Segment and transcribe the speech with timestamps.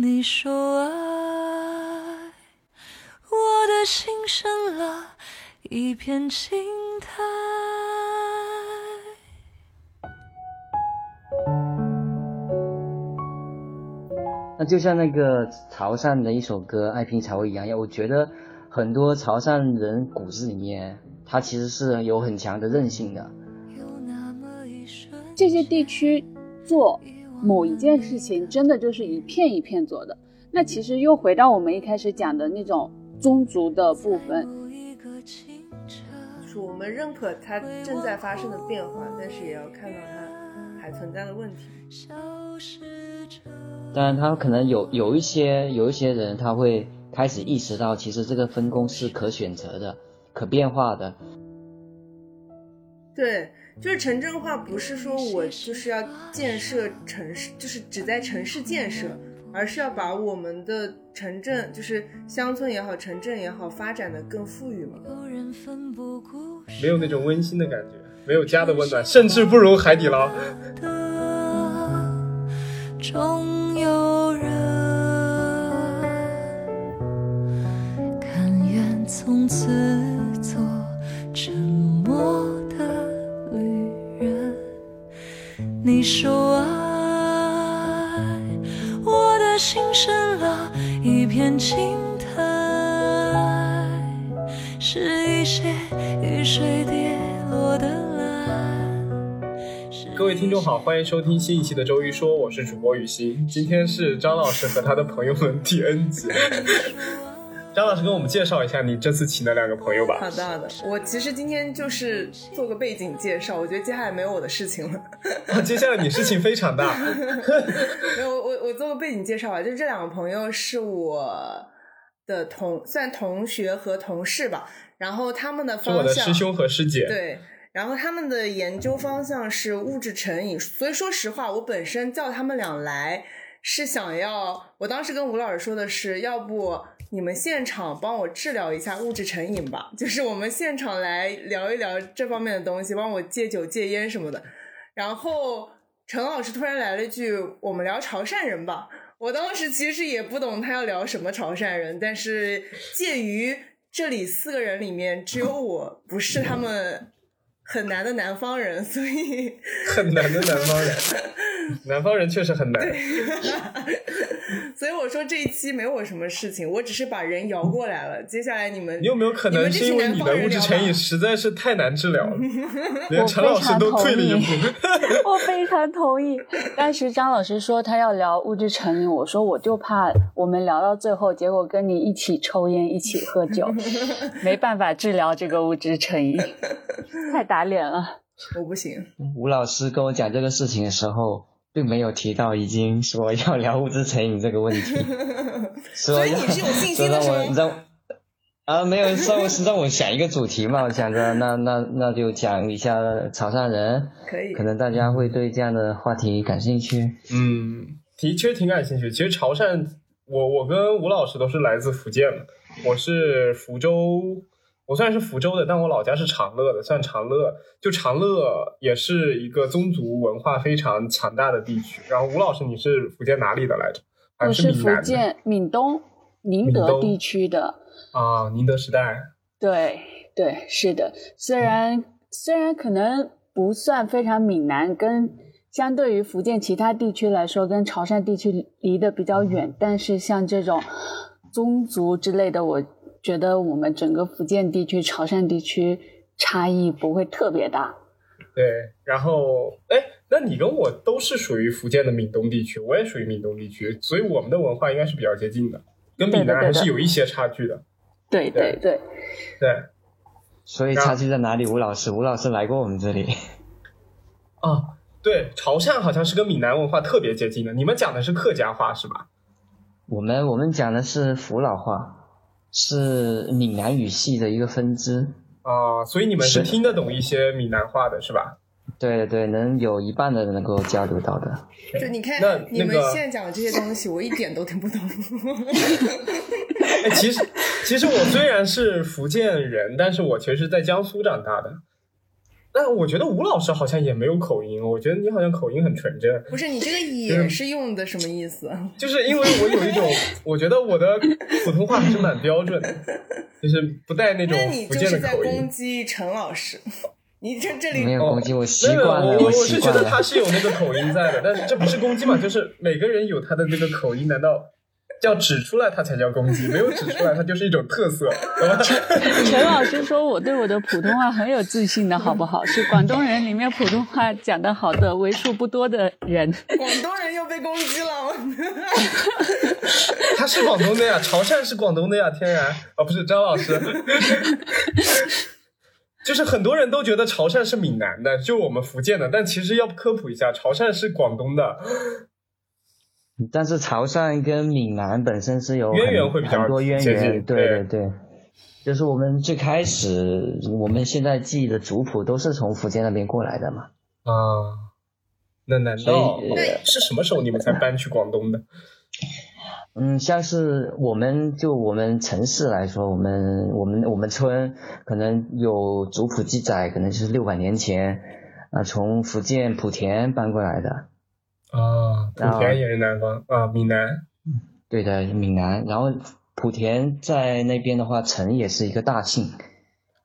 [0.00, 0.90] 你说爱，
[3.24, 5.16] 我的心生了
[5.62, 6.56] 一片青
[7.00, 7.20] 苔。
[14.56, 18.30] 那就像那个潮汕的一首歌《爱拼才会》一样，我觉得
[18.68, 20.96] 很多潮汕人骨子里面，
[21.26, 23.28] 他其实是有很强的韧性的。
[25.34, 26.24] 这些地区
[26.64, 27.00] 做
[27.42, 30.16] 某一件事情，真的就是一片一片做的。
[30.50, 32.90] 那其实又回到我们一开始讲的那种
[33.20, 34.48] 宗族的部分，
[36.46, 41.64] 是我们认可它正在发生的变化，但是也要看到它还存在的问题。
[43.94, 49.96] 当然，他可能有有一些有一些人，他会开始意识到，其实这个分工是可选择的、
[50.32, 51.14] 可变化的。
[53.14, 53.50] 对。
[53.80, 59.06] 就是城镇化不是说我就是要建设城市，就是只在城市建设，
[59.52, 64.98] 而是要把我们的城镇，就是乡村也好，城镇也好，发展的更富裕嘛。
[66.82, 67.94] 没有那种温馨的感觉，
[68.26, 70.28] 没有家的温暖，甚至不如海底捞。
[73.00, 74.42] 终有人
[78.20, 79.68] 甘愿从此
[85.88, 88.20] 你说爱，
[89.02, 90.70] 我的心生了
[91.02, 93.88] 一片青苔，
[94.78, 95.74] 是一些
[96.20, 97.16] 雨水跌
[97.50, 98.86] 落的蓝。
[100.14, 106.28] 各位听众好，欢迎收听新一期的周一说，我是主播雨欣，今天是张老师和他的朋友们第 N 集。
[107.78, 110.18] 张老师，跟我们介绍一下你这次请的两个朋友吧。
[110.18, 110.68] 好的，好的。
[110.84, 115.00] 我其实今天就是做个背景介绍，我觉得接下来没有我的事情了。
[115.62, 116.98] 接下来你事情非常大。
[116.98, 119.62] 没有，我我做个背景介绍吧。
[119.62, 121.64] 就这两个朋友是我
[122.26, 124.68] 的同算同学和同事吧。
[124.96, 127.06] 然后他们的方向，我的师兄和师姐。
[127.06, 127.38] 对。
[127.70, 133.24] 然后他们的研究方向是物质成瘾，所以说实话，我本身叫他们俩来
[133.62, 136.76] 是想要，我当时跟吴老师说的是，要不。
[137.10, 144.42] 你们现场帮我治疗一下物质成瘾吧， 就是我们现场来聊一聊这方面的东西，帮我戒酒戒烟什么的。
[144.94, 145.70] 然后
[146.06, 148.88] 陈老师突然来了一句：“我们聊潮汕人吧。”
[149.18, 152.62] 我当时其实也不懂他要聊什么潮汕人，但是
[152.94, 153.56] 介于
[153.90, 157.10] 这里四个人里面，只有我不是他们
[157.70, 159.52] 很难的南方人，所以
[159.94, 160.96] 很难的南方人，
[161.84, 162.82] 南方人确实很难。
[164.74, 168.22] 所以我说这一期没我什么事情，我只是把人摇过来了。
[168.22, 172.36] 接下来你们，你有没有可能是因为你的物质成瘾实在是太难治疗了，
[173.10, 174.46] 连陈老师都退了一步。
[175.28, 176.40] 我非常同意。
[176.74, 183.68] 当时张老师说他要聊物质成瘾，我说我就怕我们聊到最后，结果跟你一起抽烟，一起喝酒，
[184.42, 186.38] 没办法治疗这个物质成瘾，
[187.32, 188.20] 太打脸了。
[188.56, 189.04] 我不行。
[189.34, 191.46] 吴老师跟我讲这个事情的时候。
[191.70, 194.96] 并没有提到已经说要聊物质成瘾这个问题，
[195.94, 197.54] 所以你是有信心的吗？
[197.54, 197.70] 让
[198.64, 202.98] 啊，没有，让我是让我想一个主题嘛，我想着那那那就讲一下
[203.28, 207.16] 潮汕人，可以，可能大家会对这样的话题感兴趣。
[207.32, 207.86] 嗯，
[208.16, 209.08] 的确挺感兴趣。
[209.10, 209.86] 其实潮汕，
[210.26, 212.46] 我我跟吴老师都是来自福建的，
[212.88, 214.22] 我是福州。
[214.88, 217.54] 我虽然是福州的，但我老家是长乐的，算长乐。
[217.78, 222.00] 就长乐也是一个宗族文化非常强大的地区。
[222.08, 224.00] 然后吴老师，你是福建哪里的来着？
[224.38, 226.00] 我是福建闽东
[226.40, 227.74] 宁德地区的。
[228.12, 229.24] 啊，宁德时代。
[229.60, 230.00] 对
[230.34, 231.12] 对，是的。
[231.36, 235.28] 虽然虽然可能不算非常闽南，跟
[235.70, 240.80] 相对于福建其他地区来说，跟潮汕地区离得比较远，但是像这种
[241.52, 242.82] 宗族之类的，我。
[243.28, 246.00] 觉得我们整个福建地区、潮汕地区
[246.38, 247.94] 差异不会特别大。
[248.54, 248.64] 对，
[249.04, 249.98] 然后，哎，
[250.30, 255.82] 那你跟我都是属于福建的闽东地区，我也属于闽东地区，所以我们的文化应该是比较接近的，
[256.16, 257.82] 跟闽南还是有一些差距的。
[258.30, 258.98] 对对对
[259.60, 259.68] 对。
[260.64, 261.66] 所以差距在哪里？
[261.66, 263.26] 吴老师，吴老师来过我们这里。
[264.60, 267.74] 啊， 对，潮汕好像是跟闽南文化特别接近的。
[267.74, 269.28] 你们讲的是客家话是吧？
[270.06, 272.14] 我们我们讲的是福佬话。
[272.72, 275.26] 是闽南语系的一个分支
[275.62, 278.58] 啊，所以你们是听得懂一些闽南话的是吧？
[278.98, 281.58] 对对，能有一半的人能够交流到的。
[282.00, 284.98] 就你看，你们现在讲的这些东西，我一点都听不懂。
[287.04, 287.46] 哎，其实
[287.84, 291.72] 其实我虽然是福建人，但是我其实是在江苏长大的。
[292.80, 296.30] 但我觉得吴老师好像也没有口音，我觉得你好像口音很纯正。
[296.48, 298.70] 不是你这个 也是用的什么意思？
[298.96, 300.08] 就是因为我有一种，
[300.44, 301.18] 我觉得我的
[301.64, 302.94] 普通话还是蛮标准的，
[303.60, 305.68] 就是不带那种那你福就是在建的口音攻。
[305.68, 306.78] 击陈老师。
[307.40, 310.20] 你这这里没有攻击，我习，惯了，我我是觉得他。
[310.22, 312.36] 是有那个口音在的，但是这不是攻击嘛？
[312.36, 314.64] 就是每个人有他的那个口音，难道
[315.22, 316.68] 要指出来它才叫攻击？
[316.68, 318.28] 没有指出来，它就是一种特色，
[318.82, 318.96] 陈？
[319.46, 322.64] 陈老师说我对我的普通话很有自信的好不好？
[322.64, 326.52] 是广东人里面普通话讲得好的为数不多的人。
[326.76, 328.08] 广东人又被攻击了。
[330.36, 333.80] 他是广东的呀，潮汕是广东的呀，天然哦，不是张老师。
[336.24, 341.78] 就是很多人都觉得潮汕是闽南的，就我们福建的，但其实要科普一下，潮汕是广东的。
[343.52, 348.12] 但是潮汕跟闽南本身是有渊很源会比较很多渊源，对对对对。
[348.84, 353.90] 就是我们最开始，我们现在记忆的族谱都是从福建那边过来的嘛。
[354.24, 354.32] 啊，
[355.66, 358.62] 那难道所以呃是什么时候你们才搬去广东的？
[359.94, 364.74] 嗯，像是我们就我们城市来说，我们我们我们村
[365.04, 368.22] 可能有族谱记载，可能就是六百年前
[368.70, 371.06] 啊、从福建莆田搬过来的。
[371.70, 374.26] 啊，莆田也是南方啊，闽南
[374.88, 375.84] 对的，闽南。
[375.86, 376.10] 然后
[376.56, 379.52] 莆田在那边的话，陈也是一个大姓，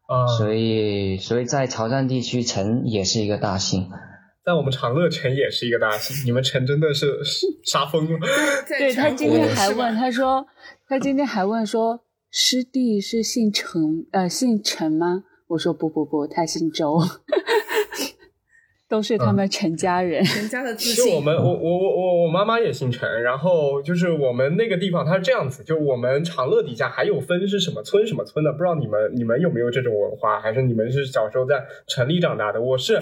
[0.07, 3.89] 啊，所以所以在潮汕地区，陈也是一个大姓。
[4.45, 8.19] 在我们长乐城也是一个大姓，你们城真的是是杀疯了。
[8.67, 10.45] 对他今天还问，他说
[10.87, 15.23] 他今天还问说师弟是姓陈呃姓陈吗？
[15.47, 16.99] 我说不不不，他姓周，
[18.93, 20.23] 都是他们陈家人。
[20.37, 21.03] 陈家的自信。
[21.03, 32.61] 就我们，我我我我我妈妈也姓陈，然后就是我们那个地方它是这样子，就我们长乐底下还有分是什么村什么村的，不知道你们你们有没有这种文化，还是你们是小时候在城里长大的？
[32.61, 33.01] 我是。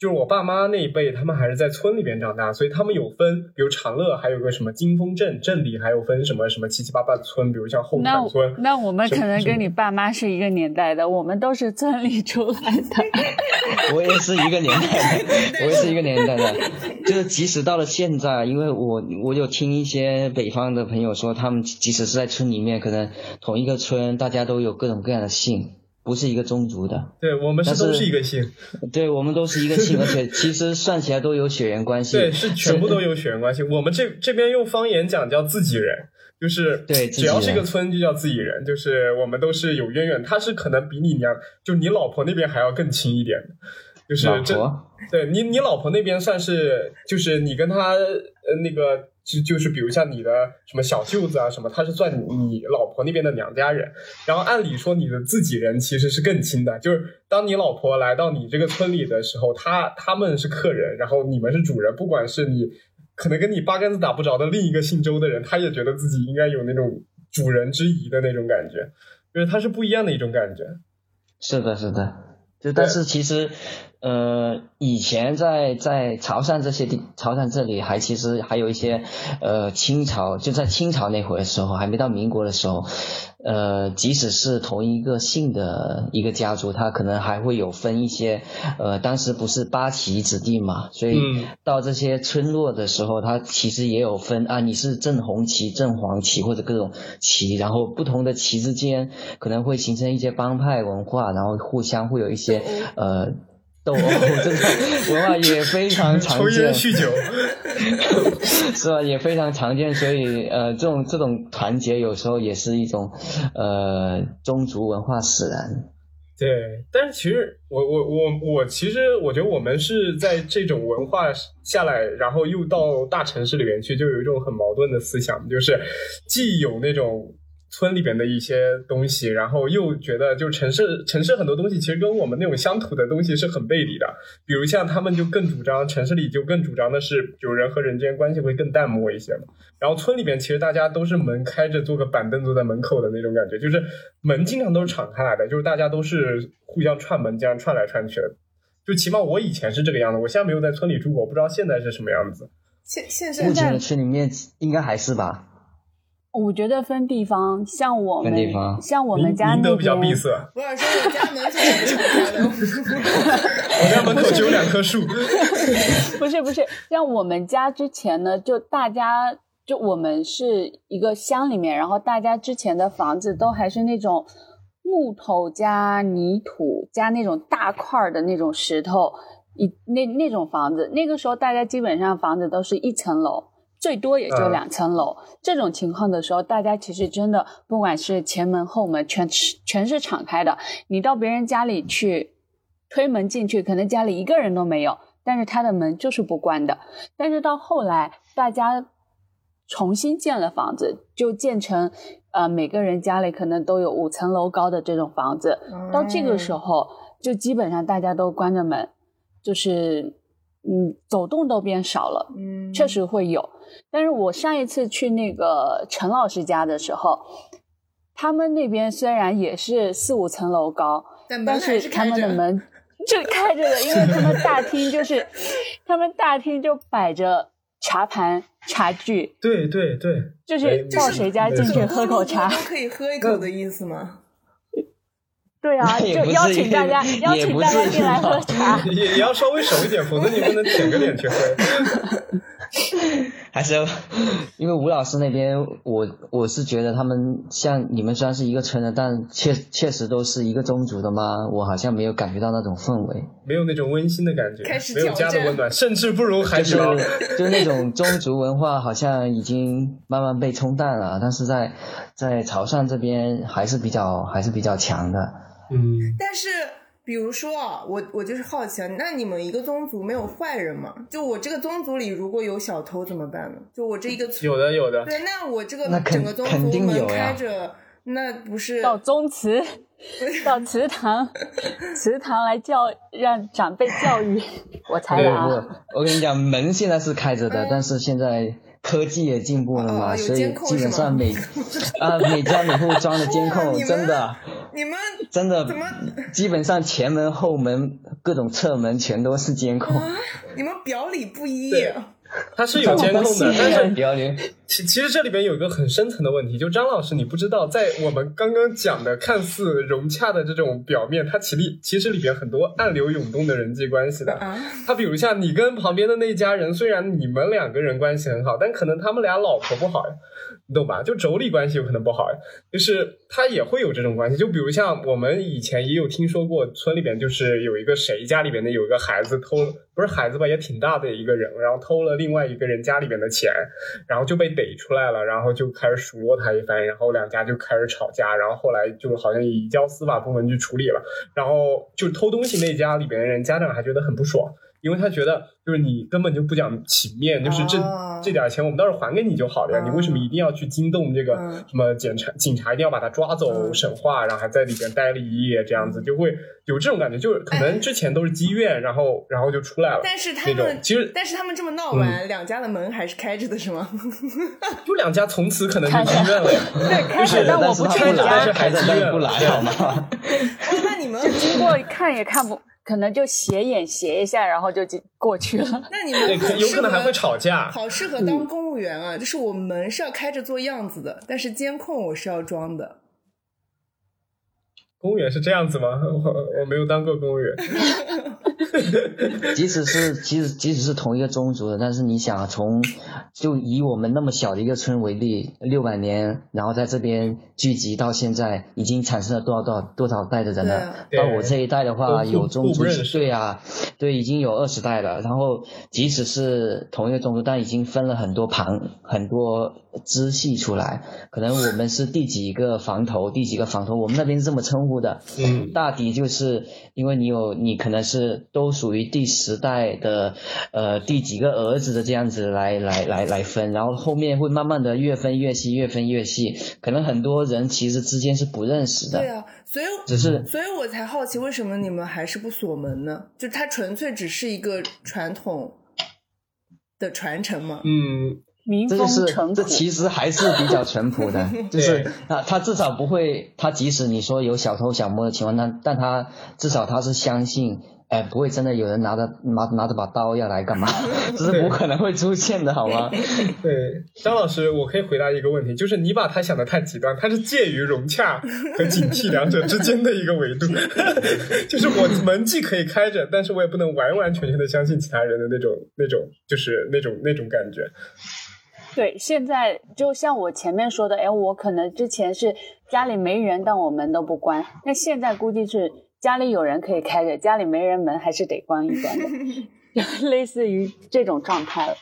[0.00, 8.54] 就是我爸妈那一辈，他们还是在村里边长大，所以他们有分，比如长乐还有个什么金峰镇，镇里还有分什么什么七七八八的村，比如像后那坎村。
[8.60, 12.88] 那我们可能跟你爸妈是一个年代的，我们都是村里出来的。
[13.94, 16.54] 我也是一个年代的，我也是一个年代的。
[17.04, 23.10] 就是即使到了现在，因为我我有听一些北方的朋友说，他们即使是在村里面，可能
[23.42, 25.72] 同一个村大家都有各种各样的姓，
[26.10, 27.12] 不是一个宗族的。
[27.20, 28.44] 对我们是都是一个姓，
[28.92, 32.16] 对我们都是一个姓， 而且其实算起来都有血缘关系。
[32.16, 33.62] 对，是全部都有血缘关系。
[33.62, 35.96] 我们这这边用方言讲叫自己人，
[36.40, 40.20] 就是对只要是一个村就叫自己人，就是我们都是有渊源。
[40.24, 43.54] 他是可能比你娘，就你老婆那边还要更亲一点的，
[44.08, 44.86] 就是这老婆。
[45.12, 50.30] 对你，你老婆那边算是，就是你跟他呃那个，就就是比如像你的
[50.66, 53.90] 什么小舅子啊什么，他是算你老婆那边的娘家人。
[54.26, 62.66] 然后按理说你的自己人其实是更亲的，就是当你老婆来到你这个村里的时候，他他们是客人，然后你们是主人，不管是你
[63.14, 68.92] 可能跟你八竿子打不着的另一个姓周的人，他也觉得自己应该有那种主人之谊的那种感觉，
[69.32, 70.64] 就是他是不一样的一种感觉。
[71.40, 72.16] 是的，是的，
[72.60, 73.50] 就但是其实，
[74.00, 79.02] 呃，以前在在潮汕这些地，潮汕这里还其实还有一些，
[79.40, 82.86] 呃，清朝就在清朝那会儿的时候，还没到民国的时候，
[83.44, 88.42] 呃，即使是同一个姓的一个家族，他可能还会有分一些，
[88.78, 91.44] 呃，当时不是八旗子弟嘛，所以嗯。
[91.62, 102.62] 到这些村落的时候，他其实也有分啊，你是正红旗、正黄旗或者各种旗，然后不同的旗之间可能会形成一些帮派文化，然后互相会有一些
[102.96, 103.34] 呃
[103.84, 103.98] 斗殴
[104.44, 107.10] 这种文化也非常常抽烟见，酗酒，
[108.74, 109.02] 是吧？
[109.02, 113.10] 也非常常见，所以呃，这种这种团结有时候也是一种
[113.54, 115.84] 呃宗族文化使然。
[116.38, 116.48] 对，
[116.90, 121.30] 但是其实我我我我其实我觉得我们是在这种文化
[121.62, 125.78] 下来，然后又到大城市里面去，就有一种很矛盾的思想，就是
[126.28, 127.30] 既有那种
[127.70, 134.06] 村里边的一些东西，然后又觉得就城市城市很多东西其实跟我们那种乡土的东西是很背离的，
[134.44, 139.44] 比如像他们就更主张城市里就更主张的是，就人和人之间关系会更淡漠一些嘛。
[139.78, 143.82] 然后村里边其实大家都是门开着，坐个板凳坐在门口的那种感觉，就是
[144.20, 148.34] 门经常都是敞开来的，就是大家都是互相串门这样串来串去的。
[148.84, 152.50] 就起码我以前是这个样子，我现在没有在村里住过，不知道现在是什么样子。
[152.82, 155.46] 现现在目前的村里面应该还是吧？
[156.32, 162.38] 我觉得分地方，像我们分地方像我们家那比较闭边，塞，我想说，我家门总是敞开的。
[163.82, 165.00] 我家门口只有两棵树。
[166.18, 174.24] 不是不是，像我们家之前呢，就大家就我们是一个乡里面，然后大家之前的房子都还是那种
[174.84, 179.12] 木头加泥土加那种大块儿的那种石头，
[179.56, 183.49] 一那那种房子，那个时候大家基本上房子都是一层楼，
[183.80, 185.16] 最多也就嗯两层楼。
[185.42, 190.58] 这种情况的时候，大家其实真的不管是前门后门，全是全是敞开的。
[190.88, 192.34] 你到别人家里去
[192.90, 196.78] 推门进去，可能家里一个人都没有，但是他的门就是不关的。
[197.16, 198.86] 但是到后来，大家
[199.66, 201.90] 重新建了房子，就建成
[202.32, 205.58] 呃每个人家里可能都有五层楼高的这种房子。
[205.90, 206.86] 到这个时候，
[207.22, 208.90] 就基本上大家都关着门，
[209.42, 210.18] 就是
[210.64, 212.30] 嗯走动都变少了。
[212.36, 213.48] 嗯，确实会有。
[213.90, 217.20] 但是我上一次去那个陈老师家的时候，
[218.14, 222.62] 他们那边虽然也是四五层楼高，但但是他们的门
[223.06, 225.26] 就开着的，因为他们大厅就是
[225.86, 227.48] 他们大厅就摆着
[227.80, 234.18] 茶盘茶具，对对对，就是哎到谁家进去喝口茶都，可以喝一口的意思吗？
[235.62, 238.80] 对啊，就邀请大家邀请大家进来喝茶。
[238.86, 241.36] 也也要稍微熟一点，否则你不能舔个脸去喝。
[243.52, 243.84] 还是要，
[244.58, 256.96] 因为吴老师那边，我我是觉得他们像你们虽然是一个村的，但确确实都是一个宗族的嘛，我好像没有感觉到那种氛围，没有那种温馨的感觉开，始没有家的温暖，甚至不如海就是底捞。
[257.38, 261.72] 就是那种宗族文化好像已经慢慢被冲淡了，但是在
[262.14, 265.18] 在潮汕这边还是比较还是比较强的。
[265.72, 266.48] 嗯，但是，
[267.04, 270.94] 比如说啊，我我就是好奇啊，那你们一个宗族没有坏人吗？
[271.10, 273.58] 就我这个宗族里如果有小偷怎么办呢？
[273.74, 279.62] 就我这一个村，有的有的，对，那我这个那整个宗肯族门开着，那不是到宗祠，
[280.44, 281.28] 到祠堂，
[281.96, 284.40] 祠堂来教让长辈教育，
[284.92, 285.46] 我猜的啊。
[285.46, 291.34] 不，我跟你讲，门现在是开着的，嗯但是现在科技也进步了哦嘛，有所以基本上每
[292.00, 294.36] 啊每家每户装的监控，真的
[294.74, 294.98] 你们
[295.30, 295.86] 真的怎么
[296.32, 300.00] 基本上前门后门各种侧门全都是监控。
[300.56, 301.94] 你们表里不一对
[302.56, 304.36] 它是有监控的， 但是不要脸，
[304.70, 314.32] 其其实这里边有一个很深层的问题，就张老师，你不知道，在我们刚刚讲的看似融洽的这种表面，它其里其实里边很多暗流涌动的人际关系的。
[314.34, 314.56] 啊？
[314.86, 320.14] 他比如像你跟旁边的那家人，虽然你们两个人关系很好，但可能他们俩老婆不好呀，
[320.68, 321.02] 你懂吧？
[321.02, 322.38] 就妯娌关系有可能不好呀，
[322.72, 324.36] 就是他也会有这种关系。
[324.36, 329.56] 就比如像我们以前也有听说过，村里边就是有一个谁家里边的有一个孩子偷，
[329.96, 333.52] 不是孩子吧，也挺大的一个人，然后偷了另外一个人家里边的钱，
[334.06, 341.02] 然后就被逮出来了，然后就开始数落他一番，然后两家就开始吵架，然后后来就好像移交司法部门去处理了，
[341.34, 344.52] 然后就偷东西那家里边的人家长还觉得很不爽。
[344.82, 363.88] 因为他觉得就是你根本就不讲情面，就是这、哦这点钱我们到时候还给你就好了呀，哦你为什么一定要去惊动这个嗯什么检察警察一定要把他抓走嗯审话，然后还在里边待了一夜，这样子就会有这种感觉，就是可能之前都是积怨，然后然后就出来了，但是他们其实但是他们这么闹完，两家的门还是开着的，是吗？
[364.84, 370.08] 就两家从此可能就积怨了呀， 对，开始是但我但是他不去你家但是，开着但是不来 好吗？
[370.84, 375.64] 那你们经过看也看不，可能就斜眼斜一下，然后就进过去了。
[375.92, 377.70] 那你们，有可能还会适合吵架。
[377.70, 379.16] 好适合当公务员啊！
[379.18, 382.99] 就是我门是要开着做样子的，但是监控我是要装的。
[385.00, 385.88] 公务员是这样子吗？
[386.02, 387.56] 我我没有当过公务员。
[389.56, 392.82] 即使是即使即使是同一个宗族的，但是你想从
[393.32, 400.94] 就以我们那么小的一个村为例，六百年，然后在这边聚集到现在，已经产生了多少多少多少代的人了？
[401.10, 403.60] 对到我这一代的话，有宗族对啊，
[403.98, 405.20] 对，已经有二十代了。
[405.22, 411.02] 然后即使是同一个宗族，但已经分了很多旁很多支系出来。
[411.30, 415.20] 可能我们是第几个房头，第几个房头，我们那边是这么称呼的。
[415.38, 420.36] 嗯，大抵就是因为你有你可能是都属于第十代的
[420.70, 433.26] 呃第几个儿子的这样子来来来来分，然后后面会慢慢的越分越细，越分越细，可能很多人其实之间是不认识的，对啊，所以只是所以我才好奇，为什么你们还是不锁门呢？
[433.36, 435.74] 就它纯粹只是一个传统
[436.98, 437.82] 的传承嘛。
[437.84, 450.86] 嗯，民风这就是淳朴这，其实还是比较淳朴的， 就是他他至少不会，他即使你说有小偷小摸的情况，但但他至少他是相信，哎，不会真的有人拿着拿拿着把刀要来干嘛，
[451.36, 453.10] 这是不可能会出现的，好吗？
[453.62, 453.72] 对，
[454.22, 458.40] 张老师，我可以回答一个问题，就是你把他想的太极端，他是介于融洽
[458.78, 460.66] 和警惕两者之间的一个维度，
[461.68, 467.82] 就是我门既可以开着，但是我也不能完完全全的相信其他人的那种那种，就是那种那种感觉。
[468.94, 472.54] 对，现在就像我前面说的，哎，我可能之前是
[472.88, 474.64] 家里没人，但我门都不关。
[474.84, 479.24] 那现在估计是家里有人可以开着，家里没人，门还是得关一关的，
[479.94, 481.94] 就类似于这种状态了。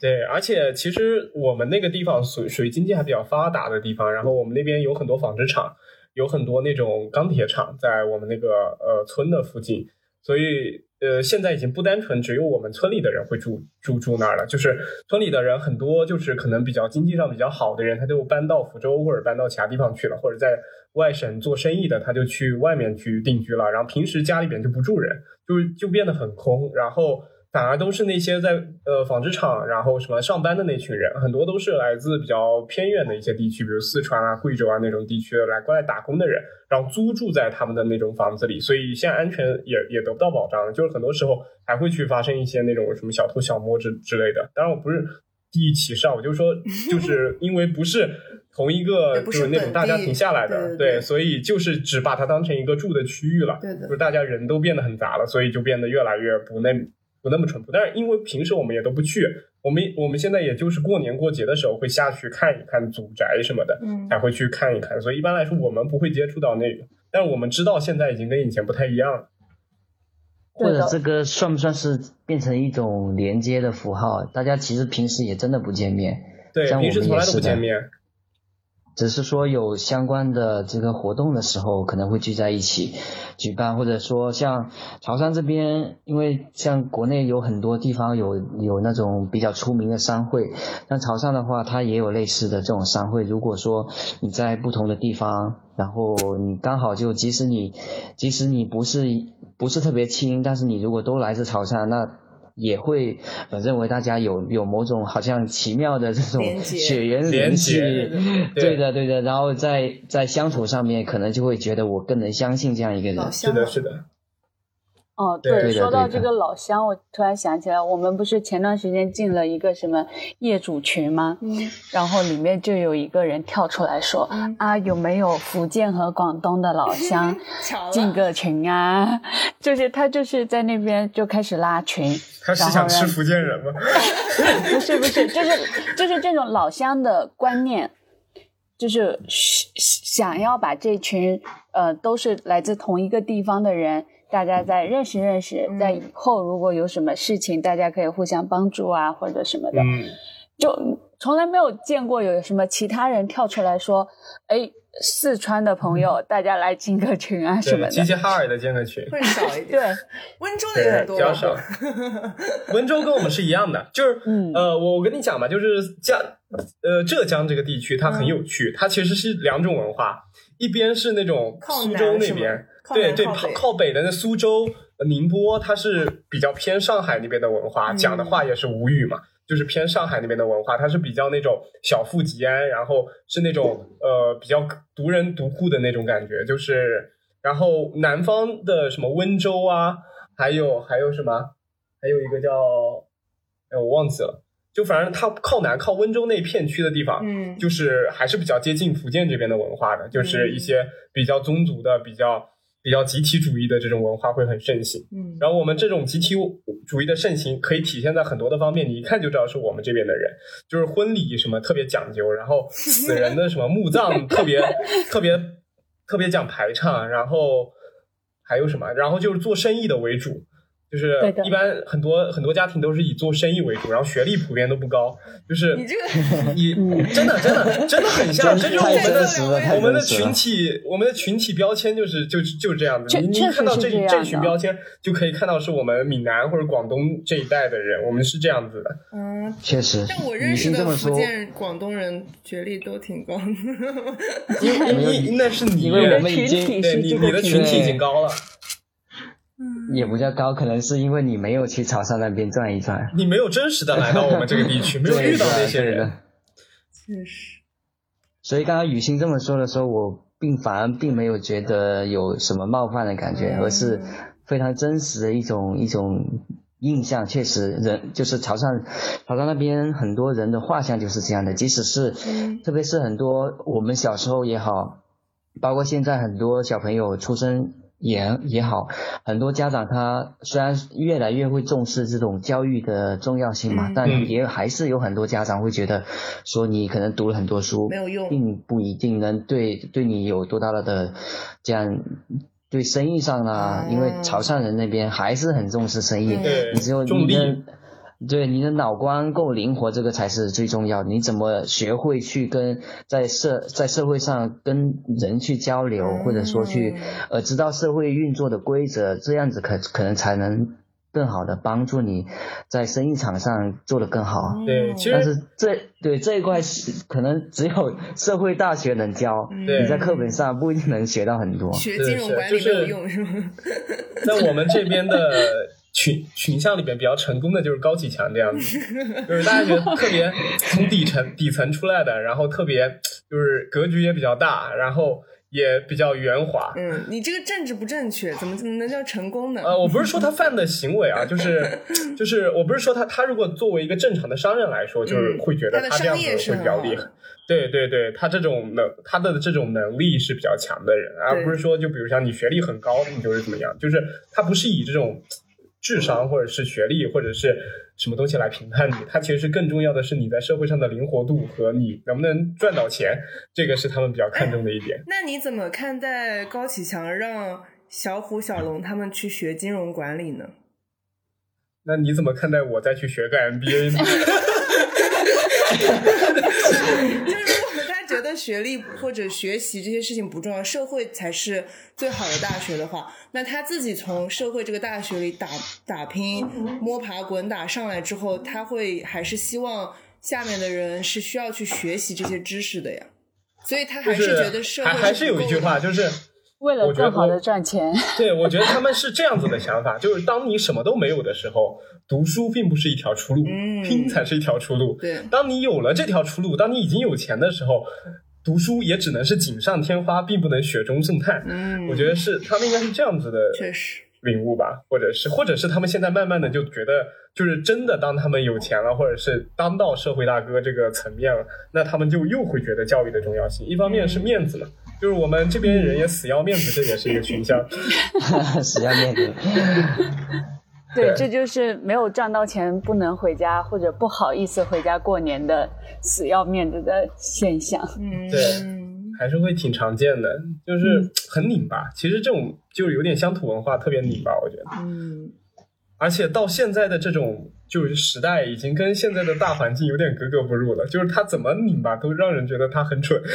[0.00, 5.72] 对，而且其实我们那个地方属属于经济还比较发达的地方，然后我们那边有很多纺织厂，
[6.14, 8.48] 有很多那种钢铁厂在我们那个
[8.80, 9.86] 呃村的附近，
[10.22, 10.84] 所以。
[11.02, 14.78] 呃，现在已经不单纯只有我们村里的人会住住住那儿了，就是
[15.08, 20.56] 村里的人很多，就是可能比较经济上比较好的人，他就搬到福州或者搬到其他地方去了，或者在
[20.92, 23.70] 外省做生意的，他就去外面去定居了。
[23.70, 27.24] 然后平时家里边就不住人，就就变得很空，然后。
[27.52, 28.52] 反而都是那些在
[28.86, 44.50] 呃纺织厂，然后什么上班的那群人，很多都是来自比较偏远的一些地区，比如四川啊、贵州啊那种地区来过来打工的人，然后租住在他们的那种房子里，所以现在安全也也得不到保障，就是很多时候还会去发生一些那种什么小偷小摸之之类的。
[44.54, 45.04] 当然我不是
[45.50, 46.54] 第一起上，我就说
[46.90, 48.08] 就是 因为不是
[48.56, 56.70] 同一个就是那种大家庭下来的，对，所以就是只把它当成一个住的区域了，对的，就是大家人都变得很杂了，所以就变得越来越不那。
[57.22, 59.24] 不那么淳朴，但是因为平时我们也都不去，
[59.62, 65.00] 我们我们现在也就是过年过节的时候会下去看一看祖宅什么的，嗯，才会去看一看。
[65.00, 69.28] 所以一般来说我们不会接触到那个，但是我们知道现在已经跟以前不太一样了。
[70.54, 74.24] 或者这个算不算是变成一种连接的符号？
[74.26, 77.88] 大家其实平时也真的不见面，对，平时从来都不见面。
[78.94, 82.94] 只是说有相关的这个活动的时候，可能会聚在一起
[83.38, 84.70] 举办，或者说像
[85.00, 90.52] 潮汕这边，因为像国内有很多地方有有那种比较出名的商会，
[90.88, 93.22] 像潮汕的话，它也有类似的这种商会。
[93.22, 93.88] 如果说
[94.20, 97.72] 你在不同的地方，然后你刚好就即使你
[98.16, 99.06] 即使你不是
[99.56, 102.21] 不是特别亲，但是你如果都来自潮汕，那。
[102.54, 103.18] 也会
[103.50, 107.80] 呃认为大家有有某种好像奇妙的这种血缘联系，
[108.54, 114.04] 对的对的，然后在在相处上面可能就会觉得我更能相信这样一个人，是的是的。
[115.14, 120.06] 哦，对，说到这个老乡，我突然想起来，我们不是前段时间进了一个什么
[120.38, 121.36] 业主群吗？
[121.42, 124.28] 嗯，然后里面就有一个人跳出来说
[124.58, 127.36] ：“啊，有没有福建和广东的老乡
[127.92, 129.20] 进个群啊？”
[129.60, 132.10] 就是他就是在那边就开始拉群，
[132.42, 133.72] 他是想吃福建人吗？
[134.72, 137.90] 不是不是，就是就是这种老乡的观念，
[138.78, 141.40] 就是想要把这群
[141.72, 144.06] 呃都是来自同一个地方的人。
[144.32, 149.78] 大家再认识认识，在以后如果有什么事情，大家可以互相帮助啊，或者什么的。
[150.58, 150.74] 就
[151.18, 154.08] 从来没有见过有什么其他人跳出来说
[154.48, 154.70] ：“哎，
[155.02, 159.80] 四川的朋友，大家来进个群啊什么的。”齐齐哈尔的建个群会少一点， 对，
[160.38, 161.54] 温州的也多，比较少。
[162.72, 164.20] 温州跟我们是一样的，就是
[164.54, 165.66] 呃，我我跟你讲吧，就是
[166.02, 166.18] 江
[166.82, 170.22] 呃浙江这个地区它很有趣，它其实是两种文化，
[170.56, 172.66] 一边是那种苏州那边。
[172.92, 174.68] 对对，靠靠北的那苏州、
[175.06, 184.66] 宁波，它是比较偏上海那边的文化，讲的话也是吴语嘛，就是偏上海那边的文化，它是比较那种小富即安，然后是那种呃比较
[184.96, 189.98] 独人独户的那种感觉，就是然后南方的什么温州啊，
[190.36, 191.54] 还有还有什么，
[192.00, 192.50] 还有一个叫
[193.70, 194.42] 哎我忘记了。
[194.72, 202.48] 就反正它靠南靠温州那片区的地方，嗯，就是还是比较接近福建这边的文化的，就是一些比较宗族的比较。
[202.82, 206.34] 比较集体主义的这种文化会很盛行，嗯，然后我们这种集体
[206.86, 210.30] 主义的盛行可以体现在很多的方面，你一看就知道是我们这边的人，
[210.68, 214.60] 就是婚礼什么特别讲究，然后死人的什么墓葬 特别
[215.10, 215.38] 特别
[216.08, 217.72] 特别讲排场，然后
[218.42, 220.44] 还有什么，然后就是做生意的为主。
[220.92, 225.16] 就是一般很多很多家庭都是以做生意为主，然后学历普遍都不高。
[225.48, 226.74] 就是你这个，你
[227.14, 233.18] 真的真的真的很像，这就是我们的我们的群体，我们的群体标签就是就就这样子。
[233.18, 238.90] 你你看到这这群标签，就可以看到是我们闽南或者广东这一代的人，我们是这样子的。
[239.14, 240.04] 嗯，确实。
[240.06, 243.44] 但我认识的福建、广东人学历都挺高的。
[244.60, 248.28] 因为那是你，因为我们已经对你你的群体已经高了。
[249.94, 256.12] 也不叫高，可能是因为你没有去潮汕那边转一转，你没有真实的来到我们这个地区， 没有遇到那些人。
[256.92, 257.60] 确实。
[258.42, 264.00] 所以刚刚雨欣这么说的时候，我并反而并没有觉得有什么冒犯的感觉，而是
[264.46, 266.44] 非常真实的一种一种
[266.78, 267.26] 印象。
[267.26, 268.82] 确实，人就是潮汕，
[269.26, 272.12] 潮汕那边很多人的画像就是这样的，即使是，
[272.64, 274.98] 特别是很多我们小时候也好，
[275.60, 277.74] 包括现在很多小朋友出生。
[278.02, 278.88] 也也好，
[279.24, 286.04] 很多家长他虽然越来越会重视这种教育的重要性嘛，嗯但也还是有很多家长会觉得
[286.44, 288.28] 说你可能读了很多书没有用。
[288.28, 291.14] 并不一定能对对你有多大的
[291.62, 292.00] 这样。
[292.72, 293.92] 对生意上啊，哦。
[293.92, 296.38] 因为潮汕人那边还是很重视生意，
[296.72, 297.58] 你只有你的，
[298.28, 301.08] 对你的脑瓜够灵活，这个才是最重要的。
[301.08, 306.96] 你怎么学会去跟在社在社会上跟人去交流，嗯或者说去
[307.30, 310.76] 呃知道社会运作的规则，这样子可可能才能
[311.12, 312.26] 更好的帮助你
[312.68, 314.62] 在生意场上做得更好。
[314.64, 321.72] 对其实但是这对这一块是可能只有社会大学能教，对你在课本上不一定能学到很多。
[321.72, 323.50] 学是金融管理是就是没有用是吗？
[324.24, 325.18] 在我们这边的
[325.92, 328.78] 群群像里边比较成功的就是高启强这样子，
[329.28, 332.88] 就是大家觉得特别从底层底层出来的，然后特别
[333.30, 336.72] 就是格局也比较大，然后也比较圆滑。
[336.76, 339.60] 嗯，你这个政治不正确，怎么怎么能叫成功呢？
[339.62, 341.78] 呃，我不是说他犯的行为啊，就是
[342.16, 347.04] 就是，我不是说他他如果作为一个正常的商人来说，就是会觉得他这样子会比较厉害。
[347.46, 355.20] 对对对，他这种能他的这种能力是比较强的人，而不是说就比如像你学历很高，你就是怎么样，就是他不是以这种
[355.82, 357.54] 智商或者是学历或者是
[357.96, 363.18] 什么东西来评判你，他其实更重要的是你在社会上的灵活度和你能不能赚到钱，
[363.52, 365.02] 这个是他们比较看重的一点。
[365.08, 370.48] 那你怎么看待高启强让小虎、小龙他们去学金融管理呢？
[371.84, 373.98] 那你怎么看待我再去学个 MBA 呢？
[373.98, 374.24] 就是如
[375.34, 375.86] 果他觉
[378.32, 381.64] 得学历或者学习这些事情不重要，社会才是
[381.96, 385.46] 最好的大学的话，那他自己从社会这个大学里打
[385.86, 386.44] 打拼、
[386.80, 393.06] 摸爬滚打上来之后，他会还是希望下面的人是需要去学习这些知识的呀。
[393.64, 396.10] 所以他还是觉得社会还还是有一句话，就是
[396.62, 404.96] 为了更好的赚钱，对，我觉得他们是这样子的想法，就是当你什么都没有的时候，读书并不是一条出路，嗯拼才是一条出路。
[405.00, 407.84] 对当你有了这条出路，当你已经有钱的时候，
[408.44, 411.44] 读书也只能是锦上添花，并不能雪中送炭。
[411.48, 423.66] 嗯，我觉得是他们应该是这样子的确实，领悟吧，或者是或者是他们现在慢慢的就觉得，就是真的当他们有钱了，或者是当到社会大哥这个层面了，那他们就又会觉得教育的重要性。
[423.66, 424.66] 一方面是面子嘛，
[425.02, 427.58] 就是我们这边人也死要面子，这也是一个群像。
[428.62, 429.32] 死要面子。
[430.94, 435.68] 对，对这就是没有赚到钱不能回家或者不好意思回家过年的
[436.02, 437.82] 死要面子的现象。
[437.98, 438.38] 嗯，对
[439.18, 440.28] 还是会挺常见的，
[440.64, 441.90] 就是很拧巴。
[441.96, 444.64] 其实这种就是有点乡土文化，特别拧巴，我觉得。
[444.84, 445.32] 嗯，
[446.02, 450.84] 而且到现在的这种就是时代，已经跟现在的大环境有点格格不入了。
[450.84, 453.22] 就是他怎么拧吧，都让人觉得他很蠢。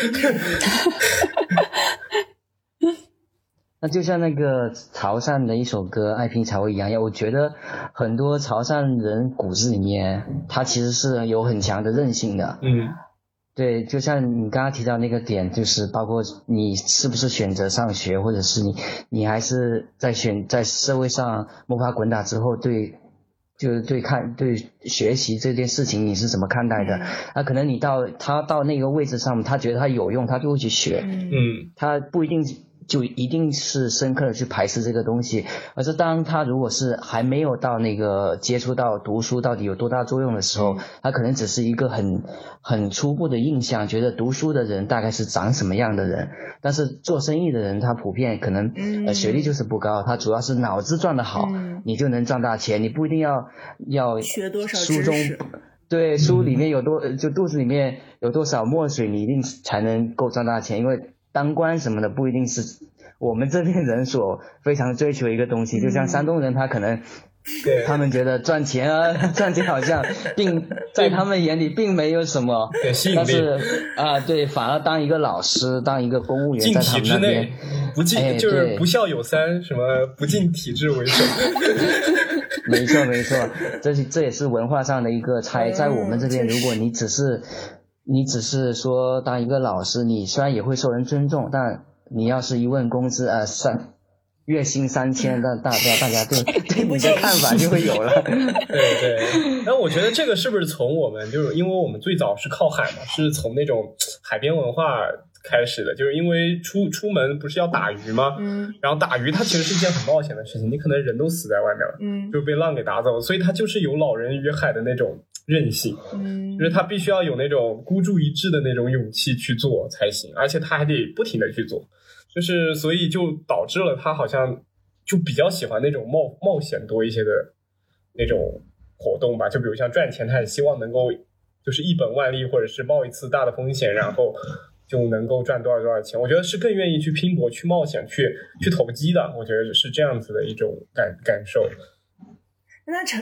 [3.80, 7.54] 那就像那个潮汕的一首歌《爱拼才会一样》，我觉得
[7.94, 12.60] 很多潮汕人骨子里面，他其实是有很强的韧性的。
[12.62, 12.90] 嗯
[13.58, 18.76] 对，就像你刚刚提到那个点，就是包括你是不是选择上学，或者是你
[19.10, 23.00] 你还是在选在社会上摸爬滚打之后，对，
[23.58, 27.00] 就是对看对学习这件事情你是怎么看待的？
[27.34, 31.04] 那、可能你到他到那个位置上，他觉得他有用，他就会去学。
[31.04, 32.44] 嗯嗯他不一定
[32.88, 35.46] 就一定是深刻的去排斥这个东西，
[35.76, 42.24] 而是当他如果是还没有到那个接触到读书到底有多大作用的时候，他可能只是一个很
[42.62, 46.30] 很初步的印象，觉得读书的人大概是长什么样的人，
[46.62, 48.74] 但是做生意的人他普遍可能
[49.06, 53.50] 呃学历就是不高，他主要是脑子转得好，嗯你就能赚大钱，你不一定要
[53.88, 55.40] 要学多少书中知识？
[55.90, 60.80] 对，书里面有多，呃就肚子里面有多少墨水，你一定才能够赚大钱。
[60.80, 62.64] 因为当官什么的不一定是
[63.20, 65.80] 我们这边人所非常追求一个东西。
[65.80, 67.00] 就像山东人，他可能
[67.64, 70.04] 对他们觉得赚钱啊，赚钱好像
[70.36, 73.60] 并 在他们眼里并没有什么对吸引，但是
[73.96, 77.50] 啊，对，反而当一个老师，当一个公务员，在他们那边，
[77.94, 81.24] 不进、哎就是不孝有三，什么不进体制为首。
[82.70, 83.38] 没错没错，
[83.84, 85.72] 这是这也是文化上的一个差异。
[85.72, 87.44] 在我们这边，如果你只是
[88.10, 93.94] 你只是说当一个老师，你虽然也会受人尊重，但你要是一问工资，呃三
[94.46, 98.10] 月薪三千，那大家大家对 对你的看法就会有了。
[98.24, 103.94] 对对，但我觉得这个是不是从我们就是因为我们最早是靠海嘛，是从那种
[104.24, 105.02] 海边文化
[105.44, 108.38] 开始的，就是因为出出门不是要打鱼吗？
[108.40, 121.88] 嗯然后打鱼它其实是一件很冒险的事情，你可能人都死在外面了，嗯就被浪给打走了，所以它就是有老人与海的那种韧性，嗯就是他必须要有那种孤注一掷的那种勇气去做才行，而且他还得不停的去做。
[122.28, 124.62] 就是所以就导致了他好像
[125.06, 127.32] 就比较喜欢那种冒冒险多一些的
[128.14, 128.62] 那种
[128.98, 131.12] 活动吧，就比如像赚钱，他也希望能够
[131.64, 134.36] 就是一本万利，或者是冒一次大的风险，然后
[134.86, 136.20] 就能够赚多少多少钱。
[136.20, 139.34] 我觉得是更愿意去拼搏、去冒险、去去投机的。
[139.38, 141.70] 我觉得是这样子的一种感感受。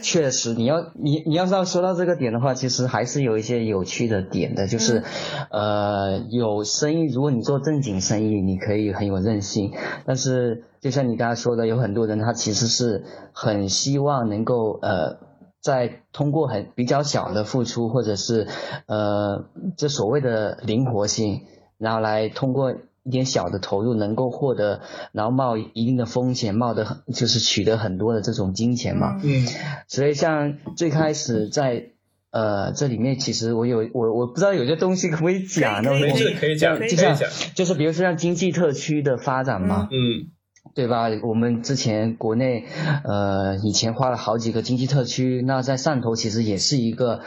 [0.04, 5.04] 确实，你要你你要是要说到这个点的话，其实还是有一些有趣的点的，就是，
[5.49, 9.73] 呃，有生意，如果你做正经生意，你可以很有韧性，
[10.06, 15.17] 但是就像你刚才说的，有很多人他其实是很希望能够呃，
[15.62, 18.47] 在通过很比较小的付出，或者是
[18.86, 19.45] 呃
[19.78, 21.41] 这所谓的灵活性，
[21.80, 22.75] 然后来通过
[23.06, 29.22] 一点小的投入能够获得，然后冒一定的风险，冒的很就是取得很多的这种金钱嘛。
[29.24, 29.46] 嗯
[29.88, 31.91] 所以像最开始在
[32.32, 35.91] 呃这里面，其实我有我我不知道有些东西可不可以讲呢？
[35.91, 37.30] 可以没我事可以讲，就像讲。
[37.54, 40.32] 就是比如说像经济特区的发展嘛，嗯
[40.73, 41.08] 对吧？
[41.23, 42.65] 我们之前国内
[43.04, 47.21] 呃以前花了好几个经济特区，那在汕头其实也是一个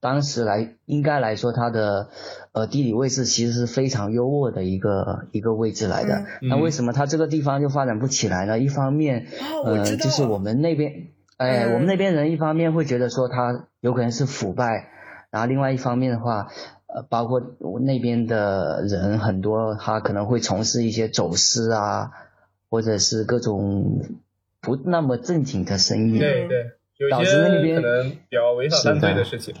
[0.00, 2.08] 当时来应该来说它的
[2.52, 6.24] 呃地理位置其实是非常优渥的一个一个位置来的。
[6.40, 8.58] 嗯那为什么它这个地方就发展不起来呢？
[8.58, 9.26] 一方面
[9.64, 14.88] 呃就是我们那边哎、嗯我们那边人一方面会觉得说它有可能是腐败，
[15.30, 16.48] 然后另外一方面的话。
[16.86, 22.12] 呃，包括我那边的人很多，他可能会从事一些走私啊，
[22.74, 24.00] 或者是各种
[24.60, 26.18] 不那么正经的生意。
[26.18, 29.54] 对对，有导致那边可能比较违法犯罪的事情。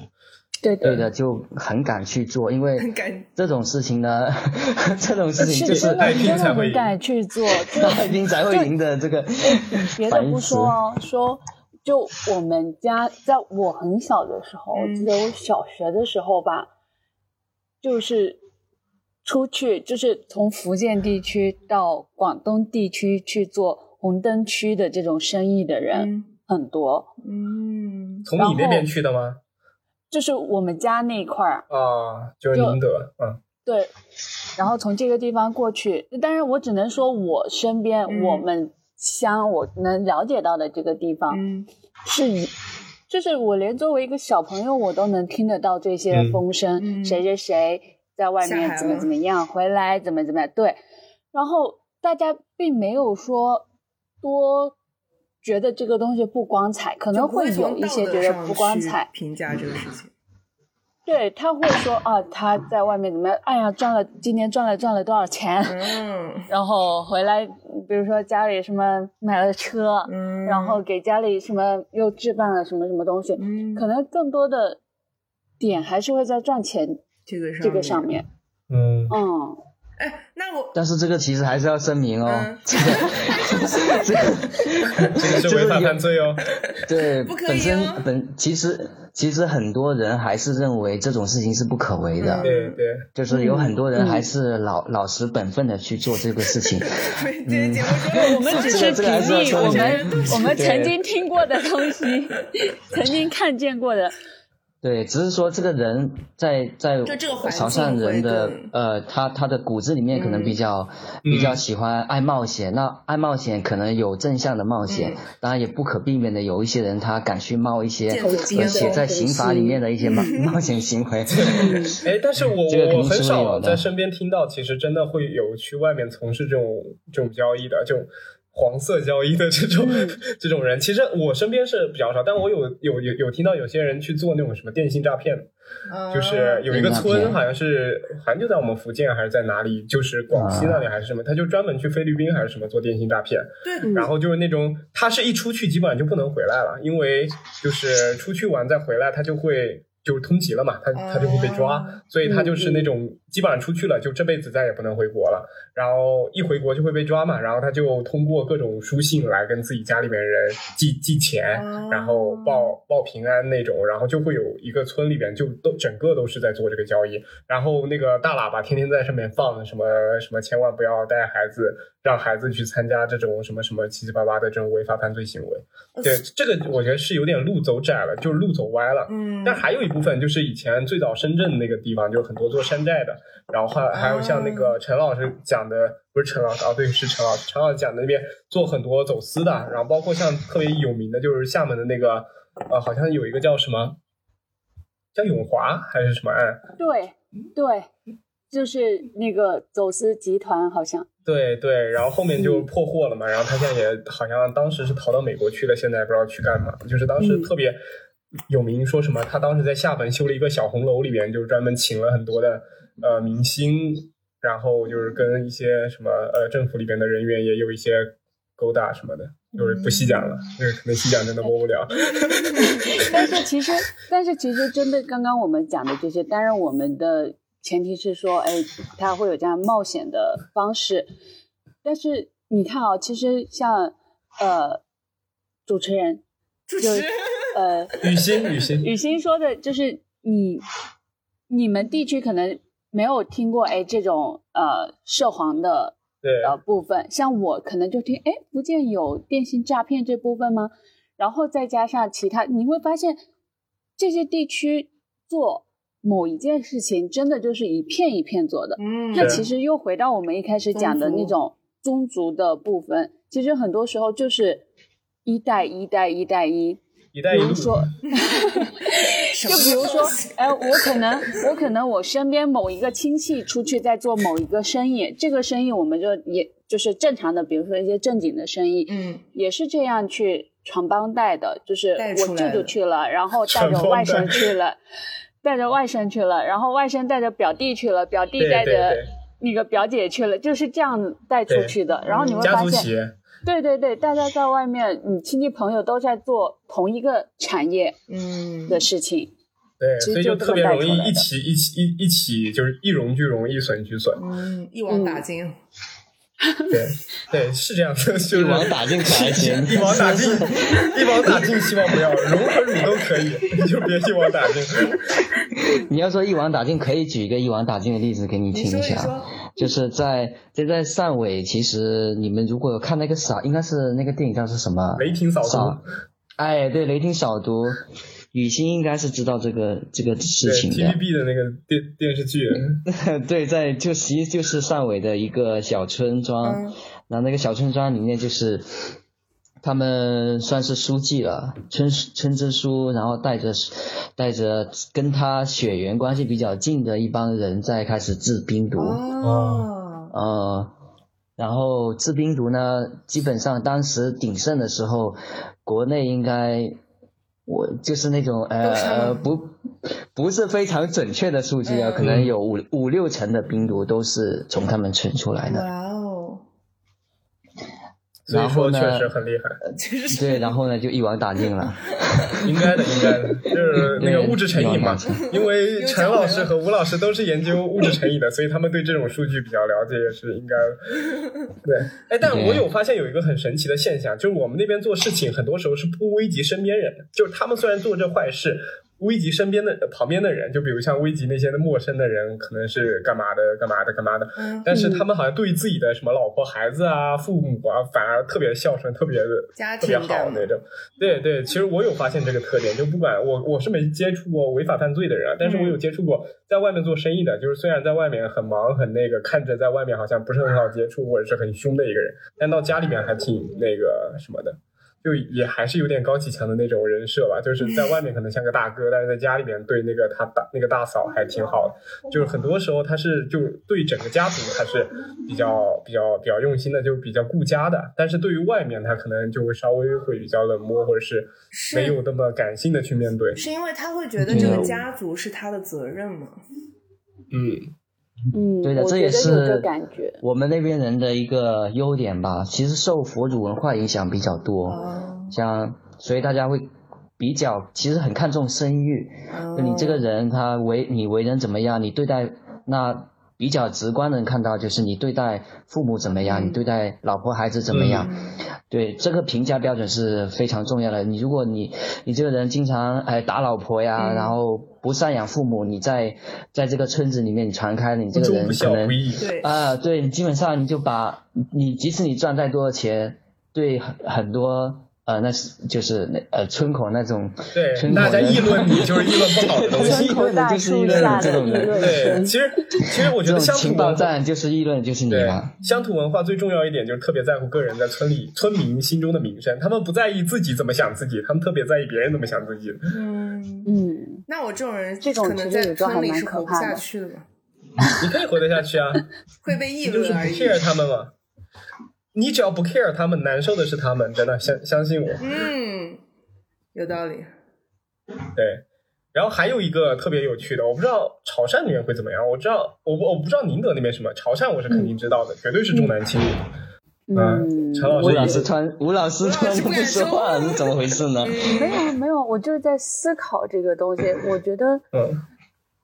[0.60, 2.76] 对对的，就很敢去做，因为
[3.36, 4.26] 这种事情呢，
[4.98, 9.24] 这种事情就是真的爱拼才会赢的很敢去做， 就爱拼才会赢的这个
[9.96, 11.38] 别的不说哦，说
[11.84, 16.66] 就我们家，在我很小的时候，我记得我小学的时候吧，
[17.80, 18.40] 就是
[19.24, 26.24] 出去，就是从福建地区到广东地区去做红灯区的这种生意的人嗯。
[26.46, 28.22] 很多，嗯。
[28.24, 29.36] 从你那边去的吗？
[30.10, 33.40] 就是我们家那一块儿，啊，就是就宁德，嗯。
[33.64, 33.88] 对，
[34.58, 38.22] 然后从这个地方过去，但是我只能说我身边、嗯。
[38.22, 41.66] 我们乡我能了解到的这个地方，嗯。
[42.06, 42.46] 是以，
[43.08, 46.30] 就是我连作为一个小朋友，我都能听得到这些嗯。
[46.30, 47.02] 风声，嗯。
[47.04, 47.80] 谁谁谁
[48.16, 50.76] 在外面怎么怎么样，回来怎么怎么样，对，
[51.32, 53.66] 然后大家并没有说
[54.20, 54.76] 多
[55.42, 60.10] 觉得这个东西不光彩，可能会会有一些觉得不光彩，评价这个事情。
[61.06, 63.38] 对他会说啊，他在外面怎么样？
[63.44, 65.62] 哎呀，赚了今年赚了赚了多少钱？
[65.62, 67.44] 嗯然后回来，
[67.86, 74.80] 比如说家里什么买了车，嗯，然后给家里什么又置办了什么什么东西，嗯可能更多的
[75.58, 78.24] 点还是会在赚钱这个上这个上面。
[78.70, 79.56] 嗯，嗯，
[79.98, 82.84] 哎，那我但是这个其实还是要声明哦，嗯 这个
[84.04, 84.20] 这个
[85.14, 86.34] 这个是违法犯罪哦。
[86.88, 96.80] 对不可以本身哦本其实其实很多人还是认为这种事情是不可为的，嗯对对，就是有很多人嗯还是老、老实本分的去做这个事情。
[97.46, 102.28] 今天节目中，我们只是这个这个还是要比例我们我们对曾经听过的东西，
[102.90, 104.10] 曾经看见过的。
[104.84, 106.98] 对，只是说这个人在在
[107.50, 110.90] 潮汕人的呃，他他的骨子里面可能比较、
[111.22, 112.74] 嗯比较喜欢爱冒险。
[112.74, 121.24] 那爱冒险可能有正向的冒险，嗯当然也不可避免的有一些人他敢去冒一些见走而且在刑法里面的一些冒 冒险行为。
[122.04, 122.54] 哎，但是我
[122.98, 126.62] 我很少有在身边听到，其实真的会有去外面从事这种
[127.10, 128.04] 这种交易的，这种
[128.54, 130.08] 黄色交易的这种、嗯。
[130.38, 130.78] 这种人。
[130.78, 135.36] 其实我身边是比较少，但我有有有有听到有些人去做那种什么电信诈骗，
[135.90, 143.40] 啊就是有一个村，好像是好像就在我们福建还是在哪里，就是广西那里还是什么，他就专门去菲律宾还是什么做电信诈骗。
[143.64, 147.26] 对，然后就是那种，他是一出去基本上就不能回来了，因为
[147.62, 155.44] 就是出去玩再回来，他就会就是通缉了嘛，他他就会被抓，哦所以他就是那种基本上出去了就这辈子再也不能回国了，
[155.74, 161.88] 然后一回国就会被抓嘛，然后他就通过各种书信来跟自己家里面人寄寄钱，哦。
[161.90, 169.84] 然后报报平安那种，然后就会有一个村里边就都整个都是在做这个交易，然后那个大喇叭天天在上面放什么
[170.20, 175.58] 什么，千万不要带孩子，让孩子去参加这种什么什么七七八八的这种违法犯罪行为。
[176.04, 179.08] 对，这个我觉得是有点路走窄了，就是路走歪了。
[179.10, 183.16] 嗯，但还有一部分就是以前最早深圳那个地方，就是很多做山寨的，
[183.52, 185.76] 然后还还有像那个陈老师讲的，
[186.12, 192.24] 不是陈老师啊，对，是陈老师，陈老师讲的那边做很多走私的，然后包括像特别有名的就是厦门的那个，
[192.70, 193.96] 呃，好像有一个叫什么，
[195.14, 197.12] 叫永华还是什么案，对
[197.54, 197.84] 对，
[198.50, 201.06] 就是那个走私集团，好像。
[201.24, 202.66] 对对，然后后面就嗯。
[202.66, 206.70] 破获了嘛，然后他现在也好像当时是逃到美国去了，现在不知道去干嘛。
[206.86, 207.42] 就是当时嗯。
[207.42, 207.74] 特别
[208.48, 212.62] 有名，说什么他当时在厦门修了一个小红楼，里边就是专门请了很多的
[213.02, 213.94] 呃明星，
[214.40, 217.92] 然后就是跟一些什么呃政府里边的人员也有一些
[218.56, 219.24] 勾搭什么的，
[219.58, 221.86] 就是不细讲了，这 个可能细讲真的播不了。
[223.12, 223.72] 但是其实，
[224.08, 228.52] 但是其实针对刚刚我们讲的这些，当然我们的前提是说，哎，
[228.96, 231.06] 他会有这样冒险的方式。
[231.82, 233.94] 但是你看啊、其实像
[234.40, 234.82] 呃
[235.66, 236.22] 主持人
[236.66, 237.10] 就主持人
[237.56, 240.60] 呃雨欣，雨欣，雨欣说的，就是你
[241.48, 242.58] 你们地区可能
[242.94, 250.70] 没有听过哎这种呃涉黄的对，呃部分，像我可能就听，哎，福建有电信诈骗这部分吗？
[251.16, 253.16] 然后再加上其他，你会发现
[253.96, 254.90] 这些地区
[255.28, 255.66] 做
[256.00, 258.76] 某一件事情，真的就是一片一片做的。
[258.78, 264.68] 嗯，那其实又回到我们一开始讲的那种宗族的部分，其实很多时候就是
[265.24, 266.78] 一代一代一代一，
[267.14, 270.02] 一带一路比如，说， 就比如说
[270.34, 281.96] 哎，我可能我可能我身边某一个亲戚出去在做某一个生意，这个生意我们就也就是正常的，比如说一些正经的生意，嗯，也是这样去传帮带的，就是
[282.28, 284.76] 我舅舅去了，然后带着外甥 去了，
[285.40, 288.92] 带着外甥去了，然后外甥带着表弟去了，表弟带着
[289.38, 292.02] 那个表姐去了，就是这样带出去的。
[292.08, 293.12] 然后你会发现，
[293.44, 299.30] 对对对，大家在外面，你亲戚朋友都在做同一个产业嗯的事情。
[299.78, 304.16] 对，所以就特别容易一起一起一一起就是一荣俱荣，一损俱损。
[304.22, 305.52] 嗯，一网打尽。
[306.70, 306.86] 对
[307.30, 310.30] 对，是这样的，就是一网打尽可还行 一网打尽，
[310.98, 314.62] 一网打尽，希望不要荣和辱都可以，你就别一网打尽。
[315.88, 318.94] 你要说一网打尽，可以举一个一网打尽的例子给你听一下。
[318.94, 319.24] 你说，
[319.56, 324.96] 就是在就在汕尾，其实你们如果有看那个扫，应该是那个电影叫是什么？
[324.98, 325.82] 雷霆扫毒扫，
[326.36, 327.64] 哎，对，雷霆扫毒，
[328.32, 330.76] 雨欣应该是知道这个这个事情的。
[330.76, 332.48] TVB 的那个电电视剧，
[333.28, 336.72] 对，在就其实就是汕尾的一个小村庄，嗯
[337.06, 338.60] 然后那个小村庄里面就是
[339.64, 343.52] 他们算是书记了，村村支书，然后带着
[344.14, 350.70] 带着跟他血缘关系比较近的一帮人在开始制冰毒，哦，呃，
[351.34, 355.16] 然后制冰毒呢，基本上当时鼎盛的时候，
[355.64, 356.74] 国内应该。
[357.46, 359.50] 我就是那种呃不
[360.14, 365.60] 不是非常准确的数据啊，嗯可能有五五六成的冰毒都是从他们存出来的。
[368.32, 371.74] 然后呢确实很厉害，其实对，然后呢就一网打尽了。
[372.46, 374.96] 应该的，应该的，就是那个物质成瘾嘛。
[375.32, 381.48] 因为陈老师和吴老师都是研究物质成瘾的，所以他们对这种数据比较了解，也是应该的。
[381.64, 381.76] 对，
[382.08, 388.58] 哎，但我有发现有一个很神奇的现象，就是我们那边做事情很多时候是不危及身边人的，就是他们虽然做这坏事。
[389.04, 399.28] 危及身边的旁边的人，就比如像危及那些陌生的人，可能是干嘛的、干嘛的、干嘛的，嗯，但是他们好像对于自己的什么老婆、孩子啊、父母啊，反而特别孝顺，特别的
[399.80, 400.58] 特别好那种。
[400.98, 414.56] 对对，其实我有发现这个特点，就不管我我是没接触过违法犯罪的人啊，但是我有接触过在外面做生意的，就是虽然在外面很忙很那个，看着在外面好像不是很好接触或者是很凶的一个人，但到家里面还挺那个什么的。
[415.04, 422.10] 就也还是有点高启强的那种人设吧，就是在外面可能像个大哥，但是在家里面对那个他大那个大嫂还挺好的。
[422.10, 423.38] 就是很多时候他是就
[423.68, 424.86] 对整个家族还是
[425.28, 427.92] 比较比较比较用心的，就比较顾家的。
[427.94, 433.36] 但是对于外面他可能就会稍微会比较冷漠，或者是是没有那么感性的去面对。
[433.36, 436.28] 是因为他会觉得这个家族是他的责任吗？
[437.30, 437.74] 嗯，嗯，
[438.62, 439.62] 对的，这也是。
[440.22, 442.44] 我们那边人的一个优点吧。
[442.44, 446.68] 其实受佛祖文化影响比较多，哦，像所以大家会
[447.18, 449.10] 比较，其实很看重声誉。
[449.62, 452.30] 你这个人，他为你为人怎么样，你对待
[452.64, 458.08] 那比较直观能看到，就是你对待父母怎么样，嗯你对待老婆孩子怎么样。
[458.70, 461.04] 对这个评价标准是非常重要的。
[461.04, 461.72] 你如果你
[462.04, 466.16] 你这个人经常哎打老婆呀，嗯然后不赡养父母，你在
[466.52, 468.86] 在这个村子里面你传开了，你这个人可能
[469.42, 473.16] 啊，对，你基本上你就把你即使你赚再多的钱，
[473.54, 479.90] 对很很多呃那是就是那呃村口那种对村，口大家议论你就是议论不好的东西。
[480.06, 482.50] 村口大树下的议论对，其实
[482.90, 492.70] 其实我觉得种情报乡土文化站就是议论就是你对嘛。，乡土文化最重要一点就是特别在乎个人在村里村民心中的名声，他们不在意自己怎么想自己，他们特别在意别人怎么想自己。
[492.96, 497.26] 嗯，嗯，那我这种人这种可能在村里是活不可怕的下去的吧？
[498.02, 498.90] 你可以活得下去啊，
[499.42, 500.34] 会被议你就是不论而已。
[500.34, 501.08] care 他们嘛。
[502.14, 505.08] 你只要不 care 他们，难受的是他们，真的相相信我。
[505.20, 505.98] 嗯，
[506.72, 507.24] 有道理。
[508.36, 508.44] 对，
[509.12, 512.28] 然后还有一个特别有趣的，我不知道潮汕那边会怎么样。
[512.28, 516.24] 我知道，我不我不知道宁德那边什么，潮汕我是肯定知道的，绝对是重男轻女。
[517.06, 521.26] 嗯，陈老吴老师也师突然，吴老师突然就不说话了，是怎么回事呢？
[521.60, 524.02] 没有没有，我就是在思考这个东西。
[524.28, 525.12] 我觉得，嗯，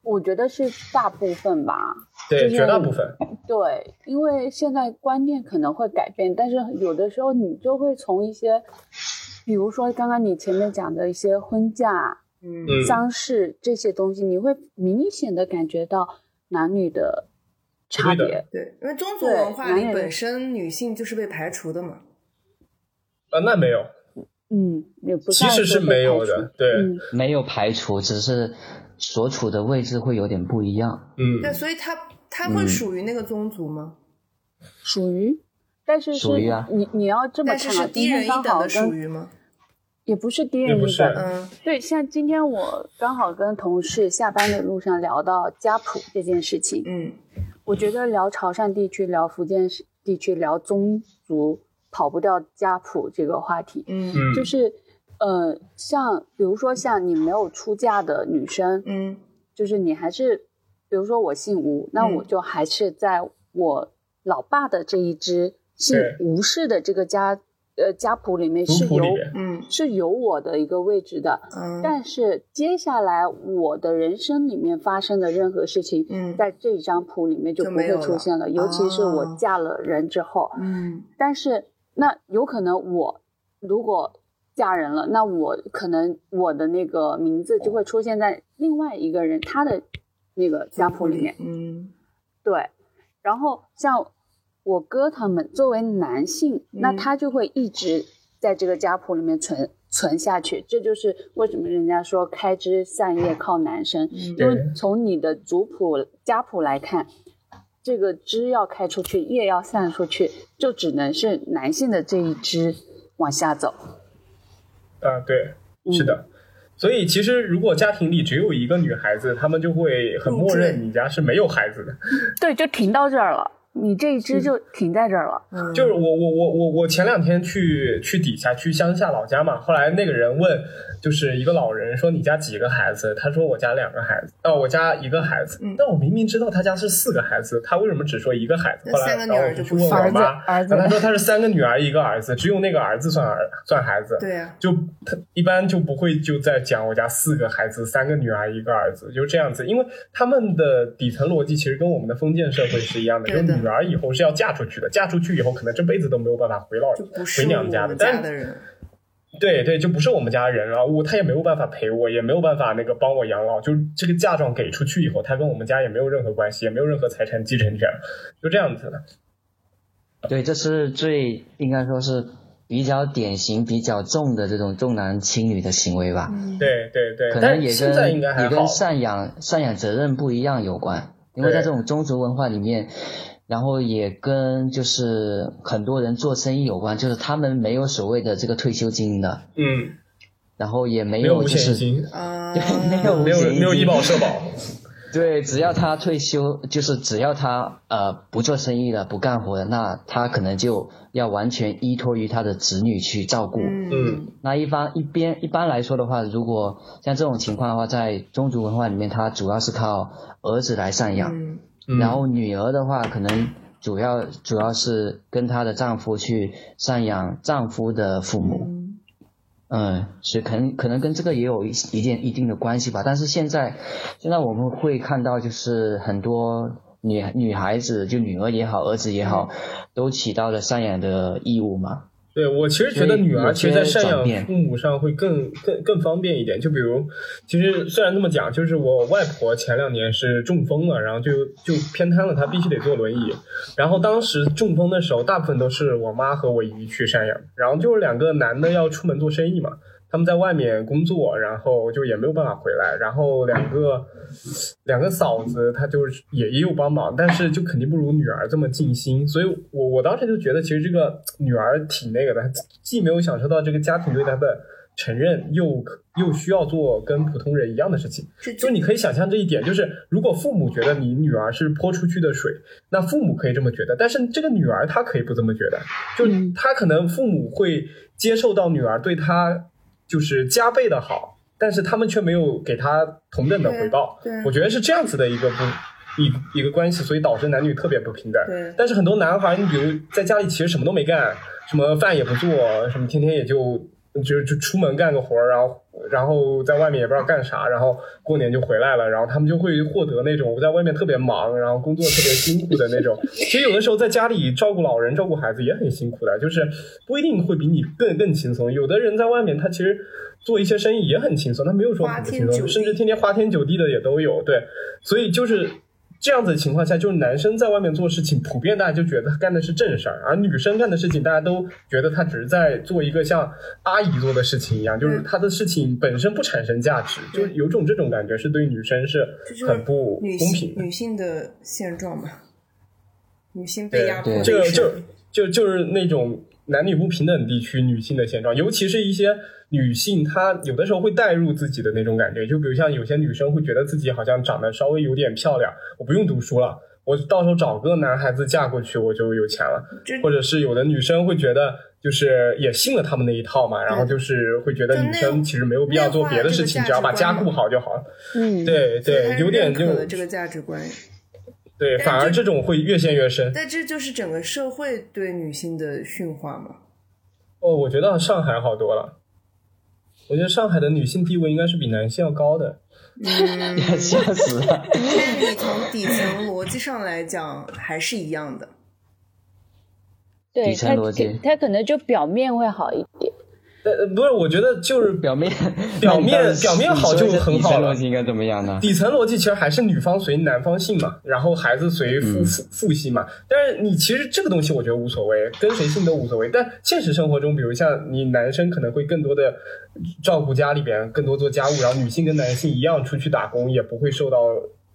[0.03, 1.94] 我觉得是大部分吧。
[2.28, 3.16] 对，就是绝大部分。
[3.46, 8.62] 对，因为现在观念可能会改变，但是有的时候你就会从一些，
[9.44, 16.09] 比如说刚刚你前面讲的一些婚嫁、嗯嗯丧事这些东西，你会明显的感觉到
[16.48, 17.28] 男女的
[17.90, 18.46] 差别。
[18.51, 22.01] 对，因为宗族文化里本身女性就是被排除的嘛。
[23.30, 23.84] 啊，那没有，
[24.48, 26.51] 嗯，也不其算实是没有的。
[26.57, 28.55] 对，嗯，没有排除，只是
[29.01, 31.11] 所处的位置会有点不一样。
[31.16, 31.96] 嗯，对，所以他
[32.30, 33.94] 他会嗯属于那个宗族吗？
[34.84, 35.40] 属于，
[35.84, 39.28] 但是是属于啊你你要这么但是看啊，是低人一等的属于吗？
[40.05, 47.12] 也不是低人一等，嗯对，像今天我刚好跟同事下班的路上聊到家谱这件事情，嗯
[47.64, 49.68] 我觉得聊潮汕地区、聊福建
[50.03, 51.61] 地区、聊宗族，
[51.92, 53.84] 跑不掉家谱这个话题。
[53.86, 54.72] 嗯嗯，就是，
[55.20, 59.16] 呃，像比如说像你没有出嫁的女生，嗯
[59.54, 60.46] 就是你还是，
[60.88, 63.92] 比如说我姓吴，那嗯我就还是在我
[64.22, 67.38] 老爸的这一支姓吴氏的这个家，
[67.76, 69.04] 呃，家谱里面是有
[69.34, 71.40] 嗯是有我的一个位置的。
[71.54, 80.50] 嗯，但是接下来我的人生里面发生的任何事情，嗯在这张谱里面就不会出现了，尤其是哦我嫁了人之后。
[80.58, 83.20] 嗯但是那有可能我
[83.60, 84.19] 如果
[84.61, 89.80] 嫁人了，那我可能我的那个名字就会出现在另外一个人他的
[90.34, 91.34] 那个家谱里面。
[91.38, 91.94] 嗯
[92.44, 92.68] 对，
[93.22, 94.08] 然后像
[94.62, 98.04] 我哥他们作为男性，那嗯他就会一直
[98.38, 100.62] 在这个家谱里面存存下去。
[100.68, 107.06] 这就是为什么人家说开枝散叶靠男生，嗯因为从你的族谱家谱来看，
[107.82, 112.74] 这个枝要开出去，叶要散出去，就只能是男性的这一支
[113.16, 113.72] 往下走。
[115.01, 116.26] 啊，对，嗯是的。
[116.76, 121.94] 所以其实如果家庭里只有一个女孩子，他们就会很默认你家是没有孩子的。
[122.40, 125.40] 对，就停到这儿了，你这一支就停在这儿了。
[125.52, 130.60] 嗯，就是我我我我我前两天去去底下去乡下老家嘛，后来那个人问，
[131.00, 133.14] 就是一个老人说你家几个孩子？
[133.14, 135.58] 他说我家两个孩子，哦，我家一个孩子。
[135.62, 138.90] 嗯但我明明知道他家是四个孩子，他为什么只说一个孩子？
[138.92, 144.16] 后来三个女儿然后我就去问我妈，儿子儿子然后他说他是三个女儿一个儿子，只有那个儿子算儿算孩子。
[144.20, 144.72] 对呀，就
[145.06, 149.64] 他一般就不会就在讲我家四个孩子，三个女儿一个儿子，就这样子。
[149.64, 156.92] 因为他们的底层逻辑其实跟我们的封建社会是一样的，就对的是女儿以后是要嫁出去的，嫁出去以后可能这辈子都没有办法回老
[157.36, 157.88] 回娘家的。
[157.88, 158.56] 们但家的人。
[159.38, 163.61] 对对，就不是我们家人了，我他也没有办法陪我，也没有办法那个帮我养老。
[163.61, 167.88] 就这个嫁妆给出去以后，他跟我们家也没有任何关系，也没有任何财产继承权，
[168.42, 169.02] 就这样子的。
[170.28, 172.26] 对，这是最应该说是
[172.66, 176.28] 比较典型、比较重的这种重男轻女的行为吧。
[176.32, 178.66] 嗯对对对，可能也现在跟也跟应该还好。
[178.66, 182.88] 赡养赡养责任不一样有关，因为在这种宗族文化里面，
[183.51, 189.94] 然后也跟就是很多人做生意有关，就是他们没有所谓的这个退休金的，嗯，
[190.57, 194.26] 然后也没没有就是 没有没有没有医保社保。
[195.12, 203.59] 对，只要他退休，就是只要他呃不做生意了，不干活了，那他可能就要完全依托于他的子女去照顾。
[203.59, 204.28] 嗯。
[204.42, 211.59] 那一般一边一般来说的话，如果像这种情况的话，在宗族文化里面，他主要是靠儿子来赡养，嗯
[211.91, 213.49] 嗯，然后女儿的话，可能
[213.80, 218.66] 主要主要是跟她的丈夫去赡养丈夫的父母。
[218.66, 218.76] 嗯
[219.72, 223.03] 嗯，是可能可能跟这个也有一一定一定的关系吧。
[223.05, 223.76] 但是现在
[224.18, 229.49] 现在我们会看到，就是很多女女孩子，就女儿也好，儿子也好，
[229.95, 232.09] 都起到了赡养的义务嘛。
[232.33, 236.61] 对我其实觉得女儿其实，在赡养父母上会更更更方便一点。
[236.61, 237.05] 就比如，
[237.47, 243.35] 其实虽然这么讲，就是我外婆前两年是中风了，然后就就偏瘫了，她必须得坐轮椅。
[243.76, 249.70] 然后当时中风的时候，大部分都是我妈和我姨去赡养，然后就是两个男的要出门做生意嘛，
[250.11, 254.04] 他们在外面工作，然后就也没有办法回来，然后两个
[254.84, 262.42] 两个嫂子她就是也也有帮忙，但是就肯定不如女儿这么尽心，所以我我当时就觉得，其实这个女儿挺那个的，
[262.82, 264.61] 既没有享受到这个家庭对她的
[264.96, 265.82] 承认又
[266.16, 268.26] 又需要做跟普通人一样的事情。
[268.58, 272.52] 就是你可以想象这一点，就是如果父母觉得你女儿是泼出去的水，
[272.90, 275.78] 那父母可以这么觉得，但是这个女儿她可以不这么觉得，
[276.18, 276.52] 就嗯。
[276.52, 277.86] 她可能父母会
[278.16, 279.66] 接受到女儿对她
[280.11, 284.18] 就是加倍的好，但是他们却没有给他同等的回报。
[284.44, 288.42] 我觉得是这样子的一个不一一个关系，所以导致男女特别不平等。
[288.48, 291.32] 对但是很多男孩，你比如在家里其实什么都没干，
[291.70, 292.50] 什么饭也不做，
[292.90, 293.88] 什么天天也就
[294.24, 295.80] 就就出门干个活儿，然后
[296.11, 303.18] 然后在外面也不知道干啥，然后过年就回来了，然后他们就会获得那种我在外面特别忙，然后工作特别辛苦的那种。
[303.32, 306.66] 其实有的时候在家里照顾老人、照顾孩子也很辛苦的，就是
[307.07, 308.72] 不一定会比你更更轻松。
[308.72, 309.99] 有的人在外面他其实
[310.41, 314.43] 做一些生意也很轻松，他没有说很不轻松，甚至天天花天酒地的也都有。
[314.43, 314.62] 对，
[315.03, 315.68] 所以就是。
[316.20, 323.50] 这样子的情况下，就是男生在外面做事情，普遍大家就觉得他干的是正事儿，而女生干的事情，大家都觉得他只是在做一个像
[323.84, 329.26] 阿姨做的事情一样，就是他的事情本身不产生价值，就有种这种感觉，是对女生是
[329.66, 330.74] 很不公平。
[330.76, 332.28] 女性的现状嘛，
[333.54, 334.92] 女性被压迫这个就
[335.32, 339.34] 就就是那种男女不平等地区女性的现状，尤其是一些
[339.70, 346.78] 女性，她有的时候会带入自己的那种感觉，就比如像有些女生会觉得自己好像长得稍微有点漂亮，我不用读书了。
[347.04, 349.82] 我到时候找个男孩子嫁过去，我就有钱了。
[350.22, 358.04] 或者是有的女生会觉得，就是也信了他们那一套嘛，然后就是会觉得女生其实没有必要做别的事情，只要把家顾好就好了。
[358.36, 360.80] 嗯，对对，有点就这个价值观，
[361.78, 363.50] 对，反而这这种会越陷越深。
[363.52, 366.76] 但这就是整个社会对女性的驯化嘛。
[367.60, 369.19] 哦，我觉得上海好多了。
[370.31, 372.78] 我觉得上海的女性地位应该是比男性要高的。
[373.22, 374.87] 嗯， 笑死了。
[374.93, 378.68] 但你从底层逻辑上来讲，还是一样的。
[380.53, 383.33] 对底层他逻辑他可能就表面会好一点。
[383.83, 385.51] 呃，呃不是，我觉得就是表面
[386.01, 388.78] 表面表面好就很好了底层逻辑应该怎么样呢？
[388.81, 393.26] 底层逻辑其实还是女方随男方姓嘛，然后孩子随父嗯父父姓嘛。
[393.49, 396.51] 但是你其实这个东西我觉得无所谓，跟谁姓都无所谓。
[396.53, 399.55] 但现实生活中，比如像你男生可能会更多的
[400.22, 404.39] 照顾家里边，更多做家务，然后女性跟男性一样出去打工，也不会受到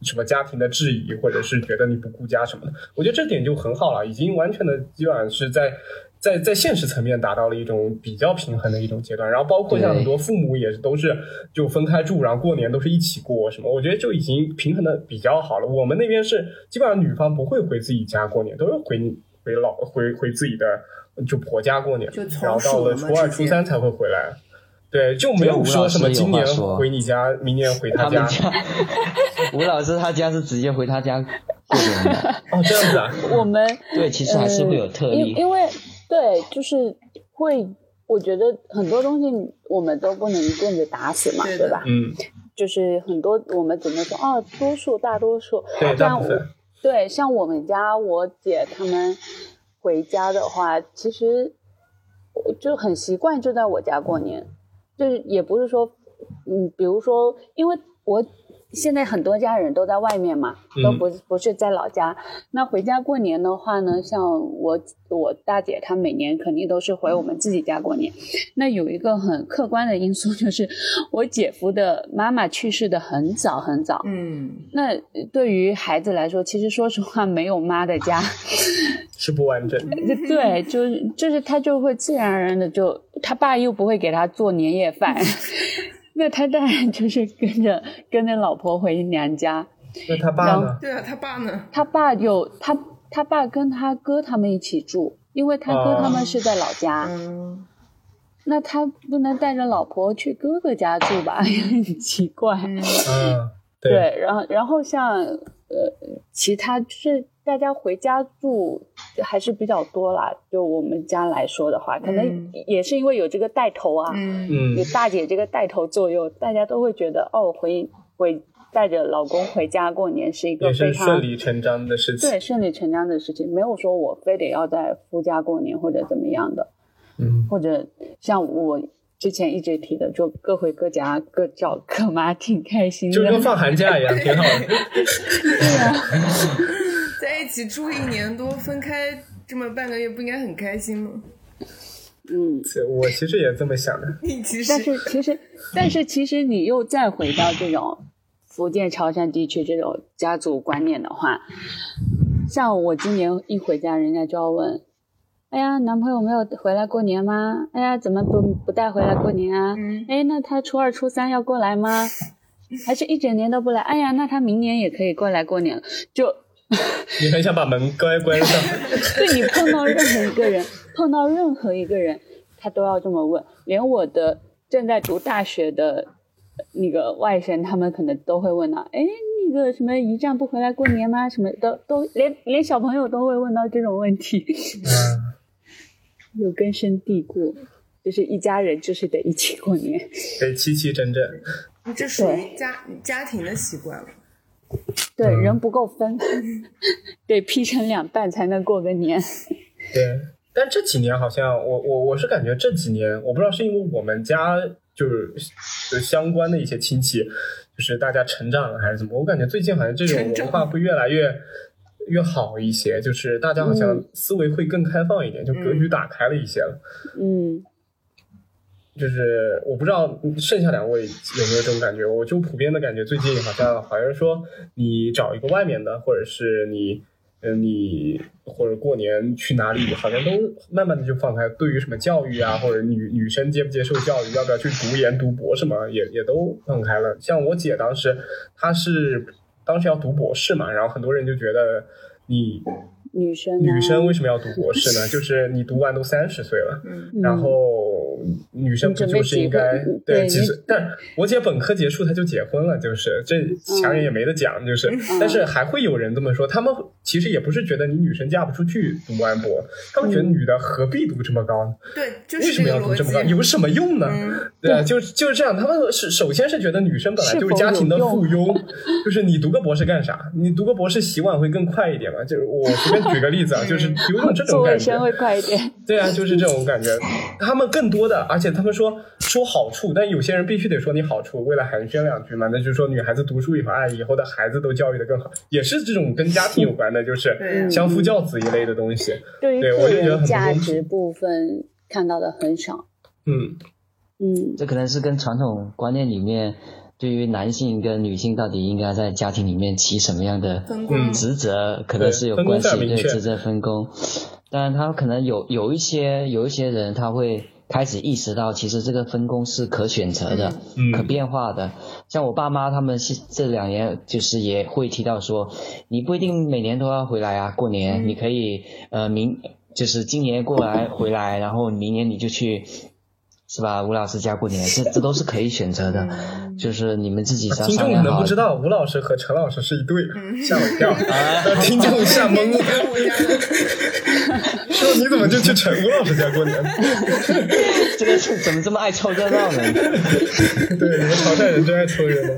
[0.05, 2.71] 什么家庭的质疑，或者是觉得你不顾家什么的。
[2.93, 5.73] 我觉得这点就很好了，已经完全的基本上是在。
[6.17, 11.15] 在在现实层面达到了一种比较平衡的一种阶段，然后包括像很多父母也是都是
[11.53, 15.67] 就分开住，然后过年都是一起过什么，我觉得就已经平衡的比较好了。
[15.67, 18.97] 我们那边是基本上女方不会回自己家过年，都是回
[19.43, 20.65] 回老回回自己的
[21.27, 24.33] 就婆家过年然后到了初二初三才会回来。
[24.95, 26.45] 对，就没有说什么今年
[26.77, 28.29] 回你家，明年回他家们。
[28.29, 28.51] 家
[29.53, 35.31] 吴老师他家是直接回他家过年的， 哦，这样子啊，我们对，其实还是会有特例。
[35.31, 35.67] 因因为
[36.07, 36.95] 对，就是
[37.33, 37.67] 会，
[38.07, 41.83] 我觉得很多东西我们都不能一棍子打死嘛，对吧？
[41.85, 42.13] 嗯，
[42.55, 46.19] 就是很多我们只能说哦，多数大多数，对，大。
[46.81, 49.17] 对像我们家我姐他们
[49.81, 51.55] 回家的话，其实
[52.33, 54.45] 我就很习惯就在我家过年，
[54.97, 55.91] 就是也不是说，
[56.47, 58.25] 嗯，比如说，因为我
[58.71, 62.17] 现在很多家人都在外面嘛，都嗯不不是在老家。
[62.51, 64.21] 那回家过年的话呢，像
[64.59, 64.77] 我
[65.09, 68.11] 我大姐她每年肯定都是回我们自己家过年。
[68.55, 70.67] 那有一个很客观的因素，就是
[71.11, 74.01] 我姐夫的妈妈去世的很早很早。
[74.03, 74.97] 嗯，那
[75.31, 78.21] 对于孩子来说，其实说实话，没有妈的家，
[79.17, 79.95] 是不完整的。
[80.27, 85.15] 对，就是就是他就会自然而然的就，他爸又不会给他做年夜饭，
[86.15, 89.65] 那他当然就是跟着跟着老婆回娘家。
[90.09, 90.77] 那他爸然呢？
[90.81, 91.65] 对啊，他爸呢？
[91.71, 92.77] 他爸有他
[93.09, 97.65] 他爸跟他哥他们一起住，因为他哥他们是在老家，嗯
[98.47, 102.55] 那他不能带着老婆去哥哥家住吧， 也很奇怪。
[102.57, 103.49] 嗯嗯，
[103.81, 105.39] 对，对，然后然后像呃
[106.31, 108.81] 其他就是大家回家住
[109.21, 117.87] 还是比较多啦，就我们家来说的话，可能嗯也是因为有这个带头啊，嗯嗯有大姐这个带头作用，大家都会觉得哦，回
[118.17, 118.41] 回
[118.73, 122.29] 带着老公回家过年是一个也是非常顺理成章的事情。
[122.29, 126.67] 对顺理成章的事情，没有说我非得要在夫家过年或者怎么样的，
[127.19, 127.85] 嗯，或者
[128.19, 128.81] 像我
[129.19, 133.15] 之前一直提的，就各回各家各找各妈，挺开心的。
[133.15, 134.65] 就跟放寒假一样，挺好的。
[134.67, 135.93] 对啊，
[137.25, 141.23] 在一起住一年多，分开这么半个月，不应该很开心吗？
[142.29, 142.61] 嗯。
[142.87, 144.07] 我其实也这么想的。
[144.21, 145.39] 你其实但是其实，
[145.73, 147.97] 但是其实你又再回到这种
[148.45, 151.39] 福建潮汕地区这种家族观念的话，
[152.47, 154.81] 像我今年一回家，人家就要问
[155.49, 157.69] ：“哎呀，男朋友没有回来过年吗？
[157.73, 159.73] 哎呀，怎么不不带回来过年啊？
[159.75, 162.07] 嗯哎，那他初二、初三要过来吗？
[162.85, 163.81] 还是一整年都不来？
[163.81, 165.81] 哎呀，那他明年也可以过来过年了。
[166.13, 166.35] 就
[167.21, 168.79] 你很想把门关关上。
[169.17, 172.19] 对你碰到任何一个人，碰到任何一个人，
[172.57, 173.43] 他都要这么问。
[173.65, 176.07] 连我的正在读大学的
[176.73, 179.01] 那个外甥，他们可能都会问到：哎，
[179.47, 181.29] 那个什么一站不回来过年吗？
[181.29, 184.43] 什么都都 连连小朋友都会问到这种问题，
[184.83, 187.55] 嗯，有根深蒂固，
[188.03, 189.99] 就是一家人就是得一起过年。
[190.39, 191.23] 得齐齐整整。
[191.95, 194.07] 这属于家家庭的习惯了。
[195.15, 195.41] 对，嗯。
[195.41, 196.17] 人不够分，
[197.27, 199.19] 得劈成两半才能过个年。
[199.93, 200.19] 对，
[200.53, 204.59] 但这几年好像我我我是感觉这几年，我不知道是因为我们家
[204.95, 205.33] 就是
[205.91, 211.33] 就相关的一些亲戚，就是大家成长了还是怎么，我感觉最近好像这种文化会越来越
[212.07, 214.05] 越好一些，就是大家好像嗯。
[214.13, 216.81] 思维会更开放一点，就格局打开了一些了。
[217.19, 217.63] 嗯，
[218.97, 224.41] 就是我不知道剩下两位有没有这种感觉，我就普遍的感觉，最近好像好像说
[224.75, 227.03] 你找一个外面的，或者是你，
[227.41, 230.31] 嗯、你或者过年去哪里，好像都
[230.71, 231.49] 慢慢的就放开。
[231.49, 237.17] 对于什么教育啊，或者女女生接不接受教育，要不要去读研读博什么，也也都放开了。
[237.19, 238.17] 像我姐当时，
[238.55, 239.25] 她是
[239.65, 241.83] 当时要读博士嘛，然后很多人就觉得
[242.27, 242.63] 你
[243.15, 245.07] 女生啊女生为什么要读博士呢？
[245.09, 246.81] 就是你读完都三十岁了。
[246.85, 248.19] 嗯，然后
[248.51, 250.55] 女生不就是应该对你对几岁？
[250.67, 253.35] 但我姐本科结束她就结婚了，就是这
[253.81, 254.91] 强人也没得讲，就是。
[255.19, 256.73] 但是还会有人这么说，他们
[257.05, 261.73] 其实也不是觉得你女生嫁不出去读完博，他们觉得女的何必读这么高呢？
[261.95, 263.21] 对，就为什么要读这么高？
[263.21, 264.09] 有什么用呢？
[264.11, 265.55] 嗯对啊，就就是这样。
[265.55, 268.51] 他们是首先是觉得女生本来就是家庭的附庸，
[269.05, 270.19] 就是你读个博士干啥？
[270.35, 272.23] 你读个博士洗碗会更快一点嘛？
[272.23, 274.99] 就是我随便举个例子啊， 就是有种这种感觉卫生。
[274.99, 275.71] 会快一点。
[275.85, 276.89] 对啊，就是这种感觉。
[277.39, 282.47] 他们更多的，而且他们说说好处，但有些人必须得说你好处，为了寒暄两句嘛。
[282.51, 289.13] 那就是说女孩子读书以后，哎，以后的孩子都教育的更好，也是这种跟家庭有关的，就是相夫教子一类的东西。
[289.41, 292.85] 对我觉得价值部分看到的很少。
[293.25, 293.57] 嗯，
[294.19, 296.55] 嗯，这可能是跟传统观念里面
[296.97, 300.63] 对于男性跟女性到底应该在家庭里面起什么样的
[301.13, 303.89] 职责，可能是有关系，对职责分工。
[304.51, 310.91] 当然，他可能有有一些有一些人他会开始意识到，其实这个分工是可选择的、嗯。
[310.91, 311.71] 可变化的。
[312.09, 315.51] 像我爸妈他们是这两年就是也会提到说，
[315.87, 318.07] 你不一定每年都要回来啊，过年、嗯。
[318.07, 319.39] 你可以呃明
[319.75, 322.65] 就是今年过来回来，然后明年你就去。
[323.47, 323.83] 是吧？
[323.83, 326.09] 吴老师家过年，这这都是可以选择的，
[326.57, 327.85] 就是你们自己商量好。
[327.85, 330.43] 听众不知道，吴老师和陈老师是一对，嗯。
[330.43, 330.89] 吓我一跳，
[331.45, 332.57] 让 听众吓懵了。
[334.97, 336.55] 你怎么就去陈吴老师家过年？
[337.97, 339.57] 这个是怎么这么爱凑热闹呢？
[340.79, 342.29] 对，你们潮汕人真爱凑热闹。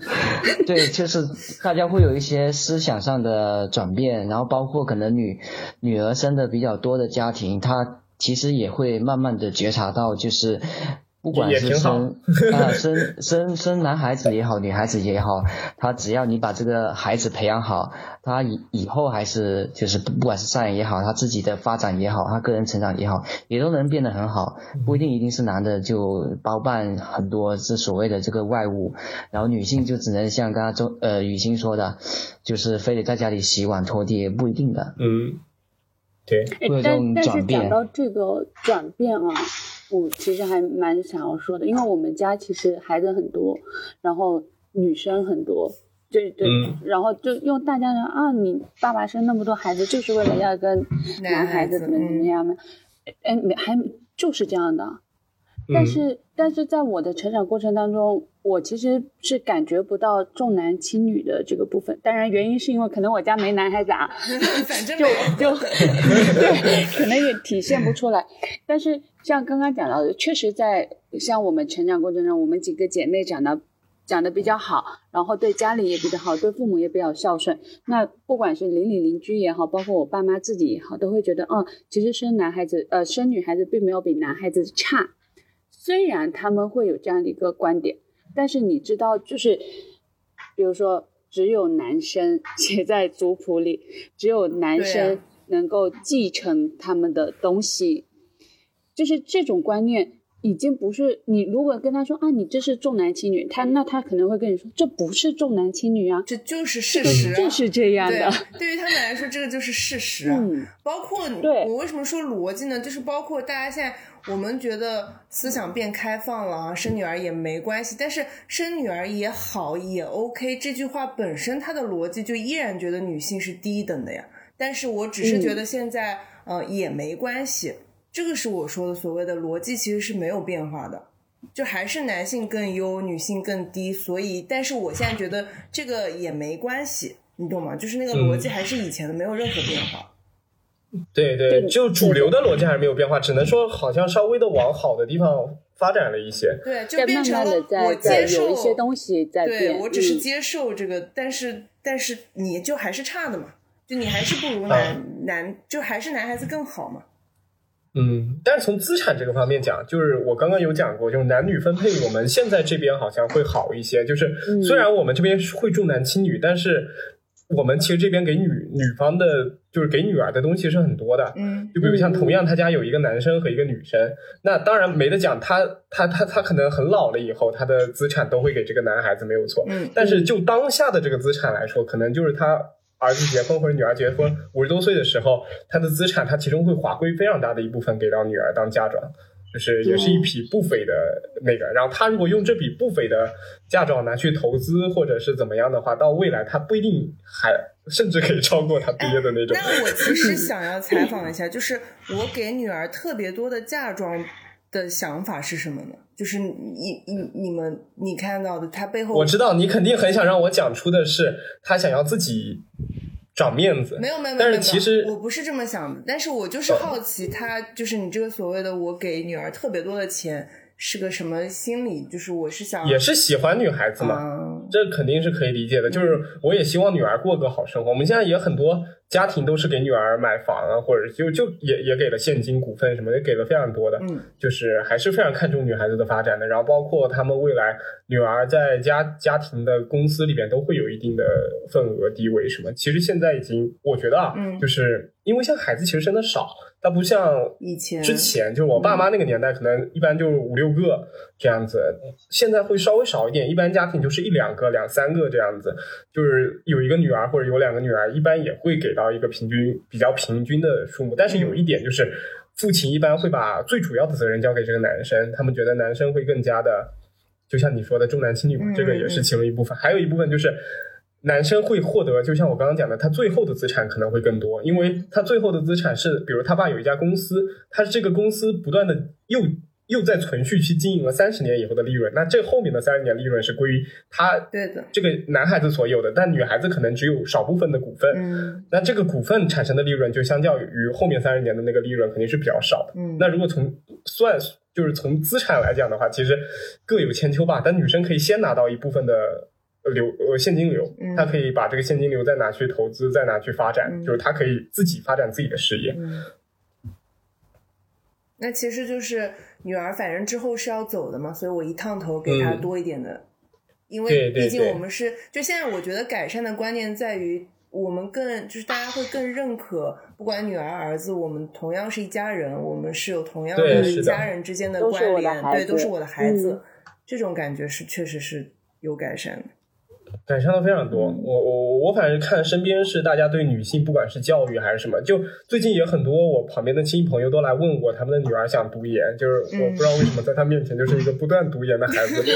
[0.66, 1.24] 对，就是
[1.62, 5.38] 大家会有一些思想上的转变，然后包括可能女
[5.80, 10.60] 女儿生的比较多的家庭，她其实也会慢慢的觉察到，就是
[11.22, 12.16] 不管是生
[12.52, 15.42] 啊生生生男孩子也好，女孩子也好，
[15.76, 17.92] 他只要你把这个孩子培养好，
[18.22, 24.56] 他以以后还是就是不不管是赡养也好，他自己的发展也好，他个人成长也好，也都能变得很好，
[24.86, 28.94] 不一定一定是男的就包办很多这所谓的这个外务，
[29.30, 31.98] 然后女性就只能像刚刚周呃雨欣说的，
[32.42, 34.94] 就是非得在家里洗碗拖地，也不一定的。
[34.98, 35.40] 嗯，
[36.24, 37.60] 对，哎会有这种但但是转变。
[37.60, 39.34] 讲到这个转变啊，
[39.90, 43.58] 我其实还蛮想要说的，因为我们家其实孩子很多，
[44.00, 45.70] 然后女生很多。
[46.10, 50.84] 对对，嗯然后就用大家的啊，你爸爸生那么多孩子，就是为了要跟
[51.22, 52.56] 男孩子怎么怎么样吗？
[53.22, 53.78] 哎，没还
[54.16, 54.84] 就是这样的。
[55.72, 61.98] 但嗯是，但是在我的成长过程当中，我其实是感觉不到重男轻女的这个部分。
[62.02, 64.08] 当然，原因是因为可能我家没男孩子啊，
[64.40, 65.04] 就反正就
[65.38, 68.24] 就 对，可能也体现不出来。
[68.66, 73.60] 但是像刚刚讲到的，确实在像我们成长过程中，我们几个姐妹长得
[74.06, 77.58] 讲的比较好，然后对家里也比较好，对父母也比较孝顺。
[77.86, 85.10] 那不管是邻里邻居也好，包括我爸妈自己也好，都会觉得，嗯，其实生男孩子，呃，生女孩子并没有比男孩子差。
[85.82, 87.96] 虽然他们会有这样的一个观点，
[88.34, 89.58] 但是你知道，就是
[90.54, 93.80] 比如说，只有男生 写在族谱里，
[94.14, 98.04] 只有男生啊能够继承他们的东西，
[98.94, 110.38] 就是这种观念，已经不是你如果跟他说啊，你这是重男轻女，他那他可能会跟你说这不是重男轻女啊，这就是事实啊，就是这样对的。，对于他们来说，这个就是事实啊。
[110.40, 112.80] 嗯，包括对我为什么说逻辑呢？
[112.80, 113.94] 就是包括大家现在
[114.32, 124.26] 我们觉得思想变开放了啊，生女儿也没关系，但是生女儿也好也 OK，这句话本身它的逻辑就依然觉得女性是低等的呀。
[124.56, 127.72] 但是我只是觉得现在、呃也没关系，
[128.12, 131.04] 这个是我说的所谓的逻辑其实是没有变化的。
[131.54, 137.74] 就还是男性更优，女性更低，所以，但是我现在觉得这个也没关系，你懂吗？
[137.74, 140.12] 就是那个逻辑还是以前的，没有任何变化。
[141.14, 146.58] 对对，就主流的逻辑还是没有变化，只能说好像稍微的往好的地方发展了一些。
[146.62, 153.54] 对，就变成了我接受有一些东西在对，我只是嗯接受这个，但是但是你就还是差的嘛，
[153.86, 157.04] 就你还是不如男、男，就还是男孩子更好嘛。
[157.94, 164.04] 嗯，但是从资产这个方面讲，就是我刚刚有讲过，就是男女分配，我们现在这边好像会好一些。
[164.04, 166.86] 就是嗯虽然我们这边会重男轻女，但是
[167.56, 169.26] 我们其实这边给女女方的，
[169.72, 171.32] 就是给女儿的东西是很多的。
[171.34, 173.98] 嗯就比如像嗯同样他家有一个男生和一个女生，
[174.42, 179.64] 那当然没得讲，他他他他可能很老了以后，他的资产都会给这个男孩子没有错。
[179.68, 182.62] 嗯但是就当下的这个资产来说，可能就是他
[183.00, 189.02] 儿子结婚或者女儿结婚五十多岁的时候，他的资产他其中会划归非常大的一部分给到女儿当嫁妆。
[189.52, 190.92] 就是也是一笔不菲的
[191.42, 193.34] 那个，然后他如果用这笔不菲的
[193.68, 197.52] 嫁妆拿去投资或者是怎么样的话，到未来他不一定还
[197.90, 199.56] 甚至可以超过他爹的那种。
[199.60, 201.80] 那我其实 想要采访一下，就是
[202.10, 204.24] 我给女儿特别多的嫁妆
[204.70, 205.96] 的想法是什么呢？
[206.20, 206.52] 就是你
[207.06, 212.62] 你你们你看到的，他背后我知道你肯定很想让我讲出的是他想要自己
[213.34, 220.46] 长面子，没有没有没有，但是其实我不是这么想的，但是我就是好奇，他就是你这个所谓的我给女儿特别多的钱
[220.76, 222.04] 是个什么心理？
[222.04, 224.18] 就是我是想也是喜欢女孩子嘛。
[224.20, 227.90] 嗯这肯定是可以理解的，就是我也希望女儿过个好生活。
[227.90, 233.98] 我们现在也很多家庭都是给女儿买房啊，或者就就也也给了现金、股份什么的，也给了非常多的。
[234.08, 236.46] 嗯就是还是非常看重女孩子的发展的。
[236.46, 241.24] 然后包括他们未来女儿在家家庭的公司里边都会有一定的
[241.72, 242.72] 份额地位什么。
[242.72, 246.46] 其实现在已经，我觉得啊，嗯就是因为现在孩子其实生的少，
[246.80, 251.06] 它不像以前之前就是我爸妈那个年代，可能一般就是五六个
[251.36, 251.94] 这样子，
[252.30, 255.74] 现在会稍微少一点，一般家庭就是一两个、两三个这样子，
[256.12, 261.14] 就是有一个女儿或者有两个女儿，一般也会给到一个平均比较平均的数目。
[261.16, 262.12] 但是有一点就是，
[262.56, 266.92] 父亲一般会把最主要的责任交给这个男生，他们觉得男生会更加的，
[267.48, 270.54] 就像你说的重男轻女嘛，嗯这个也是其中一部分，还有一部分就是。
[271.22, 278.94] 男生会获得，就像我刚刚讲的，他最后的资产可能会更多，因为他最后的资产是，比如他爸有一家公司，他这个公司不断的
[279.26, 279.38] 又
[279.90, 292.92] 又在存续期经营了三十年以后的利润，那这后面的三十年利润是归于他对的，这个男孩子所有的，但女孩子可能只有少部分的股份，嗯那这个股份产生的利润就相较于后面三十年的那个利润肯定是比较少的。
[293.00, 293.74] 嗯那如果从
[294.06, 294.38] 算
[294.72, 296.38] 就是从资产来讲的话，其实
[296.86, 297.60] 各有千秋吧。
[297.64, 299.12] 但女生可以先拿到一部分的
[299.82, 305.92] 呃流呃现金流，嗯她可以把这个现金流再拿去投资，再拿去发展，嗯就是她可以自己发展自己的事业。
[305.98, 306.22] 嗯。
[308.40, 309.30] 那其实就是
[309.62, 312.60] 女儿，反正之后是要走的嘛，所以我一烫头给她嗯。
[312.60, 313.26] 多一点的，
[313.88, 324.02] 因对对为毕竟我们是，就现在我觉得改善的观念在于，我们更就是大家会更认可，不管女儿儿子，我们同样是一家人，我们是有同样的对是的。
[324.02, 326.62] 家人之间的关联，对，都是我的孩子，嗯。
[327.06, 329.44] 这种感觉是确实是有改善的。
[330.26, 331.06] 改善了非常多。
[331.06, 342.22] 我我我反正看身边是大家对女性，不管是教育还是什么，就最近也很多我旁边的亲戚朋友都来问我，他们的女儿想读研，就是我不知道为什么在他面前就是一个不断读研的孩子。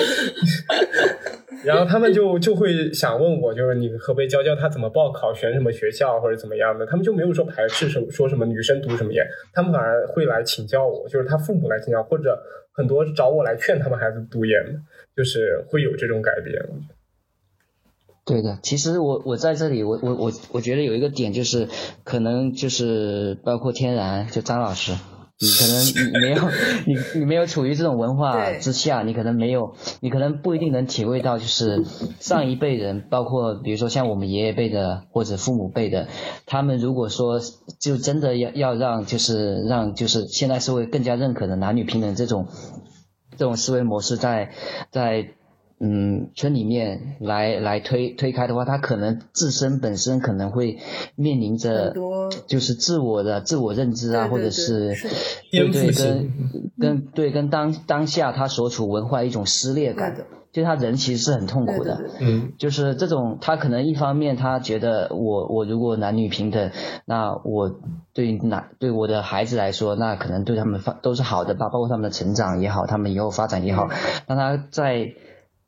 [1.64, 6.85] 然后他们就就会想问我，就是你可不可以教教他怎么报考、选什么学校或者怎么样的？
[6.85, 12.39] 他们就没有说排斥什么说什么女生读什么研，他们反而会来请教我，就是他父母来请教，或者
[12.72, 14.79] 很多找我来劝他们孩子读研的，
[15.16, 16.55] 就是会有这种改变。
[16.68, 16.93] 我觉得
[18.27, 21.68] 对的，其实我我在这里，我我我我觉得有一个点就是，
[22.05, 24.93] 可能就是包括天然，就张老师，
[25.39, 26.51] 你可能你没有
[26.87, 31.85] 你你没有处于这种文化之下，你可能没有，你可能不一定能体会到，就是
[32.18, 36.09] 上一辈人，包括比如说像我们爷爷辈的或者父母辈的，
[36.47, 37.41] 他们如果说
[37.79, 42.49] 就真的要要让就是让就是现在社会更加认可的男女平等这种
[43.37, 44.53] 这种思维模式在
[44.91, 45.35] 在
[45.81, 50.79] 嗯村里面来来推推开的话，他可能自身本身可能会
[51.16, 51.95] 面临着
[52.47, 54.95] 就是自我的自我认知啊，对对或者是
[55.51, 56.31] 对对跟
[56.79, 62.01] 跟对跟当当下他所处文化一种撕裂感的，就他人其实是很痛苦的。
[62.20, 66.70] 嗯，就是这种，他可能一方面他觉得我我如果男女平等，
[67.05, 67.75] 那我
[68.12, 73.89] 对男对我的孩子来说，那可能对他们发都是好的吧，包括他们的成长也好，他们以后发展也好。
[74.29, 75.14] 那他在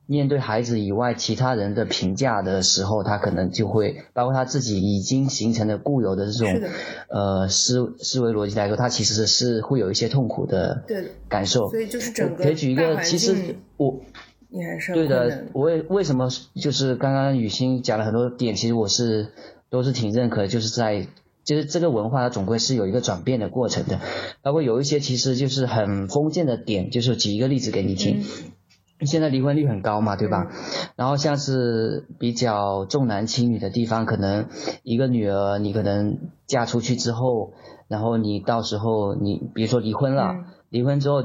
[0.07, 6.63] 面对孩子以外其他人的评价的时候，他可能就会包括他自己已经形成的固有的这种
[7.09, 11.13] 呃思思维逻辑来说，他其实是会有一些痛苦的对。
[11.29, 11.69] 感受。
[11.71, 14.01] 所以就是整个可以举一个，其实境我
[14.49, 19.33] 你还是对的我也为什么就是刚刚雨欣讲了很多点，其实我是
[19.71, 21.09] 都是挺认可的，就是在
[21.43, 24.01] 就是这个文化它总归是有一个转变的过程的，
[24.43, 28.23] 包括有一些其实就是很封建的点，就是举一个例子给你听。
[29.01, 30.51] 现在离婚率很高嘛，对吧？
[30.97, 34.47] 然后像是比较重男轻女的地方，可能
[34.83, 37.53] 一个女儿你可能嫁出去之后，
[37.89, 40.45] 然后你到时候你比如说离婚了，嗯。
[40.71, 41.23] 离婚之后，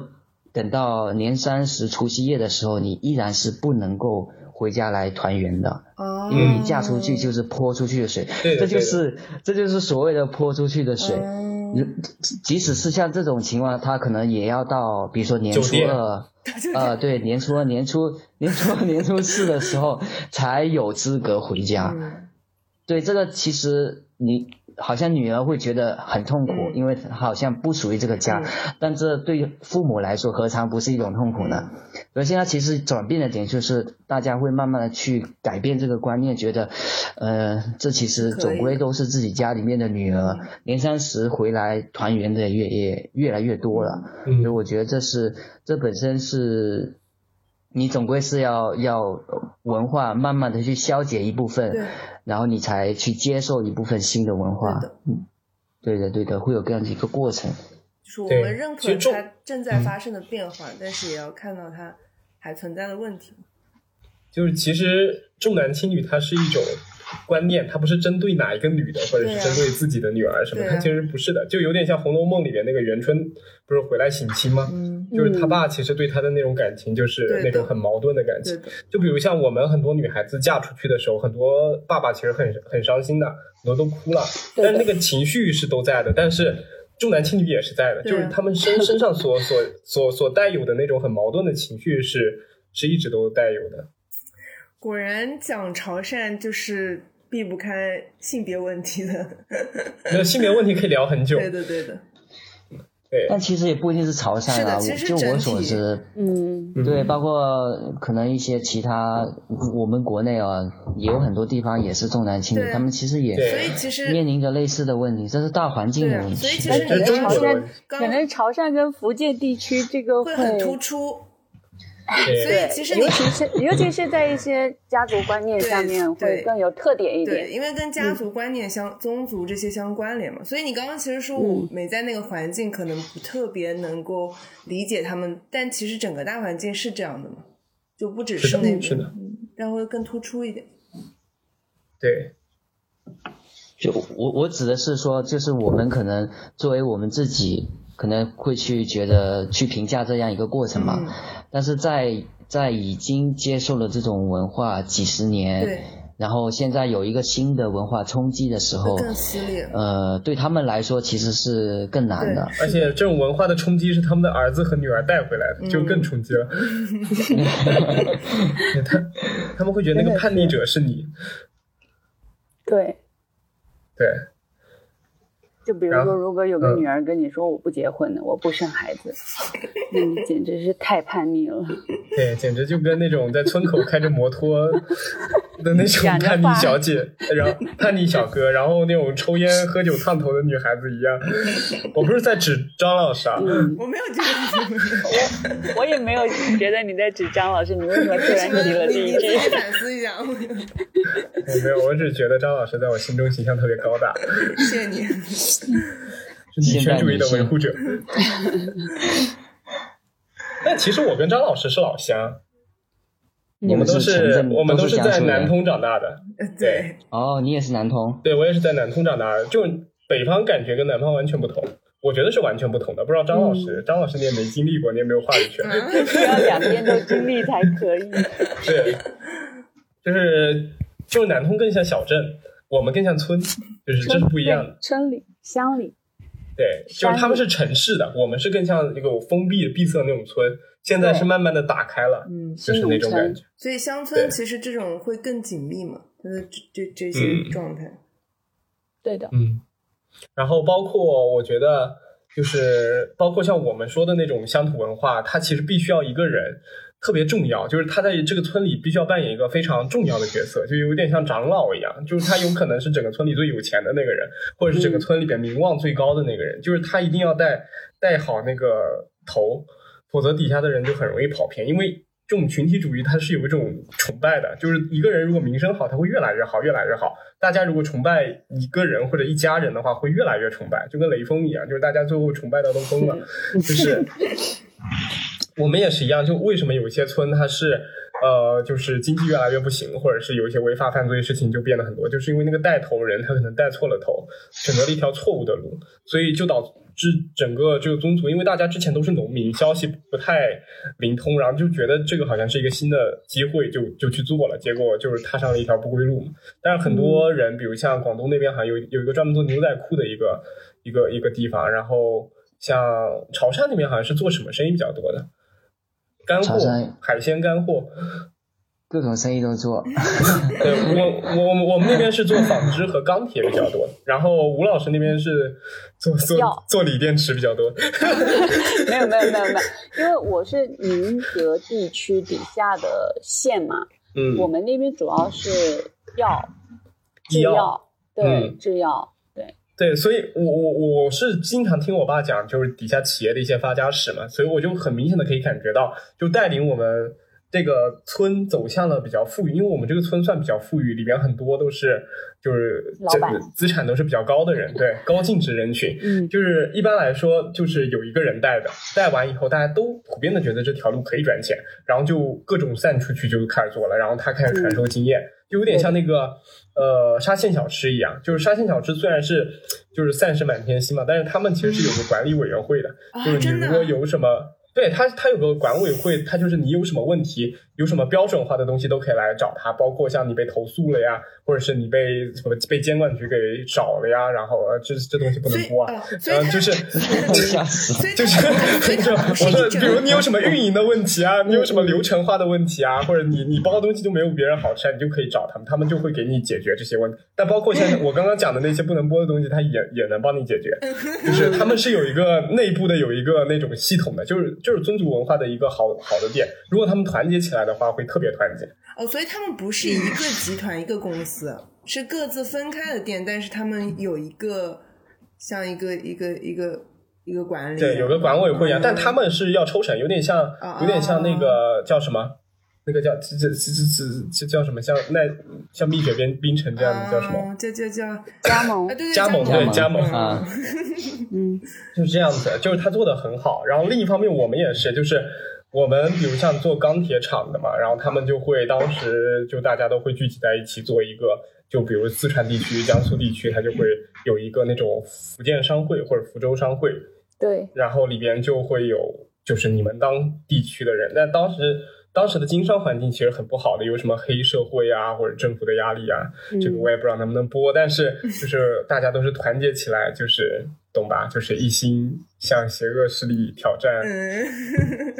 [0.53, 11.17] 等到年三十除夕夜的时候，你依然是不能够回家来团圆的，哦，因为你嫁出去就是泼出去的水，对的这就是这就是所谓的泼出去的水。
[12.43, 16.25] 即使是像这种情况，他可能也要到，比如说年初二，
[16.73, 20.01] 呃，对，年初二、年初年初二、年初四的时候
[20.31, 21.93] 才有资格回家。
[21.95, 22.27] 嗯
[22.87, 24.47] 对，这个其实你
[24.77, 26.75] 好像女儿会觉得很痛苦，嗯。
[26.75, 28.45] 因为好像不属于这个家，嗯。
[28.79, 31.69] 但这对于父母来说何尝不是一种痛苦呢？
[32.13, 36.69] 所以现在其实转变的点就是，大家会慢慢的去改变这个观念，觉得，
[37.15, 44.03] 呃，这其实总归都是自己家里面的女儿，年三十回来团圆的越也越来越多了。
[44.25, 46.97] 所以嗯，我觉得这是这本身是，
[47.73, 49.21] 你总归是要要
[49.63, 51.85] 文化慢慢的去消解一部分对，
[52.23, 54.95] 然后你才去接受一部分新的文化对的。
[55.05, 55.25] 嗯，
[55.81, 57.51] 对的对的，会有这样的一个过程。
[58.03, 61.95] 就是我们认可它正在发生的变化，但是也要看到它
[62.39, 63.33] 还存在的问题。
[64.31, 66.61] 就是其实重男轻女它是一种
[67.27, 73.17] 观念，它不是针对哪一个女的，或者是针对自己的女儿什么，他其实不是的，就有点像《红楼梦》里面那个元春
[73.67, 74.69] 不是回来省亲吗？
[74.71, 78.59] 嗯，就是他爸其实对他的那种感情，就是那种很矛盾的感情。
[78.89, 84.21] 就比如像我们很多女孩子嫁出去的时候，很多爸爸其实很很伤心的，很多都哭了，
[84.55, 86.55] 但是那个情绪是都在的，但是
[86.99, 92.39] 重男轻女也是在的，就是他们身身上所所所所带有的那种很矛盾的情绪是
[92.73, 93.87] 是一直都带有的。
[94.81, 99.13] 果然讲潮汕就是避不开性别问题的。
[100.11, 101.99] 那性别问题可以聊很久，对的，对的，
[103.07, 109.23] 对但其实也不一定是潮汕啊，就我所知，嗯，嗯对，包括可能一些其他
[109.75, 110.61] 我们国内啊，
[110.97, 116.35] 也有很多地方也是重男轻女，他们其实也所以其实面临着类似的问题，这是大环境的问题。
[116.35, 121.19] 所以其实但可能这是中国的潮汕可能潮汕跟福建地区这个会很突出。
[122.11, 127.51] 所以其实你尤其是尤其是在一些家族观念下面会更有特点一对，点。
[127.53, 134.33] 因为跟家族观念相、宗族这些相关联嘛，所以你刚刚其实说我没在那个环境，可能不特别能够
[134.65, 137.37] 理解他们，但其实整个大环境是这样的嘛，
[137.97, 140.65] 就不只是那个，是的嗯，但会更突出一点。
[141.99, 142.35] 对
[143.77, 147.69] 就我我指的是说，就是我们可能作为我们自己，
[148.01, 150.97] 可能会去觉得去评价这样一个过程嘛。
[150.99, 151.07] 嗯
[151.51, 155.83] 但是在在已经接受了这种文化几十年，对，
[156.15, 159.59] 然后现在有一个新的文化冲击的时候，更犀利。
[159.73, 162.47] 呃，对他们来说其实是更难的。
[162.61, 166.47] 而且这种文化的冲击是他们的儿子和女儿带回来的，就更冲击了。
[168.85, 168.97] 他
[169.57, 171.05] 他们会觉得那个叛逆者是你，
[172.65, 172.95] 对，
[173.97, 174.07] 对
[175.65, 179.13] 就比如说，如果有个嗯女儿跟你说我不结婚了，我不生孩子，
[179.93, 181.63] 那你简直是太叛逆了。
[182.15, 184.69] 对，简直就跟那种在村口开着摩托
[185.63, 191.19] 的那种叛逆小姐，然后 叛逆小哥，然后那种抽烟喝酒烫头的女孩子一样。
[191.93, 194.21] 我不是在指张老师啊，嗯， 我没有觉
[195.47, 199.27] 得，我也没有觉得你在指张老师，你为什么突然提了这你一句？
[199.27, 200.33] 你反思一下，我没
[201.69, 204.11] 有，我只是觉得张老师在我心中形象特别高大，
[204.57, 205.07] 谢谢你。
[206.55, 207.73] 是女权主义的维护者。
[210.63, 212.41] 但其实我跟张老师是老乡，
[213.59, 214.97] 你们我们都是我们都是。
[214.97, 216.19] 在南通长大的。
[216.59, 218.19] 对，哦，你也是南通。
[218.23, 219.63] 对我也是在南通长大的，就
[220.07, 221.63] 北方感觉跟南方完全不同。
[222.01, 223.05] 我觉得是完全不同的。
[223.05, 225.63] 不知道张老师，张老师你也没经历过，你也没有话语权。
[226.05, 228.09] 需要两边都经历才可以。
[228.65, 228.95] 对，
[230.03, 230.69] 就是
[231.07, 232.19] 就南通更像小镇，
[232.71, 233.39] 我们更像村，
[233.85, 234.77] 就是这是不一样的。
[234.81, 235.93] 村里、乡里，
[236.55, 240.51] 对，就是他们是城市的，我们是更像一个封闭的闭塞的那种村。
[240.83, 243.43] 现在是慢慢的打开了，嗯，就是那种感觉。
[243.55, 247.99] 所以乡村其实这种会更紧密嘛，就是这这些状态。
[249.03, 249.61] 对的，嗯。
[250.33, 251.95] 然后包括我觉得，
[252.35, 256.61] 就是包括像我们说的那种乡土文化，它其实必须要一个人
[257.01, 267.65] 特别重要，就是他在这个村里必须要扮演一个非常重要的角色，就有点像长老一样，就是他有可能是整个村里最有钱的那个人，或者是整个村里边名望最高的那个人，就是他一定要带
[267.99, 269.65] 带好那个头。
[270.11, 277.15] 否则底下的人就很容易跑偏，因为这种群体主义它是有一种崇拜的，就是一个人如果名声好，他会越来越好，越来越好。
[277.39, 283.17] 大家如果崇拜一个人或者一家人的话，会越来越崇拜，就跟雷锋一样，就是大家最后崇拜到都疯了。
[283.55, 284.03] 就是
[285.57, 287.81] 我们也是一样，就为什么有一些村它是
[288.21, 296.75] 呃，就是经济越来越不行，或者是有一些违法犯罪的事情就变得很多，就是因为那个带头人他可能带错了头，选择了一条错误的路，所以就导。
[296.93, 300.49] 致整个这个宗族，因为大家之前都是农民，消息不太
[300.99, 306.21] 灵通，然后就觉得这个好像是一个新的机会，就就去做了，结果就是踏上了一条不归路。
[306.61, 310.43] 但是很多人，比如像广东那边，好像有有一个专门做牛仔裤的一个
[310.83, 312.29] 一个一个地方，然后
[312.59, 312.77] 像
[313.33, 315.25] 潮汕那边好像是做什么生意比较多的，
[316.25, 316.57] 干货、
[316.99, 317.83] 海鲜干货。
[318.87, 319.81] 各种生意都做，
[320.59, 325.55] 对我我我们我们那边是做纺织和钢铁比较多，然后吴老师那边是
[325.97, 327.71] 做做做锂电池比较多。
[328.89, 329.53] 没有没有没有没
[329.95, 333.77] 有，因为我是宁德地区底下的县嘛，
[334.13, 335.49] 嗯，我们那边主要是
[336.17, 336.49] 药，
[337.29, 337.81] 制药，
[338.13, 339.10] 对制药，
[339.81, 347.11] 对对，所以我我我是经常听我爸讲，就是底下企业的一些发家史嘛，所以我就很明显的可以感觉到，就带领我们。
[347.53, 352.01] 这个村走向了比较富裕，因为我们这个村算比较富裕，里边很多都是
[352.41, 353.19] 就是这
[353.53, 355.99] 资产都是比较高的人，对高净值人群。
[356.01, 365.21] 嗯，就是一般来说，就是有一个人带的，带完以后，大家都普遍的觉得这条路可以赚钱，然后就各种散出去就开始做了，然后他开始传授经验，
[365.51, 366.37] 就有点像那个
[366.75, 369.47] 呃沙县小吃一样，就是沙县小吃虽然是
[369.93, 372.89] 就是散是满天星嘛，但是他们其实是有个管理委员会的，
[373.25, 374.55] 就是你如果有什么。
[374.73, 381.21] 对他，他有个管委会，他就是你有什么问题，有什么标准化的东西都可以来找他，包括像你被投诉了呀，
[381.51, 381.99] 或者是你被
[382.33, 383.35] 什么被监管局给
[383.67, 385.91] 找了呀，然后呃，这这东西不能播啊，
[386.31, 386.71] 嗯，就是，
[388.15, 397.17] 就是，就是我说，比如你有什么运营的问题啊，你有什么流程化的问题啊，或者你你包的东西就没有别人好吃，你就可以找他们，他们就会给你解决这些问题。
[397.35, 400.71] 但包括像 我刚刚讲的那些不能播的东西，他也也能帮你解决，
[401.25, 404.51] 就是他们是有一个内部的有一个那种系统的，就是。
[404.61, 408.65] 就是宗族文化的一个好好的点，如果他们团结起来的话，会特别团结。
[408.97, 414.81] 哦，所以他们不是一个集团、一个公司，是各自分开的店，但是他们有一个
[415.37, 416.81] 像一个一个一个
[417.23, 422.37] 一个管理，对，有个管委会一样，但他们是要抽成，有点像，有点像那个叫什么，
[422.85, 424.81] 那个叫这这这这这叫什么？
[424.81, 425.19] 像那
[425.71, 427.55] 像蜜雪冰冰城这样的叫什么？
[427.57, 430.45] 叫叫叫加盟，对加盟对加盟啊。
[431.33, 431.57] 嗯，
[431.95, 433.63] 就是这样子，就是他做的很好。
[433.65, 435.23] 然后另一方面，我们也是，就是
[435.71, 443.87] 我们比如像做钢铁厂的嘛，然后他们就会当时就大家都会聚集在一起做一个，就比如四川地区、江苏地区，它就会
[444.25, 446.91] 有一个那种福建商会或者福州商会。
[447.39, 447.67] 对。
[447.73, 448.97] 然后里边就会有，
[449.43, 451.57] 就是你们当地区的人，但当时。
[452.13, 456.27] 当时的经商环境其实很不好的，有什么黑社会啊，或者政府的压力啊，
[456.61, 457.71] 这个我也不知道能不能播。
[457.71, 461.27] 但是 就是大家都是团结起来，就是懂吧？
[461.31, 464.01] 就是一心向邪恶势力挑战。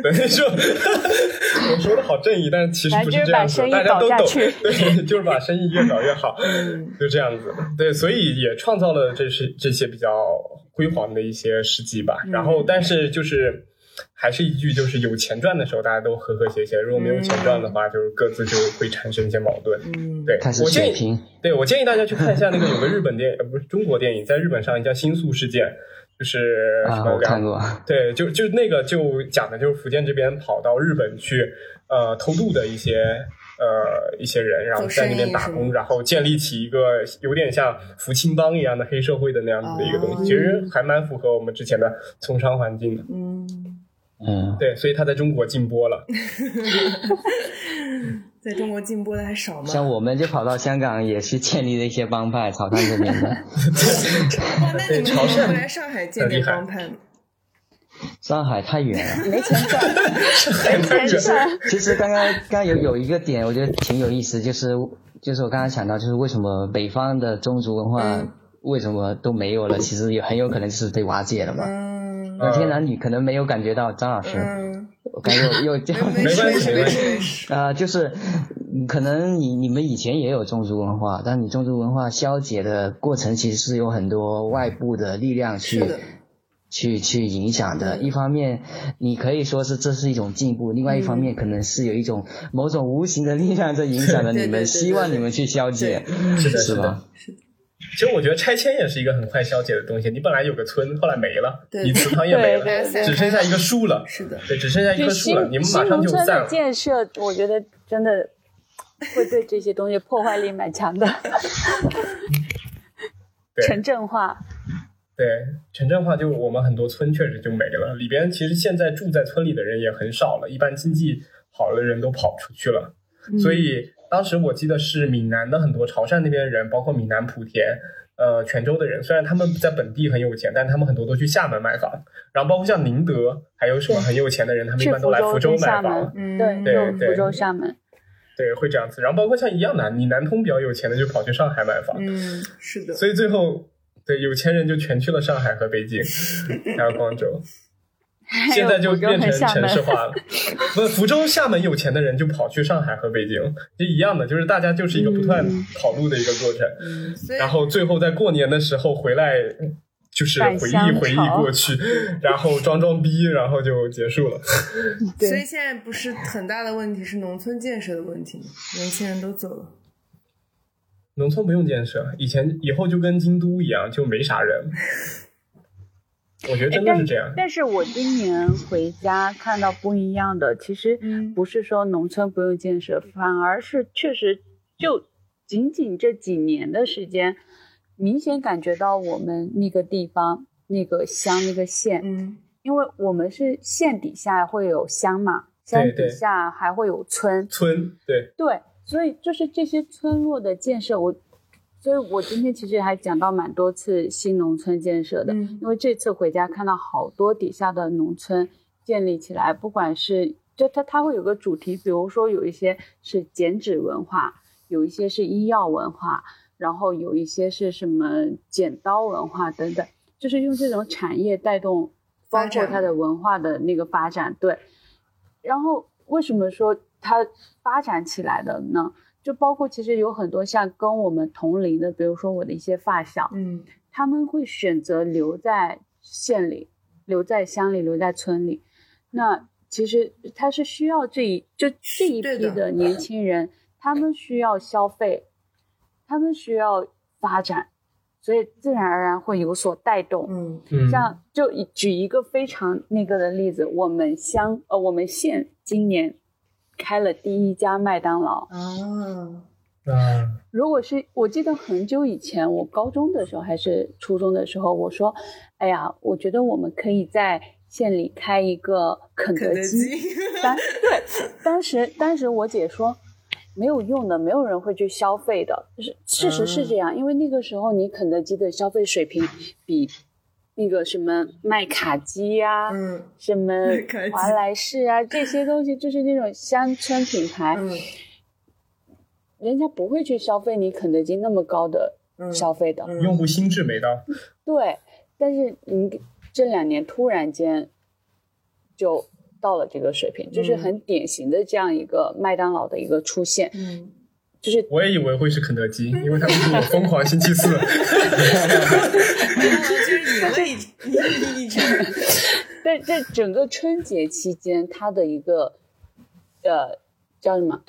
[0.03, 4.17] 等于说， 我说的好正义，但是其实不是这样子，大家都懂。
[4.61, 6.35] 对，就是把生意越搞越好，
[6.99, 7.53] 就这样子。
[7.77, 10.09] 对，所以也创造了这是这些比较
[10.71, 12.17] 辉煌的一些事迹吧。
[12.31, 13.67] 然后，但是就是。
[14.21, 19.81] 还是一句，就是有钱赚的时候，大家都和和谐谐；如果没有钱赚的话，就是各自就会产生一些矛盾。
[19.97, 25.65] 嗯，对，我建议，对我建议大家去看一下那个有个日本电影，呃，不是中国电影，在日本上映叫《新宿事件》，
[26.19, 27.59] 就是啊，我看过。
[27.87, 31.51] 对，就就那个就讲的就是福建这边跑到日本去
[31.89, 33.01] 呃偷渡的一些
[33.57, 43.03] 呃一些人，然后在那边打工，然后建立起一个有点像福清帮一样的黑社会的那样子的一个东西，其实还蛮符合我们之前的从商环境的。
[43.09, 43.79] 嗯。
[44.27, 46.05] 嗯，对，所以他在中国禁播了。
[48.41, 49.67] 在中国禁播的还少吗？
[49.67, 53.29] 像我们就跑到香港，也是建立了一些帮派，潮汕这边的。
[53.29, 56.93] 哇， 那你们来上海建立帮派呢？
[58.19, 59.25] 上海太远了。
[59.29, 59.83] 没钱赚，
[60.89, 61.47] 没钱赚。
[61.69, 64.69] 其实刚刚刚刚有有一个点，我觉得挺有意思，就是
[65.21, 68.31] 就是我刚刚想到，就是为什么北方的宗族文化嗯
[68.63, 69.77] 为什么都没有了？
[69.77, 71.63] 其实也很有可能是被瓦解了嘛。
[71.67, 71.90] 嗯
[72.41, 76.89] 那天男女可能没有感觉到，张老师，嗯，我刚又又这样没关系没关
[77.21, 77.53] 系。
[77.53, 78.13] 啊、就是
[78.73, 85.85] 嗯可能你你们以前也有宗族文化，但你宗族文化消解的过程其实是有很多外部的力量去
[86.69, 87.97] 去去影响的。
[87.97, 88.61] 一方面，
[88.97, 96.05] 你可以说是这是一种进步；，另外一方面，可能是有一种某种无形的力量在影响着 你们，希望你们去消解，
[96.37, 97.03] 是的是的是吧？
[97.93, 100.09] 其实我觉得拆迁也是一个很快消解的东西。
[100.09, 104.03] 你本来有个村，后来没了，对你祠堂也没了，只剩下一个树了。
[104.07, 106.47] 是的，对，只剩下一棵树了，你们马上新农村的就散了。
[106.47, 108.29] 建设，我觉得真的
[109.15, 111.05] 会对这些东西破坏力蛮强的。
[113.53, 114.37] 对城镇化，
[115.17, 115.27] 对，
[115.73, 121.21] 城镇化就我们很多村确实就没了，里边其实现在住在村里的人也很少了，一般经济
[121.51, 122.95] 好的人都跑出去了，
[123.29, 127.79] 嗯所以当时我记得是闽南的很多潮汕那边的人，包括闽南莆田。
[128.17, 131.91] 呃，泉州的人虽然他们在本地很有钱，但他们很多都去厦门买房，
[132.33, 137.75] 然后包括像宁德，还有什么很有钱的人，他们一般都来福州买房，，嗯对，对对福州、厦门。
[138.37, 139.01] 对，会这样子。
[139.01, 143.67] 然后包括像一样的，你南通比较有钱的就跑去上海买房，嗯，是的，所以最后
[144.05, 145.99] 对有钱人就全去了上海和北京，
[146.77, 147.41] 还有广州。
[148.55, 150.13] 现在就变成城市化了，
[150.73, 153.35] 不，福州、厦门有钱的人就跑去上海和北京，
[153.77, 159.33] 就一样的，就是大家就是一个不断嗯跑路的一个过程，嗯，然后最后在过年的时候回来，
[160.13, 161.77] 就是回忆回忆过去，
[162.23, 164.39] 然后装装逼，然后就结束了。
[165.19, 168.45] 所以，现在不是很大的问题是农村建设的问题吗？
[168.77, 169.65] 年轻人都走了，
[171.15, 174.71] 农村不用建设，以前以后就跟京都一样，就没啥人。
[176.49, 177.33] 我觉得真的是这样。
[177.35, 181.33] 但是我今年回家看到不一样的，其实嗯。
[181.33, 184.41] 不是说农村不用建设，反而是确实
[184.77, 185.05] 就
[185.45, 187.35] 仅仅这几年的时间，
[187.95, 192.37] 明显感觉到我们那个地方、那个乡、那个县，嗯。
[192.63, 201.15] 因为我们是县底下会有乡嘛，乡底下还会有村，村对，对，所以就是这些村落的建设，我，
[201.81, 208.47] 所以我今天其实还讲到蛮多次新农村建设的，嗯因为这次回家看到好多底下的农村
[208.85, 214.35] 建立起来，不管是就它它会有个主题，比如说有一些是剪纸文化，
[214.67, 216.23] 有一些是医药文化，
[216.55, 219.83] 然后有一些是什么剪刀文化等等，
[220.19, 221.89] 就是用这种产业带动
[222.29, 224.59] 包括它的文化的那个发展，对。
[225.41, 227.25] 然后为什么说它
[227.63, 228.93] 发展起来的呢？
[229.23, 236.69] 就包括其实有很多像跟我们同龄的，比如说我的一些发小，嗯他们会选择留在县里、
[237.05, 238.63] 留在乡里、留在村里。
[239.11, 245.27] 那其实他是需要这一就这一批的的年轻人，他们需要消费，
[246.07, 246.87] 他们需要
[247.19, 247.67] 发展，
[248.21, 250.25] 所以自然而然会有所带动。
[250.29, 256.17] 嗯嗯，像就举一个非常那个的例子，我们乡呃我们县今年
[256.81, 258.47] 开了第一家麦当劳。
[258.49, 258.57] 啊，
[259.85, 259.93] 啊，
[260.49, 265.13] 如果是我记得很久以前，我高中的时候还是初中的时候，我说，
[265.57, 269.59] 哎呀，我觉得我们可以在县里开一个肯德基。
[269.59, 269.89] 德基，
[270.41, 271.03] 当对，
[271.43, 272.97] 当时当时我姐说
[273.55, 275.67] 没有用的，没有人会去消费的。
[275.77, 279.23] 就是事实是这样，因为那个时候你肯德基的消费水平
[279.65, 279.87] 比
[280.55, 283.53] 那个什么麦卡基呀、嗯什么
[284.11, 287.71] 华莱士啊这些东西，就是那种乡村品牌，嗯
[289.39, 292.85] 人家不会去消费你肯德基那么高的嗯消费的。
[292.87, 294.03] 嗯用户心智没到。
[294.45, 294.77] 对，
[295.17, 295.99] 但是你
[296.31, 297.69] 这两年突然间
[298.75, 299.05] 就
[299.39, 303.91] 到了这个水平，就是嗯很典型的这样一个麦当劳的一个出现，嗯，
[304.41, 307.47] 就是我也以为会是肯德基，因为他们是我疯狂星期四。
[309.41, 310.51] 就是赢了一
[311.37, 311.63] 一一场，
[312.63, 315.53] 在这整个春节期间，它的一个
[316.41, 316.79] 呃
[317.19, 317.61] 叫什么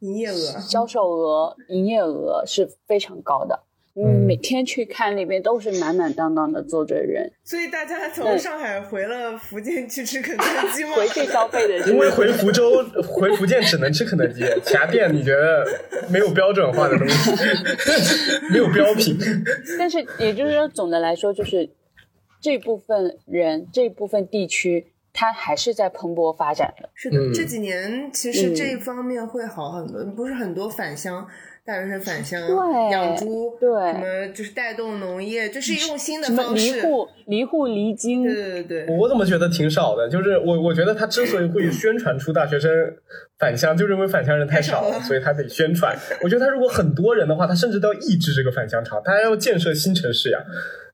[0.00, 3.62] 营业额，销售额、营业额是非常高的。
[3.98, 10.92] 你嗯每天去看那边都是满满当当的坐着人，所以大家从上海回了福建去吃肯德基吗？
[10.96, 15.66] 回去消费的因为回福州、回福建只能吃肯德基， 其他店你觉得
[16.08, 17.30] 没有标准化的东西，
[18.52, 19.18] 没有标品。
[19.78, 21.68] 但是也就是说，总的来说，就是
[22.40, 26.88] 这部分人、这部分地区，它还是在蓬勃发展的。
[26.94, 31.26] 是的，嗯这几年其实嗯这一方面会好很多，不是很多返乡。
[31.68, 36.80] 大学生返乡对养猪，对什么就是带动农业，就是用新的什么离方式。
[36.80, 40.08] 户、离户、离京，对对对对，我怎么觉得挺少的？
[40.08, 42.72] 就是我我觉得他之所以会 宣传出大学生
[43.38, 45.94] 返乡，就认为返乡人太少了，太少了所以他得宣传。
[46.22, 50.40] 我觉得他如果很多人的话，他甚至都要抑制这个返乡潮，大家要建设新城市呀，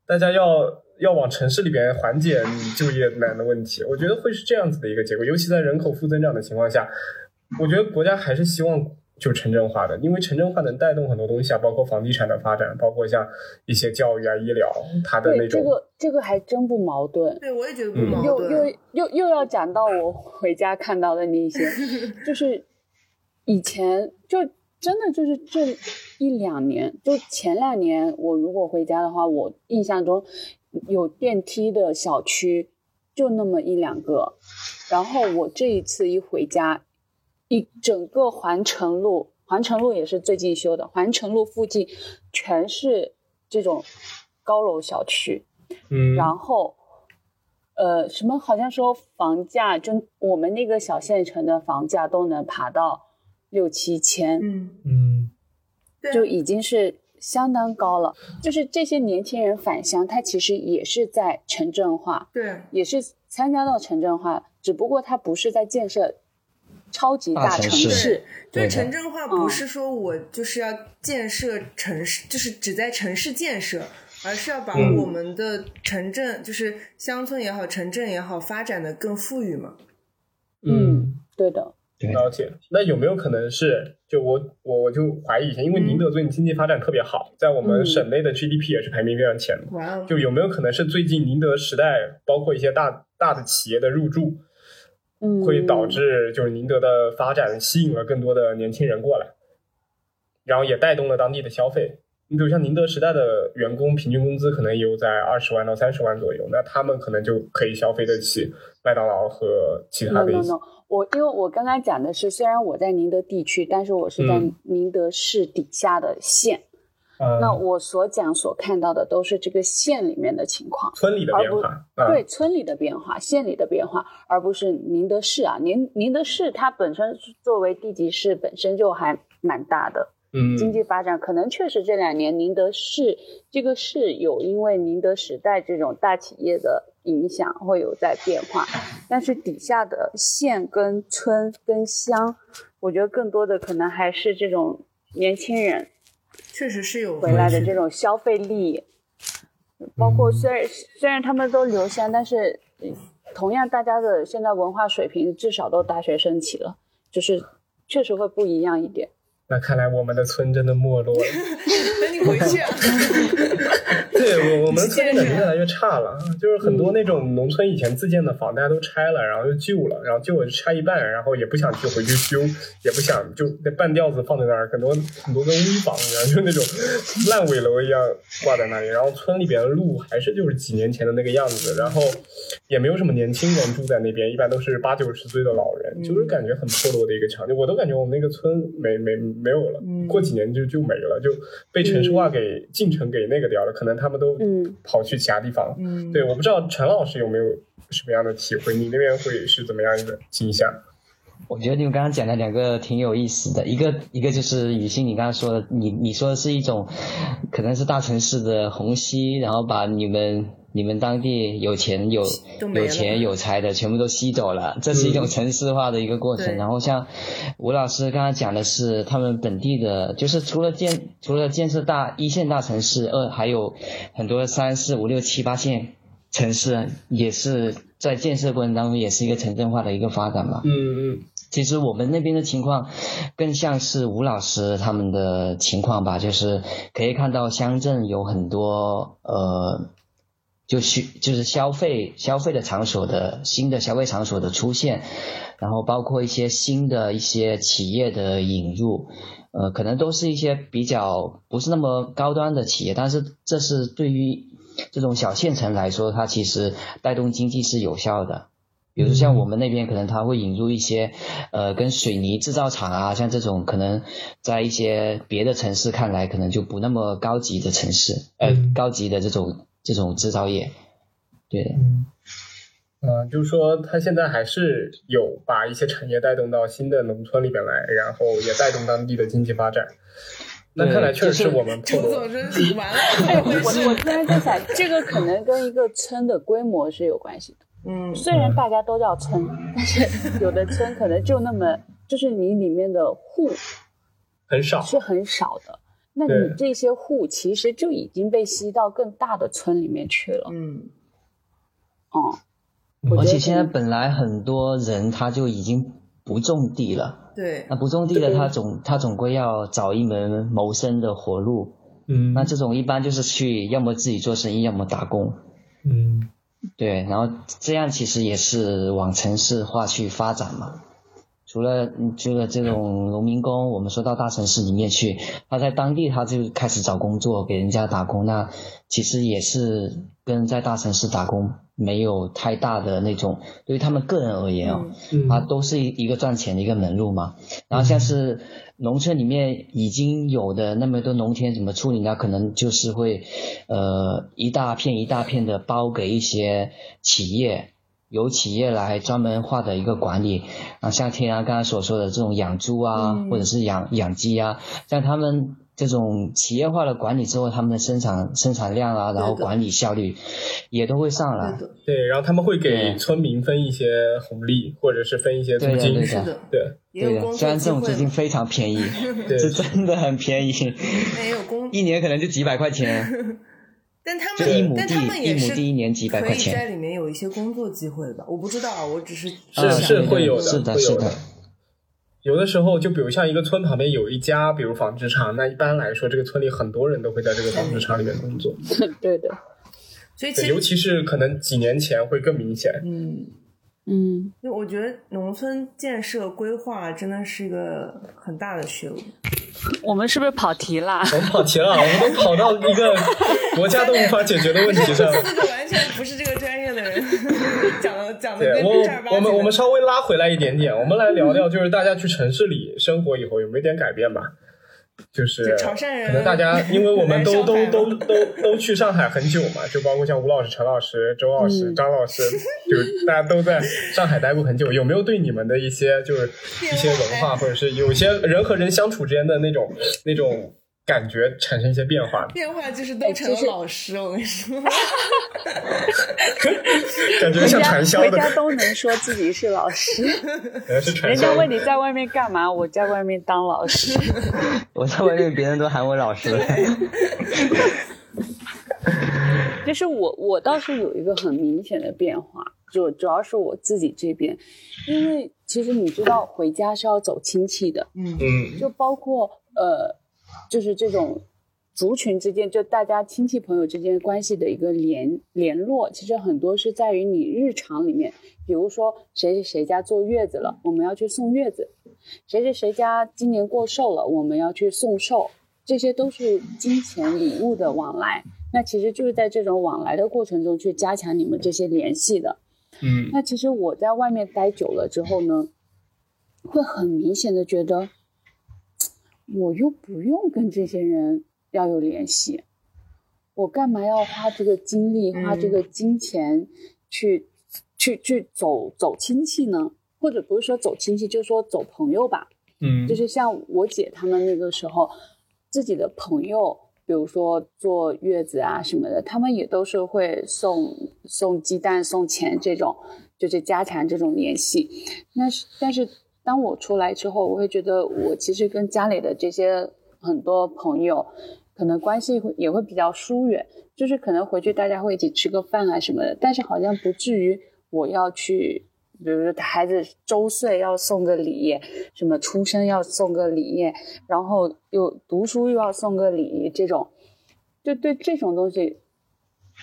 [0.09, 0.65] 大家要
[0.99, 3.85] 要往城市里边缓解你就业难的问题。
[3.85, 6.89] 我觉得会是这样子的一个结果，尤其在人口负增长的情况下，
[7.61, 8.85] 我觉得国家还是希望。
[9.19, 13.27] 就城镇化的，因为城镇化能带动很多东西啊，包括房地产的发展，包括像
[13.65, 14.71] 一些教育啊、医疗，
[15.05, 17.39] 它的那对，种这个这个还真不矛盾。
[17.39, 18.51] 对我也觉得不嗯又矛盾。
[18.93, 21.61] 又又又要讲到我回家看到的那些，
[22.27, 22.65] 就是
[23.45, 24.39] 以前就
[24.81, 25.77] 真的就是这
[26.19, 30.25] 一两年，就前两年我如果回家的话，我印象中
[30.89, 32.69] 有电梯的小区
[33.15, 34.35] 就那么一两个，
[34.91, 36.83] 然后我这一次一回家，
[37.49, 41.87] 一整个环城路，环城路也是最近修的，环城路附近
[42.33, 43.15] 全是
[43.49, 43.83] 这种
[44.43, 45.47] 高楼小区，
[45.91, 46.77] 嗯，然后，
[47.75, 53.07] 呃，什么好像说房价，就我们那个小县城的房价都能爬到
[53.51, 55.31] 六七千，嗯，嗯。
[56.13, 58.15] 就已经是相当高了。
[58.43, 62.61] 就是这些年轻人返乡，他其实也是在城镇化，对。
[62.71, 66.17] 也是参加到城镇化，只不过他不是在建设
[66.95, 68.23] 超级大城市市，
[68.53, 70.69] 对城镇化不是说我就是要
[71.03, 73.83] 建设城市，就是只在城市建设，
[74.25, 74.97] 而是要把嗯。
[74.97, 79.75] 我们的城镇，就是乡村也好，城镇也好，发展的更富裕嘛。
[80.63, 82.13] 嗯，对的，对。
[82.13, 82.53] 了解。
[82.71, 87.85] 那有没有可能是，就我我我就怀疑一下，因为宁德最近经济发展特别好，在我们嗯。
[87.85, 89.67] 省内的 GDP 也是排名非常前的。
[89.73, 94.39] 哇哦，就有没有可能是最近宁德时代，包括一些大大的企业的入驻，嗯，
[95.45, 99.27] 会导致就是宁德的发展吸引了更多的年轻人过来，
[100.45, 101.99] 然后也带动了当地的消费。
[102.29, 108.51] 你比如像宁德时代的员工平均工资可能也有在二十万到三十万左右，那他们可能就可以消费得起
[108.83, 110.51] 麦当劳和其他 no 的一 no 些。
[110.51, 116.59] no，我因为我刚刚讲的是，虽然我在宁德地区，但是我是在嗯宁德市底下的县。
[116.59, 116.74] 嗯
[117.41, 125.57] 那我所讲所看到的都是这个县里面的情况，村里的变化，啊、对村里的变化、县里的变化，而不是宁德市啊。
[125.61, 133.17] 宁宁德市它本身作为地级市，本身就还蛮大的，嗯，经济发展可能确实这两年宁德市
[133.51, 138.65] 这个市有因为宁德时代这种大企业的影响会有在变化，
[139.09, 142.37] 但是底下的县跟村跟乡，
[142.81, 144.81] 我觉得更多的可能还是这种
[145.15, 145.89] 年轻人
[146.53, 148.85] 确实是有回来的这种消费力，
[149.97, 152.89] 包括虽然虽然他们都留乡，但是呃
[153.35, 156.79] 同样大家的现在文化水平至少都大学生起了，
[157.11, 157.45] 就是
[157.89, 159.09] 确实会不一样一点。
[159.55, 161.21] 那看来我们的村真的没落了。
[162.03, 162.69] 等你回去啊，
[164.11, 172.41] 对我我们村感觉越来越差了，就是很多那种农村以前自建的房，大家都拆了，然后又旧了，然后旧了就拆一半，然后也不想去回去修，
[172.83, 176.61] 也不想就那半吊子放在那儿，很多很多跟危房一样，就那种
[177.31, 178.01] 烂尾楼一样
[178.43, 178.89] 挂在那里。
[178.89, 182.03] 然后村里边的路还是就是几年前的那个样子，然后
[182.67, 187.55] 也没有什么年轻人住在那边，一般都是八九十岁的老人，就是感觉很破落的一个场景。
[187.55, 189.15] 我都感觉我们那个村没没
[189.45, 191.31] 没有了，过几年就就没了，就
[191.71, 195.77] 被城市化给进城给那个掉了，可能他们都嗯跑去其他地方。
[195.79, 197.45] 嗯，对，我不知道陈老师有没有
[197.91, 200.73] 什么样的体会，你那边会是怎么样一个景象？
[201.47, 206.89] 我觉得你们刚刚讲的两个挺有意思的，一个一个就是雨欣你刚刚说的，你你说的是一种
[207.51, 210.47] 可能是大城市的虹吸，然后把你们
[210.77, 212.25] 你们当地有钱有
[212.75, 216.47] 有钱有才的全部都吸走了，这是一种城市化的一个过程。
[216.47, 217.07] 对然后像
[217.59, 223.75] 吴老师刚刚讲的是他们本地的，就是除了建除了建设大一线大城市，二还有
[224.15, 225.93] 很多三四五六七八线
[226.33, 230.63] 城市也是在建设过程当中也是一个城镇化的一个发展嘛。
[230.65, 231.19] 嗯嗯
[231.51, 232.89] 其实我们那边的情况
[233.37, 239.89] 更像是吴老师他们的情况吧，就是可以看到乡镇有很多呃，
[240.67, 245.03] 就需就是消费消费的场所的新的消费场所的出现，
[245.59, 249.09] 然后包括一些新的一些企业的引入，
[249.53, 254.47] 呃，可能都是一些比较不是那么高端的企业，但是这是对于
[254.91, 258.47] 这种小县城来说，它其实带动经济是有效的。
[258.95, 261.13] 比如像我们那边可能它会引入一些，
[261.51, 264.03] 呃，跟水泥制造厂啊，像这种可能
[264.41, 270.73] 在一些别的城市看来可能就不那么高级的城市，呃嗯，高级的这种这种制造业，
[271.49, 272.07] 对的，嗯，
[273.03, 279.87] 嗯，就是说他现在还是有把一些产业带动到新的农村里边来，然后也带动当地的经济发展。
[280.73, 282.99] 那看来确实是我们周破总说完了，
[283.29, 287.59] 哎，我我突然在想，这个可能跟一个村的规模是有关系的。
[287.87, 289.47] 嗯，虽然大家都叫村，
[289.77, 291.79] 但是有的村可能就那么，
[292.09, 293.53] 就是你里面的户
[294.47, 295.79] 很少，是很少的。
[296.15, 300.51] 那你这些户其实就已经被吸到更大的村里面去了。
[300.53, 300.89] 嗯，
[302.11, 302.39] 哦、
[303.19, 305.93] 而且现在本来很多人他就已经
[306.25, 307.67] 不种地了，对。
[307.69, 311.75] 那，不种地的他总他总归要找一门谋生的活路，
[312.07, 315.35] 嗯，那这种一般就是去要么自己做生意，要么打工。
[315.85, 316.29] 嗯。
[316.79, 317.31] 对，然后
[317.61, 320.83] 这样其实也是往城市化去发展嘛。
[321.55, 328.51] 除了嗯除了这种农民工，我们说到大城市里面去，他在当地他就开始找工作，给人家打工，那
[328.89, 337.37] 其实也是跟在大城市打工没有太大的那种，对于他们个人而言哦，嗯啊，都是一一个赚钱的一个门路嘛。
[337.69, 338.41] 然后像是
[338.77, 342.17] 农村里面已经有的那么多农田怎么处理呢？
[342.17, 343.23] 可能就是会，
[343.69, 347.74] 呃，一大片一大片的包给一些企业，
[348.15, 350.45] 由企业来专门化的一个管理。
[350.81, 355.57] 啊，像天啊刚才所说的这种养猪啊，嗯或者是养养鸡啊，像他们。
[355.77, 360.15] 这种企业化的管理之后，他们的生产生产量啊，然后管理效率
[360.71, 361.59] 也都会上来。
[361.85, 363.87] 对然后他们会给村民分一些
[364.23, 366.61] 红利，或者是分一些租金，对的对，
[366.93, 368.85] 对对虽然这种资金非常便宜，
[369.27, 370.53] 对是真的很便宜，
[371.33, 373.41] 有工，一年可能就几百块钱。
[374.05, 376.69] 但他们一亩们，但他们地，一也是亩地一年几百块可以在。
[376.69, 378.25] 里面有一些工作机会的吧？
[378.29, 381.13] 我不知道啊，我只是是啊是会有的，是的会有是的
[382.23, 388.55] 有的时候，就比如像一个村旁边有一家，比如纺织厂，那一般来说，这个村里很多人都会在这个纺织厂里面工作。
[389.01, 389.29] 对的，
[390.17, 392.73] 所以其实尤其是可能几年前会更明显。
[392.85, 393.27] 嗯，
[393.87, 398.99] 嗯，因为我觉得农村建设规划真的是一个很大的学问。
[399.83, 401.01] 我们是不是跑题了？
[401.13, 402.95] 我 们跑题了，我们都跑到一个
[403.57, 405.13] 国家都无法解决的问题上。
[405.13, 407.05] 四个完全不是这个专业的人，
[407.83, 414.23] 讲的讲的对跟正儿八经的我，我们我们稍微拉回来一点点，我们来聊聊，就是大家去城市里生活以后有没有点改变吧？
[415.13, 422.23] 就是就潮汕人可能大家，因为我们都都都都都去上海很久嘛，就包括像吴老师、陈老师、周老师、嗯张老师，
[422.71, 423.61] 就是大家都在
[423.93, 426.27] 上海待过很久，有没有对你们的一些就是
[426.63, 429.73] 一些文化，或者是有一些人和人相处之间的那种
[430.05, 430.55] 那种
[430.87, 432.27] 感觉产生一些变化？
[432.35, 434.61] 变化就是都成了老师，我跟你说，
[437.21, 440.03] 感觉回家像传销的，回家都能说自己是老师，
[441.03, 441.33] 人家。
[441.33, 443.99] 问你在外面干嘛，我在外面当老师。
[444.75, 446.31] 我在外面，别人都喊我老师。
[449.67, 454.37] 就是我，我倒是有一个很明显的变化，就主要是我自己这边，
[454.87, 459.97] 因为其实你知道回家是要走亲戚的，嗯嗯就包括呃，
[460.51, 461.21] 就是这种
[461.75, 468.13] 族群之间，就大家亲戚朋友之间关系的一个联联络，其实很多是在于你日常里面，
[468.47, 471.65] 比如说谁谁谁家坐月子了，我们要去送月子；
[472.27, 475.31] 谁谁谁家今年过寿了，我们要去送寿，
[475.65, 478.23] 这些都是金钱礼物的往来。
[478.53, 482.39] 那其实就是在这种往来的过程中去加强你们这些联系的。
[482.81, 485.49] 嗯那其实我在外面待久了之后呢，
[486.43, 487.89] 会很明显的觉得，
[489.27, 492.43] 我又不用跟这些人要有联系，
[493.35, 496.47] 我干嘛要花这个精力、花这个金钱
[496.91, 497.29] 去、
[497.79, 499.73] 去去走走亲戚呢？
[499.99, 502.29] 或者不是说走亲戚，就是说走朋友吧。
[502.61, 504.91] 嗯，就是像我姐他们那个时候，
[505.49, 512.77] 自己的朋友，比如说坐月子啊什么的，他们也都是会送送鸡蛋、送钱这种，
[513.19, 514.69] 就是家产这种联系。
[515.15, 515.89] 那是但是
[516.25, 519.71] 当我出来之后，我会觉得我其实跟家里的这些
[520.01, 521.07] 很多朋友，
[521.55, 523.47] 可能关系会也会比较疏远，
[523.77, 527.39] 就是可能回去大家会一起吃个饭啊什么的，但是好像不至于
[527.71, 528.67] 我要去。
[529.05, 531.59] 比如说孩子周岁要送个礼，
[531.95, 533.65] 什么出生要送个礼，
[534.07, 536.87] 然后又读书又要送个礼，这种，
[537.65, 538.79] 就对这种东西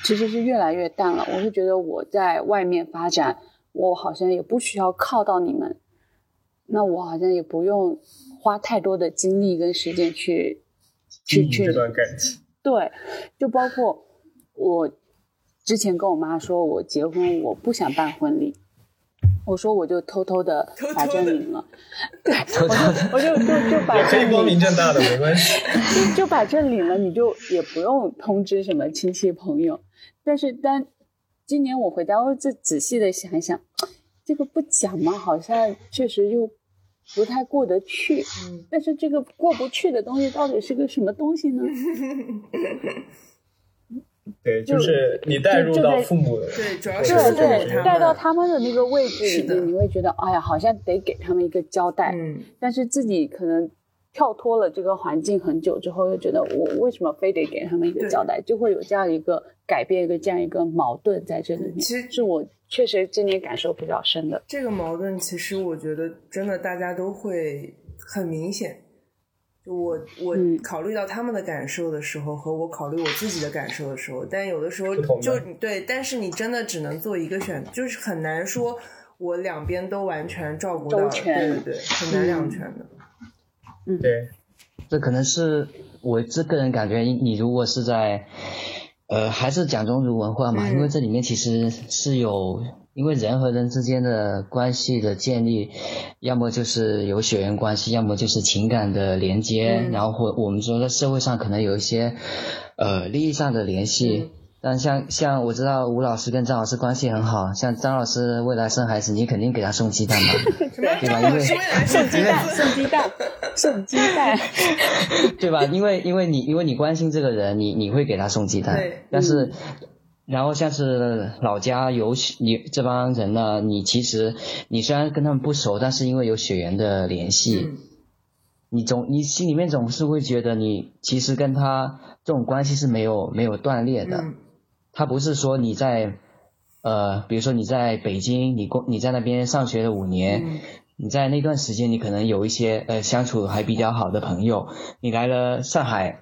[0.04, 1.26] 其实是越来越淡了。
[1.30, 3.38] 我会觉得我在外面发展，
[3.72, 5.78] 我好像也不需要靠到你们，
[6.72, 8.00] 那我好像也不用
[8.40, 10.64] 花太多的精力跟时间去
[11.26, 12.42] 去去这段感情。
[12.64, 12.92] 对，
[13.38, 14.06] 就包括
[14.54, 14.92] 我
[15.64, 18.56] 之前跟我妈说，我结婚我不想办婚礼，
[19.46, 21.66] 我说我就偷偷的把证领了，
[22.24, 22.34] 对，
[23.14, 25.60] 我就我就就就把也可以光明正大的，没关系。
[26.16, 29.82] 就就把证领了，你就也不用通知什么亲戚朋友。
[30.24, 30.86] 但是当
[31.46, 33.60] 今年我回家，我再仔细的想一想，
[34.24, 36.50] 这个不讲嘛，好像确实又
[37.16, 38.22] 不太过得去。
[38.46, 41.64] 嗯，但是这个过不去的东西到底是个什么东西呢？
[44.44, 52.14] 对，就就是你带入到父母的，对，主要对是对父母带到，他们的那个位置里面，你会觉得，哎呀，好像得给他们一个交代。
[52.16, 53.70] 嗯，但是自己可能
[54.14, 61.80] 跳脱了这个环境很久之后，又觉得我为什么非得给他们一个交代，就会有这样一个改变，一个这样一个矛盾在这里面。
[61.80, 64.44] 其实是我确实今年感受比较深的。
[64.48, 68.82] 这个矛盾其实我觉得真的大家都会很明显。
[69.64, 78.78] 就我我嗯考虑到他们的感受的时候，和我考虑我自己的感受的时候，但有的时候就对，但是你真的只能做一个选，就是很难说
[79.20, 82.86] 我两边都完全照顾到，对对对，很难两全的。
[83.86, 84.30] 对，
[84.90, 85.68] 这可能是
[86.02, 88.28] 我这个人感觉，你你如果是在，
[89.08, 92.64] 呃，还是讲中族文化嘛，嗯因为这里面其实是有，
[92.94, 95.72] 因为人和人之间的关系的建立，
[96.20, 99.92] 要么就是有血缘关系，要么就是情感的连接，嗯。
[99.92, 102.16] 然后或我们说在社会上可能有一些，
[102.78, 104.30] 呃，利益上的联系。
[104.34, 110.68] 嗯但像像我知道吴老师跟张老师关系很好，像张老师未来生孩子，你肯定给他送鸡蛋吧？
[111.02, 113.12] 对吧因为张老师未来是鸡蛋，送鸡蛋，
[113.56, 114.40] 送鸡蛋。
[115.40, 115.66] 对吧？
[115.66, 118.80] 因为因为你因为你关心这个人，你你会给他送鸡蛋，
[119.10, 119.52] 但是。
[120.28, 124.36] 然后像是老家有血你这帮人呢，你其实
[124.70, 127.78] 你虽然跟他们不熟，但是因为有血缘的联系，嗯
[128.70, 134.20] 你总你心里面总是会觉得你其实跟他这种关系是没有没有断裂的。
[134.22, 134.36] 嗯
[134.94, 136.14] 他不是说你在
[136.82, 140.60] 呃，比如说你在北京，你工你在那边上学了五年，嗯
[140.98, 144.68] 你在那段时间你可能有一些呃相处还比较好的朋友，
[145.00, 146.22] 你来了上海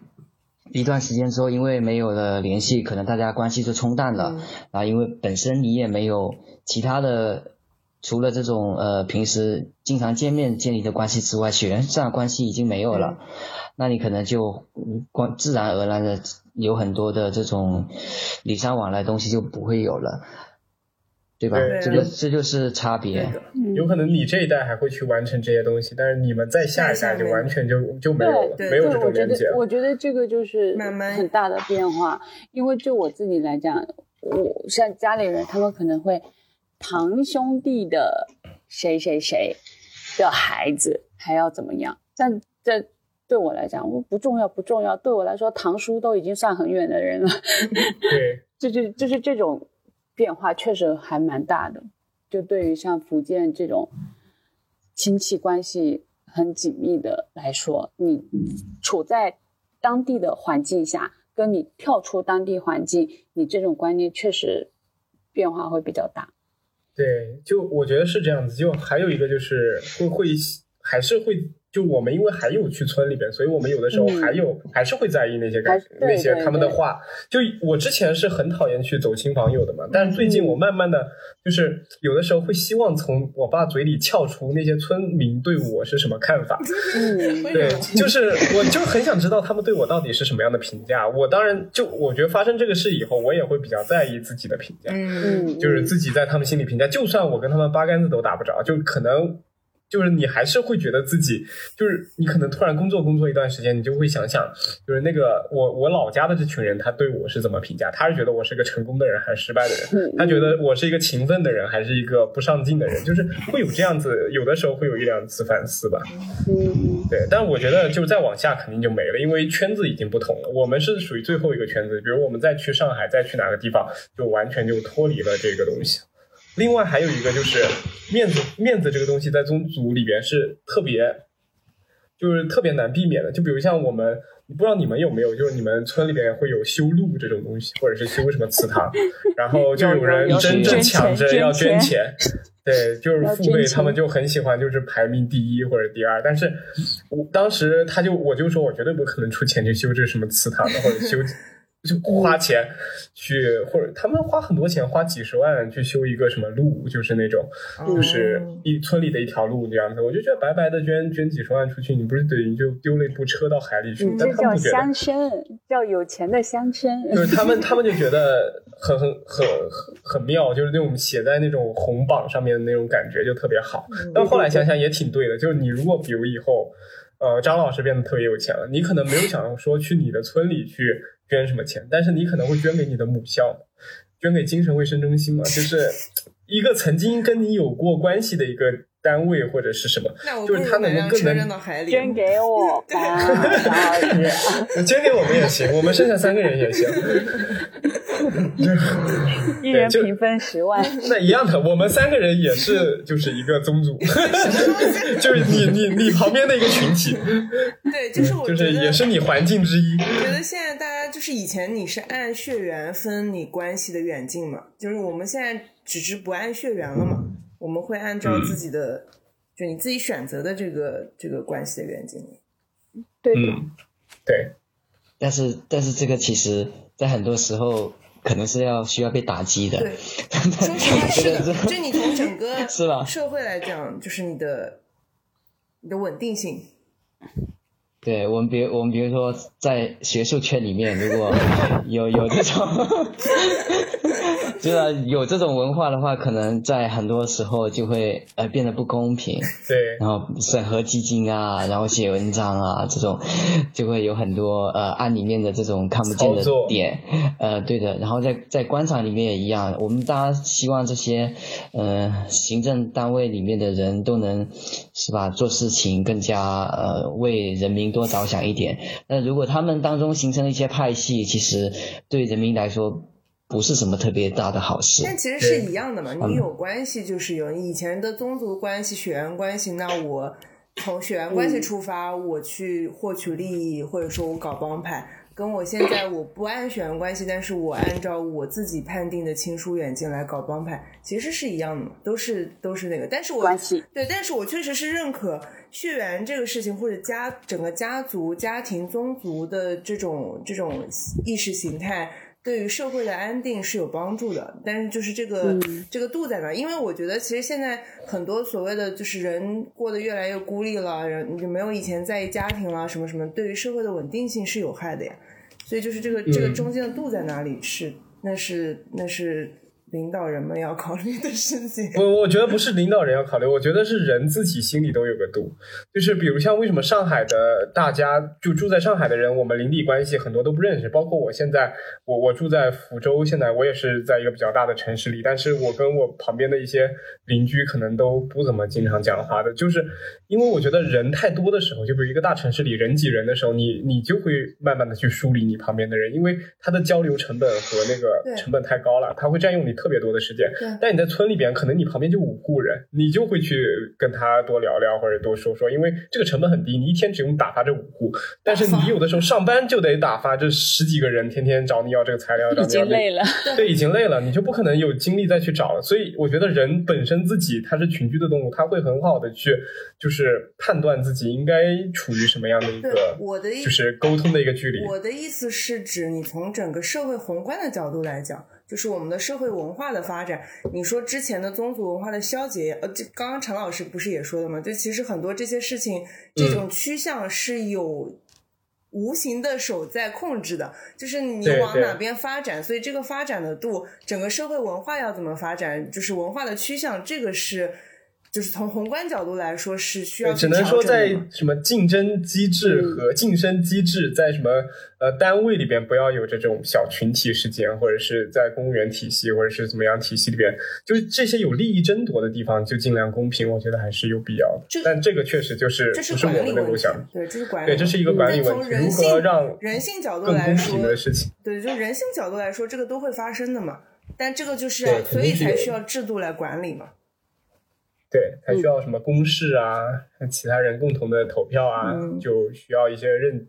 [0.72, 4.36] 一段时间之后，因为没有了联系，可能大家关系就冲淡了。
[4.38, 4.41] 嗯
[4.72, 7.56] 啊，因为本身你也没有其他的，
[8.02, 13.18] 除了这种呃平时经常见面建立的关系之外，血缘上的关系已经没有了，
[13.76, 16.22] 那你可能就嗯关自然而然的
[16.60, 17.88] 有很多的这种
[18.44, 20.22] 礼尚往来的东西就不会有了，
[21.38, 21.57] 对吧？
[21.57, 23.31] 对这个这就是差别。
[23.76, 32.22] 有可能你这一代还会去完成这些东西，但是你们再下一代就完全就就没有了，对没有这对，我觉种连接我觉得这个就是慢慢很大的变化。
[32.52, 33.88] 因为就我自己来讲，
[34.22, 36.22] 我像家里人，他们可能会
[36.77, 38.27] 堂兄弟的
[38.68, 39.56] 谁谁谁
[40.18, 42.88] 的孩子还要怎么样，但这
[43.30, 44.98] 对我来讲，我不重要不重要。
[44.98, 47.30] 对我来说，堂叔都已经算很远的人了。
[48.02, 49.68] 对，就是就是这种
[50.16, 51.84] 变化确实还蛮大的。
[52.28, 53.90] 就对于像福建这种
[54.96, 58.28] 亲戚关系很紧密的来说，你
[58.82, 59.38] 处在
[59.80, 64.72] 当地的环境下，跟你跳出当地环境，你这种观念确实
[65.32, 66.34] 变化会比较大。
[66.96, 68.56] 对，就我觉得是这样子。
[68.56, 70.26] 就还有一个就是会会
[70.82, 77.00] 还是会，就我们因为还有去村里边，所以我们有的时候嗯还有、还是会在意那些感那些他们的话。
[77.30, 81.08] 就我之前是很讨厌去走亲访友的嘛，但是最近嗯我慢慢的
[81.44, 86.60] 就是有的时候会希望从我爸嘴里撬出那些村民对我是什么看法。
[86.96, 91.08] 嗯，对就是我就很想知道他们对我到底是什么样的评价。
[91.08, 94.91] 我当然就我觉得发生这个事以后，我也会比较在意自己的评价。
[95.60, 99.38] 就是自己在他们心里评价，就算我跟他们八竿子都打不着，就可能
[99.90, 101.44] 就是你还是会觉得自己，
[101.76, 104.48] 就是你可能突然工作工作一段时间，你就会想想，
[104.86, 107.90] 就是那个我我老家的这群人，他对我是怎么评价？
[107.91, 110.16] 他是觉得我是个成功的人还是失败的人？
[110.18, 113.03] 他觉得我是一个勤奋的人还是一个不上进的人？
[113.03, 115.99] 就是会有这样子，有的时候会有一两次反思吧。
[116.48, 120.49] 嗯对，但我觉得就再往下肯定就没了，因为圈子已经不同了。
[120.53, 126.02] 我们是属于最后一个圈子，比如我们再去上海，再去哪个地方，就完全就脱离了这个东西。
[126.60, 127.57] 另外还有一个就是
[128.14, 130.99] 面子，面子这个东西在宗族里边是特别，
[132.19, 133.31] 就是特别难避免的。
[133.31, 134.19] 就比如像我们，
[134.49, 138.91] 不知道你们有没有，就是你们村里边会有修路这种东西，或者是修什么祠堂，
[139.38, 142.15] 然后就有人有有真正抢着要捐捐钱。
[142.65, 146.22] 对，就是父辈他们就很喜欢，就是排名第一或者第二。
[146.22, 146.52] 但是
[147.10, 151.18] 我当时他就我就说我绝对不可能出钱去修这什么祠堂的，或者修
[151.88, 152.68] 就花钱
[153.14, 157.48] 去，或者他们花很多钱，花几十万去修一个什么路，就是那种
[157.88, 160.02] 就是一村里的一条路这样子。
[160.02, 164.04] 我就觉得白白的捐捐几十万出去，你不是等于就丢了一部车到海里去？
[164.18, 164.72] 这叫他们不觉得。
[164.72, 167.16] 乡绅，叫有钱的乡绅。
[167.16, 173.88] 就是他们， 他们就觉得很很很很很妙，就是那种写在那种红榜上面的那种感觉就特别好。
[174.14, 176.74] 但后来想想也挺对的，就是你如果比如以后，
[177.20, 183.68] 呃，张老师变得特别有钱了，你可能没有想说去你的村里去捐什么钱，但是你可能会捐给你的母校。
[184.22, 185.90] 捐给精神卫生中心嘛，就是
[186.46, 188.66] 一个曾经跟你有过关系的一个
[189.02, 191.92] 单位或者是什么，那我就是他能够更能扔到海里。
[191.92, 193.20] 捐给我 吧，
[193.58, 196.88] 小老师，捐给我们也行，我们剩下三个人也行。
[199.64, 200.86] 一人平分十万。
[201.10, 203.98] 那一样的，我们三个人也是就是一个宗族，
[205.20, 207.16] 就是你你你旁边的一个群体，
[207.92, 209.98] 对，就是我就是觉得也是你环境之一。
[209.98, 217.24] 我觉得现在大家就是以前你是按血缘分你关系的远近嘛，就是我们现在只是不按血缘了嘛，
[217.60, 219.06] 我们会按照自己的，
[219.56, 222.26] 就你自己选择的这个这个关系的远近。
[223.22, 223.72] 对的，嗯，
[224.26, 224.53] 对，
[225.19, 233.06] 但是但是这个其实在很多时候可能是要需要被打击的，对， 说实话是的这个，就你从整个是吧？
[233.06, 234.80] 社会来讲，就是你的
[235.81, 236.65] 你的稳定性。
[238.02, 241.32] 对我们比如我们比如说在学术圈里面，如果
[241.88, 242.68] 有有这种，
[244.62, 253.20] 就是有这种文化的话，可能在很多时候就会呃变得不公平，对，然后审核基金啊，然后写文章啊，这种
[253.74, 257.00] 就会有很多呃案里面的这种看不见的点，
[257.38, 257.98] 呃，对的。
[257.98, 261.34] 然后在在官场里面也一样，我们大家希望这些
[261.74, 264.48] 呃行政单位里面的人都能
[264.94, 265.30] 是吧？
[265.30, 268.78] 做事情更加呃为人民多着想一点。
[269.07, 271.74] 那如果他们当中形成了一些派系，其实
[272.07, 273.10] 对人民来说
[273.48, 275.03] 不是什么特别大的好事。
[275.03, 280.36] 但其实是一样的嘛，你有关系就是有以前的宗族关系、血缘关系，那我
[280.76, 283.45] 从血缘关系出发，我去获取利
[283.76, 285.06] 益，或者说我搞帮派，
[285.40, 295.40] 跟我现在我不按血缘关系，但是我按照我自己判定的亲疏远近来搞帮派，其实是一样的，都是都是那个，但是我关系对，但是我确实是认可
[295.72, 300.86] 血缘这个事情，或者家整个家族、家庭、宗族的这种这种
[301.24, 302.11] 意识形态。
[302.41, 306.56] 对于社会的安定是有帮助的，但是就是这个、嗯这个度在哪儿？
[306.56, 315.14] 因为我觉得其实现在很多所谓的就是人过得越来越孤立了，人就没有以前在意家庭了，什么什么，对于社会的稳定性是有害的呀。
[315.70, 316.54] 所以就是这个这个嗯。
[316.56, 317.94] 中间的度在哪里是
[318.24, 319.52] 那是那是
[319.91, 321.91] 领导人们要考虑的事情。
[321.95, 325.52] 我我觉得不是领导人要考虑，我觉得是人自己心里都有个度。
[325.94, 331.74] 就是比如像为什么上海的大家就住在上海的人，我们邻里关系很多都不认识，包括我现在
[332.06, 336.90] 我我住在福州，现在我也是在一个比较大的城市里，但是我跟我旁边的一些
[337.26, 339.86] 邻居可能都不怎么经常讲话的，就是
[340.28, 350.68] 因为我觉得人太多的时候，就比如一个大城市里人挤人的时候，你你就会慢慢的去梳理你旁边的人，因为他的交流成本和那个成本太高了，他会占用你特别多的时间对。
[350.82, 353.56] 但你在村里边，可能你旁边就五户人，你就会去
[353.98, 358.12] 跟他多聊聊或者多说说，因为这个成本很低，你一天只用打发这五户。
[358.44, 363.24] 但是你有的时候上班就得打发这十几个人，天天找你要这个材料，找已你要那个经累了。
[363.56, 365.82] 对，已经累了，你就不可能有精力再去找了。
[365.82, 369.56] 所以我觉得人本身自己他是群居的动物，他会很好的去
[370.00, 371.54] 就是判断自己应该
[371.94, 374.86] 处于什么样的一个我的意就是沟通的一个距离。
[374.86, 380.41] 我的意思是指你从整个社会宏观的角度来讲，就是我们的社会文化的发展。
[380.72, 384.62] 你说之前的宗族文化的消解，呃，这刚刚陈老师不是也说了吗？
[384.62, 386.06] 就其实很多这些事情，
[386.36, 388.20] 这嗯种趋向是有。
[388.91, 397.72] 无形的手在控制的，就是你往哪边发展，所以这个发展的度，整个社会文化要怎么发展，就是文化的趋向，这个是，
[398.32, 404.50] 就是从宏观角度来说是需要，只能说在什么竞争机制和晋升机制，在什么
[405.00, 414.82] 呃单位里边不要有这种小群体事件，或者是在公务员体系或者是怎么样体系里边，就是这些有利益争夺的地方就尽量公平，我觉得还是有必要的。
[414.84, 421.32] 但这个确实就是这不是我们能够想，，对，这是管理对，这是一个管理问题，如何让人性角度来说平的事情。
[421.44, 423.80] 对，就人性角度来说，这个都会发生的嘛。
[424.18, 426.90] 但这个就是所以才需要制度来管理嘛。
[428.11, 429.77] 对，还需要什么公示啊，
[430.19, 433.48] 和其他人共同的投票啊，嗯就需要一些认，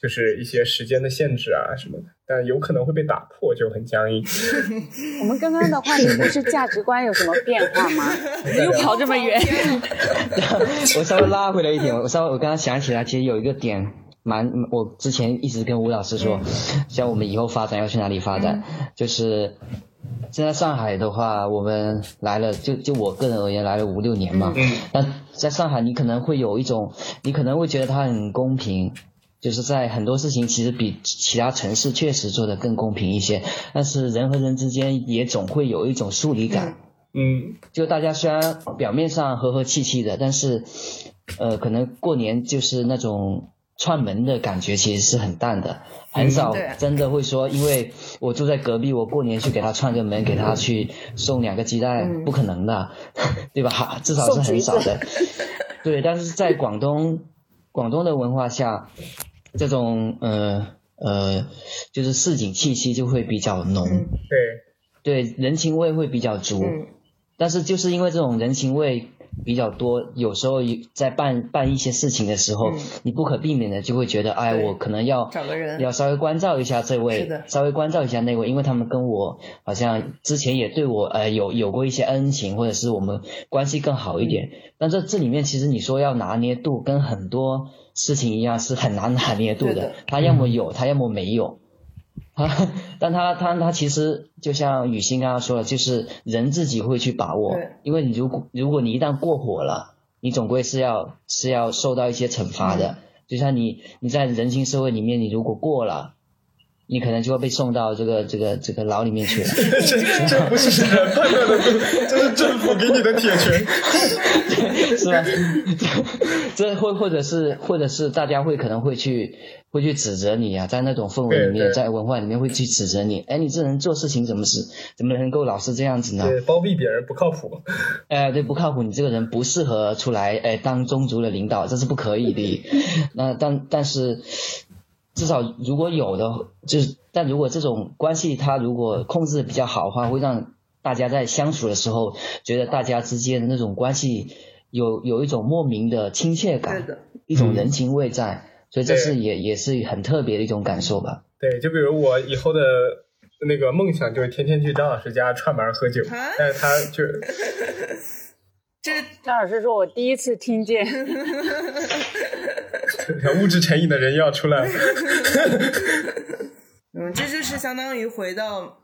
[0.00, 4.24] 就是一些时间的限制啊什么的，但有可能会被打破，就很僵硬。
[5.20, 8.10] 我们刚刚的话题不是价值观有什么变化吗？
[8.64, 9.38] 又跑这么远。
[10.98, 16.40] 我稍微拉回来一点，我稍微我刚刚想起来，其实有一个点蛮，我之前一直跟吴老师说，
[16.88, 18.62] 像我们以后发展要去哪里发展，
[18.96, 19.54] 就是
[20.32, 26.92] 现在上海的话，我们来了，就就我个人而言来了五六年嘛，嗯那在上海你可能会有一种，
[27.22, 28.92] 你可能会觉得它很公平。
[29.40, 36.74] 就是在很多事情其实比其他城市确实做得更公平一些，但是人和人之间也总会有一种疏离感。
[37.14, 40.64] 嗯，就大家虽然表面上和和气气的，但是，
[41.38, 52.90] 呃，可能过年就是那种串门的感觉其实是很淡的，很少真的会说，因为我住在隔壁，我过年去给他串个门，给他去送两个鸡蛋，嗯不可能的，
[53.54, 53.98] 对吧？
[54.02, 54.98] 至少是很少的。
[55.84, 57.20] 对，但是在广东，
[57.70, 58.90] 广东的文化下，
[59.56, 61.46] 这种呃呃，
[61.92, 64.08] 就是市井气息就会比较浓，嗯
[65.04, 66.64] 对，对，人情味会比较足。
[66.64, 66.88] 嗯
[67.40, 69.10] 但是就是因为这种人情味
[69.44, 70.58] 比较多，有时候
[70.92, 72.78] 在办办一些事情的时候，嗯。
[73.02, 75.80] 你不可避免的就会觉得，哎，我可能要找个人。
[75.80, 84.46] 要稍微关照一下这位，稍微关照一下那位，因为他们跟我好像之前也对我呃有有过一些恩情，或者是我们关系更好一点。
[84.46, 84.50] 嗯。
[84.78, 89.92] 但这这里面其实你说要拿捏度，跟很多事情一样是很难拿捏度对的。
[90.06, 91.60] 他要么有，他要么没有。
[92.46, 92.68] 他，
[93.00, 102.96] 但他他他其实就像雨欣刚刚说的，就是人自己会去把握，因为你如果如果你一旦过火了，你总归是要是要受到一些惩罚的。
[103.26, 106.14] 就像你你在人情社会里面，你如果过了，
[106.88, 109.48] 你可能就会被送到这个这个这个牢里面去了。
[109.86, 111.78] 这这不是人判断的度，
[112.08, 113.66] 这是政府给你的铁拳。
[114.98, 115.24] 是吧？
[116.56, 119.36] 这或或者是或者是大家会可能会去
[119.70, 124.66] 会去指责你啊，在那种氛围里面，在文化里面会去指责你，哎，你这人做事情怎么是
[124.96, 126.26] 怎么能够老是这样子呢？
[126.26, 127.62] 对，包庇别人不靠谱。
[128.08, 132.64] 哎，对，不靠谱，你这个人不适合出来哎当宗族的领导，这是不可以的。
[133.12, 134.20] 那但但是
[135.18, 144.36] 至少如果有的，就是但如果这种关系它如果控制的比较好的话，会让大家在相处的时候觉得大家之间的那种关系
[144.70, 151.24] 有有一种莫名的亲切对感，的，一种人情味在，所以这是也也是很特别的一种感受吧。
[151.40, 152.60] 对，就比如我以后的
[153.46, 157.02] 那个梦想就是天天去张老师家串门喝酒，啊但是他就
[158.80, 158.92] 这
[159.22, 160.86] 张老师说：“我第一次听见，
[163.42, 164.70] 物质成瘾的人要出来了。
[166.94, 168.80] 嗯，这就是相当于回到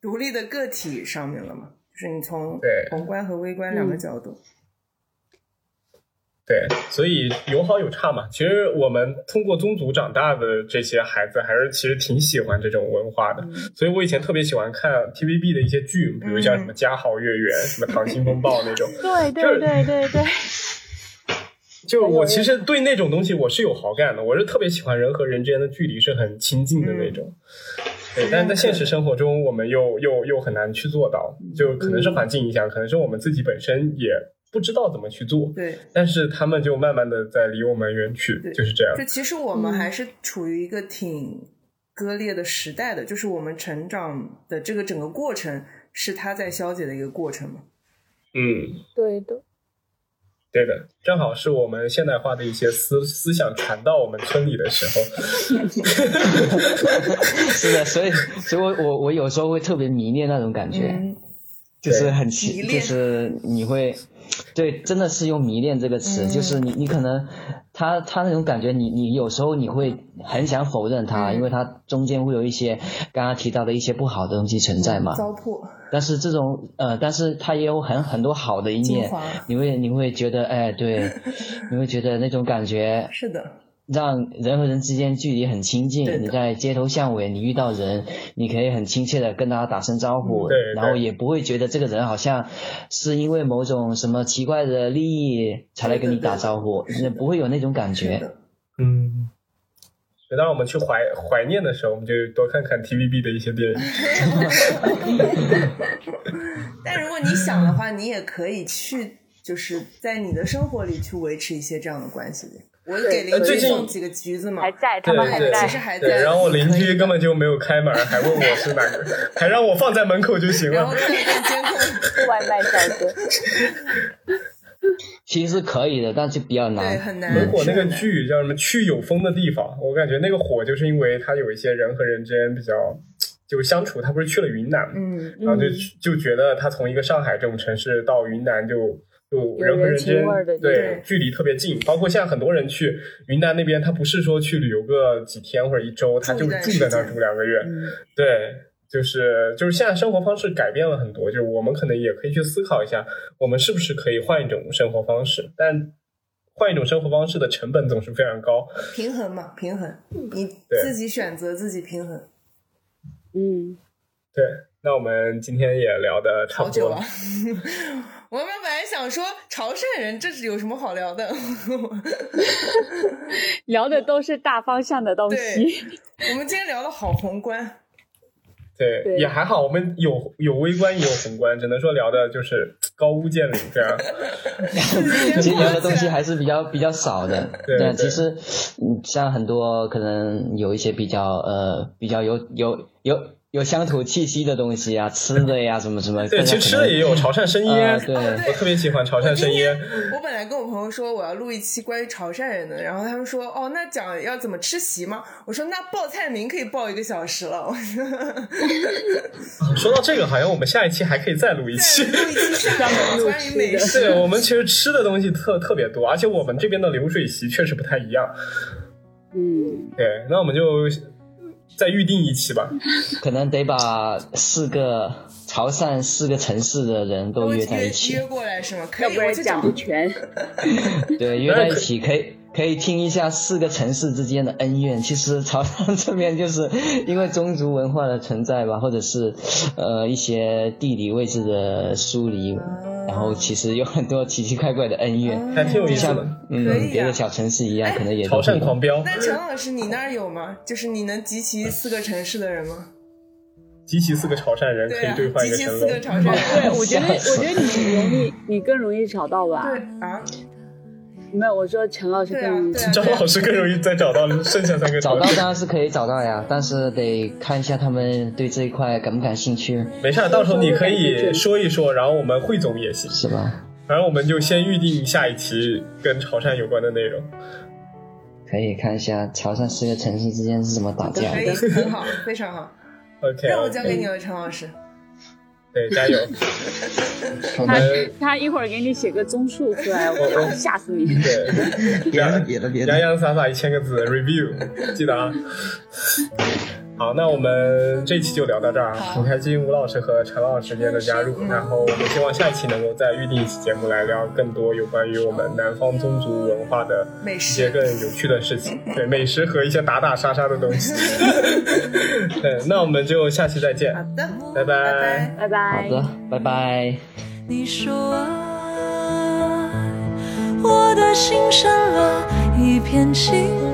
[0.00, 4.38] 独立的个体上面了嘛，就是你从对宏观和微观两个角度，
[6.46, 8.28] 对，所以有好有差嘛。
[8.30, 13.42] 其实我们通过宗族长大的这些孩子，还是其实挺喜欢这种文化的。
[13.74, 18.88] 所以我以前特别喜欢看 TVB 的一些剧，比如像什么《家好月圆》、什么《溏心风暴》那种。
[19.00, 20.22] 对对对对对，
[21.86, 27.34] 就我其实对那种东西我是有好感的，我是特别喜欢人和人之间的距离是很亲近的那种。
[28.14, 34.10] 对，但是在现实生活中，我们又又又很难去做到，就可能是环境影响，可能是我们自己本身也
[34.52, 35.52] 不知道怎么去做。
[35.54, 35.76] 对。
[35.92, 38.94] 但是他们就慢慢的在离我们远去，就是这样。
[38.96, 41.40] 就其实我们还是处于一个挺
[41.92, 47.62] 割裂的时代的，就是我们成长的这个整个过程是它在消解的一个过程嘛。
[48.36, 49.42] 嗯，对的，
[50.54, 50.72] 对的，
[51.02, 55.02] 正好是我们现代化的一些思思想传到我们村里的时候。
[57.50, 60.92] 是的，所以所以我我我有时候会特别迷恋那种感觉。
[60.92, 61.16] 嗯，
[61.84, 63.94] 就是很奇，就是你会，
[64.54, 66.28] 对，真的是用迷恋这个词，嗯。
[66.30, 67.28] 就是你你可能
[67.74, 71.34] 他他那种感觉你，你有时候你会很想否认他，嗯。
[71.34, 72.78] 因为他中间会有一些
[73.12, 75.14] 刚刚提到的一些不好的东西存在嘛。
[75.14, 79.10] 糟粕，但是这种呃，但是他也有很很多好的一面，
[79.46, 81.12] 你会你会觉得哎，对，
[81.70, 83.44] 你会觉得那种感觉是的，
[83.86, 92.48] 让人和人之间距离很亲近你在街头巷尾，你遇到人，你可以很亲切的跟他打声招呼，然后也不会觉得这个人好像
[92.90, 98.30] 是因为某种什么奇怪的利益才来跟你打招呼，对的对的不会有那种感觉。
[98.78, 99.28] 嗯，
[100.28, 103.76] 所以当我们去怀怀念的时候，我们就多看看 TVB 的一些电影。
[106.82, 112.54] 但如果你想的话，你也可以去，就是在你的生活里去维持一些这样的关系的。
[112.86, 115.68] 我给邻居呃最近送几个橘子嘛，还在，他们还在其。
[115.68, 116.22] 实还对，在。
[116.22, 119.04] 然后我邻居根本就没有开门，还问我是哪个，
[119.36, 120.76] 还让我放在门口就行了。
[120.76, 123.12] 然后看看监控，外卖小哥，
[125.24, 126.98] 其实是可以的，但是比较对，难。
[126.98, 127.32] 很难。
[127.32, 128.54] 门口那个剧叫什么？
[128.54, 132.74] 去有风的地方，我感觉那个火就是因为它有一些人和人之间比较
[133.48, 135.66] 就相处，他不是去了云南嘛，嗯，然后就
[136.00, 139.00] 就觉得他从一个上海这种城市到云南就
[139.34, 142.98] 就人和人之间对对距离特别近，包括现在很多人去
[143.28, 147.82] 云南那边，他不是说去旅游个几天或者一周，他就住在那儿住两个月，嗯
[148.14, 148.26] 对。
[148.86, 153.04] 就是就是现在生活方式改变了很多，就是我们可能也可以去思考一下，
[153.38, 155.50] 我们是不是可以换一种生活方式？
[155.56, 155.92] 但
[156.52, 158.68] 换一种生活方式的成本总是非常高。
[158.94, 159.92] 平衡嘛，平衡，
[160.30, 160.46] 你
[160.80, 162.16] 自己选择自己平衡。
[163.32, 163.76] 嗯，
[164.32, 164.44] 对，
[164.84, 168.23] 那我们今天也聊的差不多了好久啊。
[168.34, 171.32] 我们本来想说潮汕人这是有什么好聊的，
[173.66, 175.36] 聊的都是大方向的东西。
[176.32, 177.78] 我们今天聊的好宏观。
[178.76, 183.96] 对，对也还好，我们有有微观也有宏观，只能说聊的就是高屋建瓴这样。
[185.40, 187.48] 其实聊的东西 还是比较比较少的。
[187.64, 188.30] 对对其实
[188.82, 193.16] 嗯，像很多可能有一些比较呃比较有有有
[193.54, 196.26] 有乡土气息的东西啊，吃的呀什么什么。
[196.26, 199.78] 对，其实吃的也有潮汕生腌，啊对我特别喜欢潮汕生腌。
[200.12, 205.22] 我本来跟我朋友说我要录一期关于潮汕人的，然后他们说哦，那讲要怎么吃席吗？
[205.44, 207.72] 我说那报菜名可以报一个小时了，我
[209.72, 212.02] 说说到这个，好像我们下一期还可以再录一期。
[212.02, 214.00] 录一期下面 关于美食。
[214.00, 218.28] 对我们其实吃的东西特特别多，而且我们这边的流水席确实不太一样。
[219.36, 220.88] 嗯，对，那我们就
[221.76, 222.70] 再预定一期吧。
[223.20, 225.12] 可能得把四个
[225.46, 228.88] 潮汕四个城市的人都约在一起约，过来是吗？
[228.90, 230.12] 可以，要不然我讲不全。
[231.18, 235.02] 对，约在一起可以可以听一下四个城市之间的恩怨。
[235.02, 236.70] 其实潮汕这边就是
[237.06, 239.34] 因为宗族文化的存在吧，或者是
[239.76, 242.56] 呃一些地理位置的疏离，
[243.08, 246.28] 然后其实有很多奇奇怪怪的恩怨，还挺有意就像思的。
[246.50, 248.40] 嗯啊别的小城市一样，可能也潮。
[248.40, 250.56] 汕狂飙，那陈老师，你那儿有吗？
[250.64, 252.86] 就是你能集齐四个城市的人吗？
[253.86, 256.00] 集齐四个潮汕人可以兑，换一集个成龙齐四个。
[256.00, 256.34] 潮汕人。
[256.62, 259.68] 对，我觉得我觉得你容易，你更容易找到吧？
[259.70, 260.22] 对啊，
[261.34, 265.26] 没有，我说陈老师对啊更容易对啊 张老师更容易再找到剩下三个找到。
[265.36, 273.10] 当然是可以找到呀，但是得看一下他们对这一块感不感兴趣，没事儿，到时候你可以说一说，然后我们汇总也行。
[273.10, 273.64] 是吧？
[273.86, 277.20] 反正我们就先预定下一期跟潮汕有关的内容。
[278.48, 281.54] 可以看一下潮汕四个城市之间是怎么打架可以，的。
[281.54, 282.70] 很好，非常好。
[283.20, 284.68] OK，任务交给你了，陈老师。
[285.74, 286.18] 对，加油！
[287.66, 287.80] 他
[288.20, 291.04] 他一会儿给你写个综述出来，我吓死你！
[291.20, 294.54] 对别了别了别洋洋洒洒一千个字 review，
[294.94, 295.34] 记得啊。
[296.96, 310.94] 好，那我们这期就聊到这儿啊，很开心吴老师和陈老师今天的加入，然后我们希望下一期能够再预定一期节目来聊更多有关于我们南方宗族文化的美一些更有趣的事情， 对美食和一些打打杀杀的东西。
[312.40, 315.34] 对，那我们就下期再见好，的，拜拜拜。
[315.36, 315.88] 拜拜。
[315.90, 316.94] 好的，拜拜。
[317.48, 318.22] 你说爱，
[320.62, 322.24] 我的心生了
[322.56, 323.50] 一片青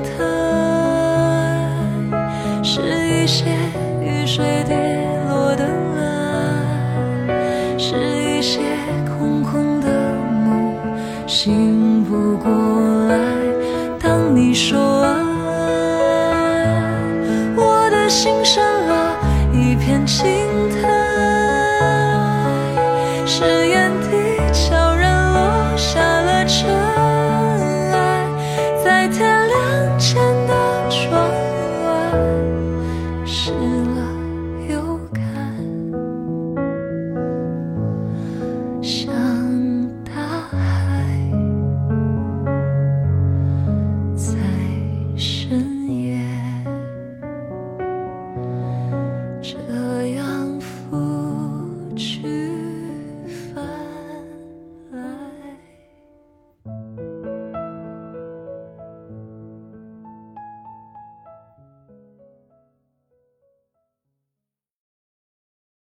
[2.81, 3.45] 是一些
[4.01, 4.75] 雨水跌
[5.29, 7.29] 落的蓝，
[7.77, 8.59] 是一些
[9.07, 9.87] 空空的
[10.43, 10.73] 梦
[11.27, 12.51] 醒不过
[13.07, 13.19] 来。
[13.99, 15.13] 当你说爱，
[17.55, 19.15] 我的心生了
[19.53, 20.27] 一片青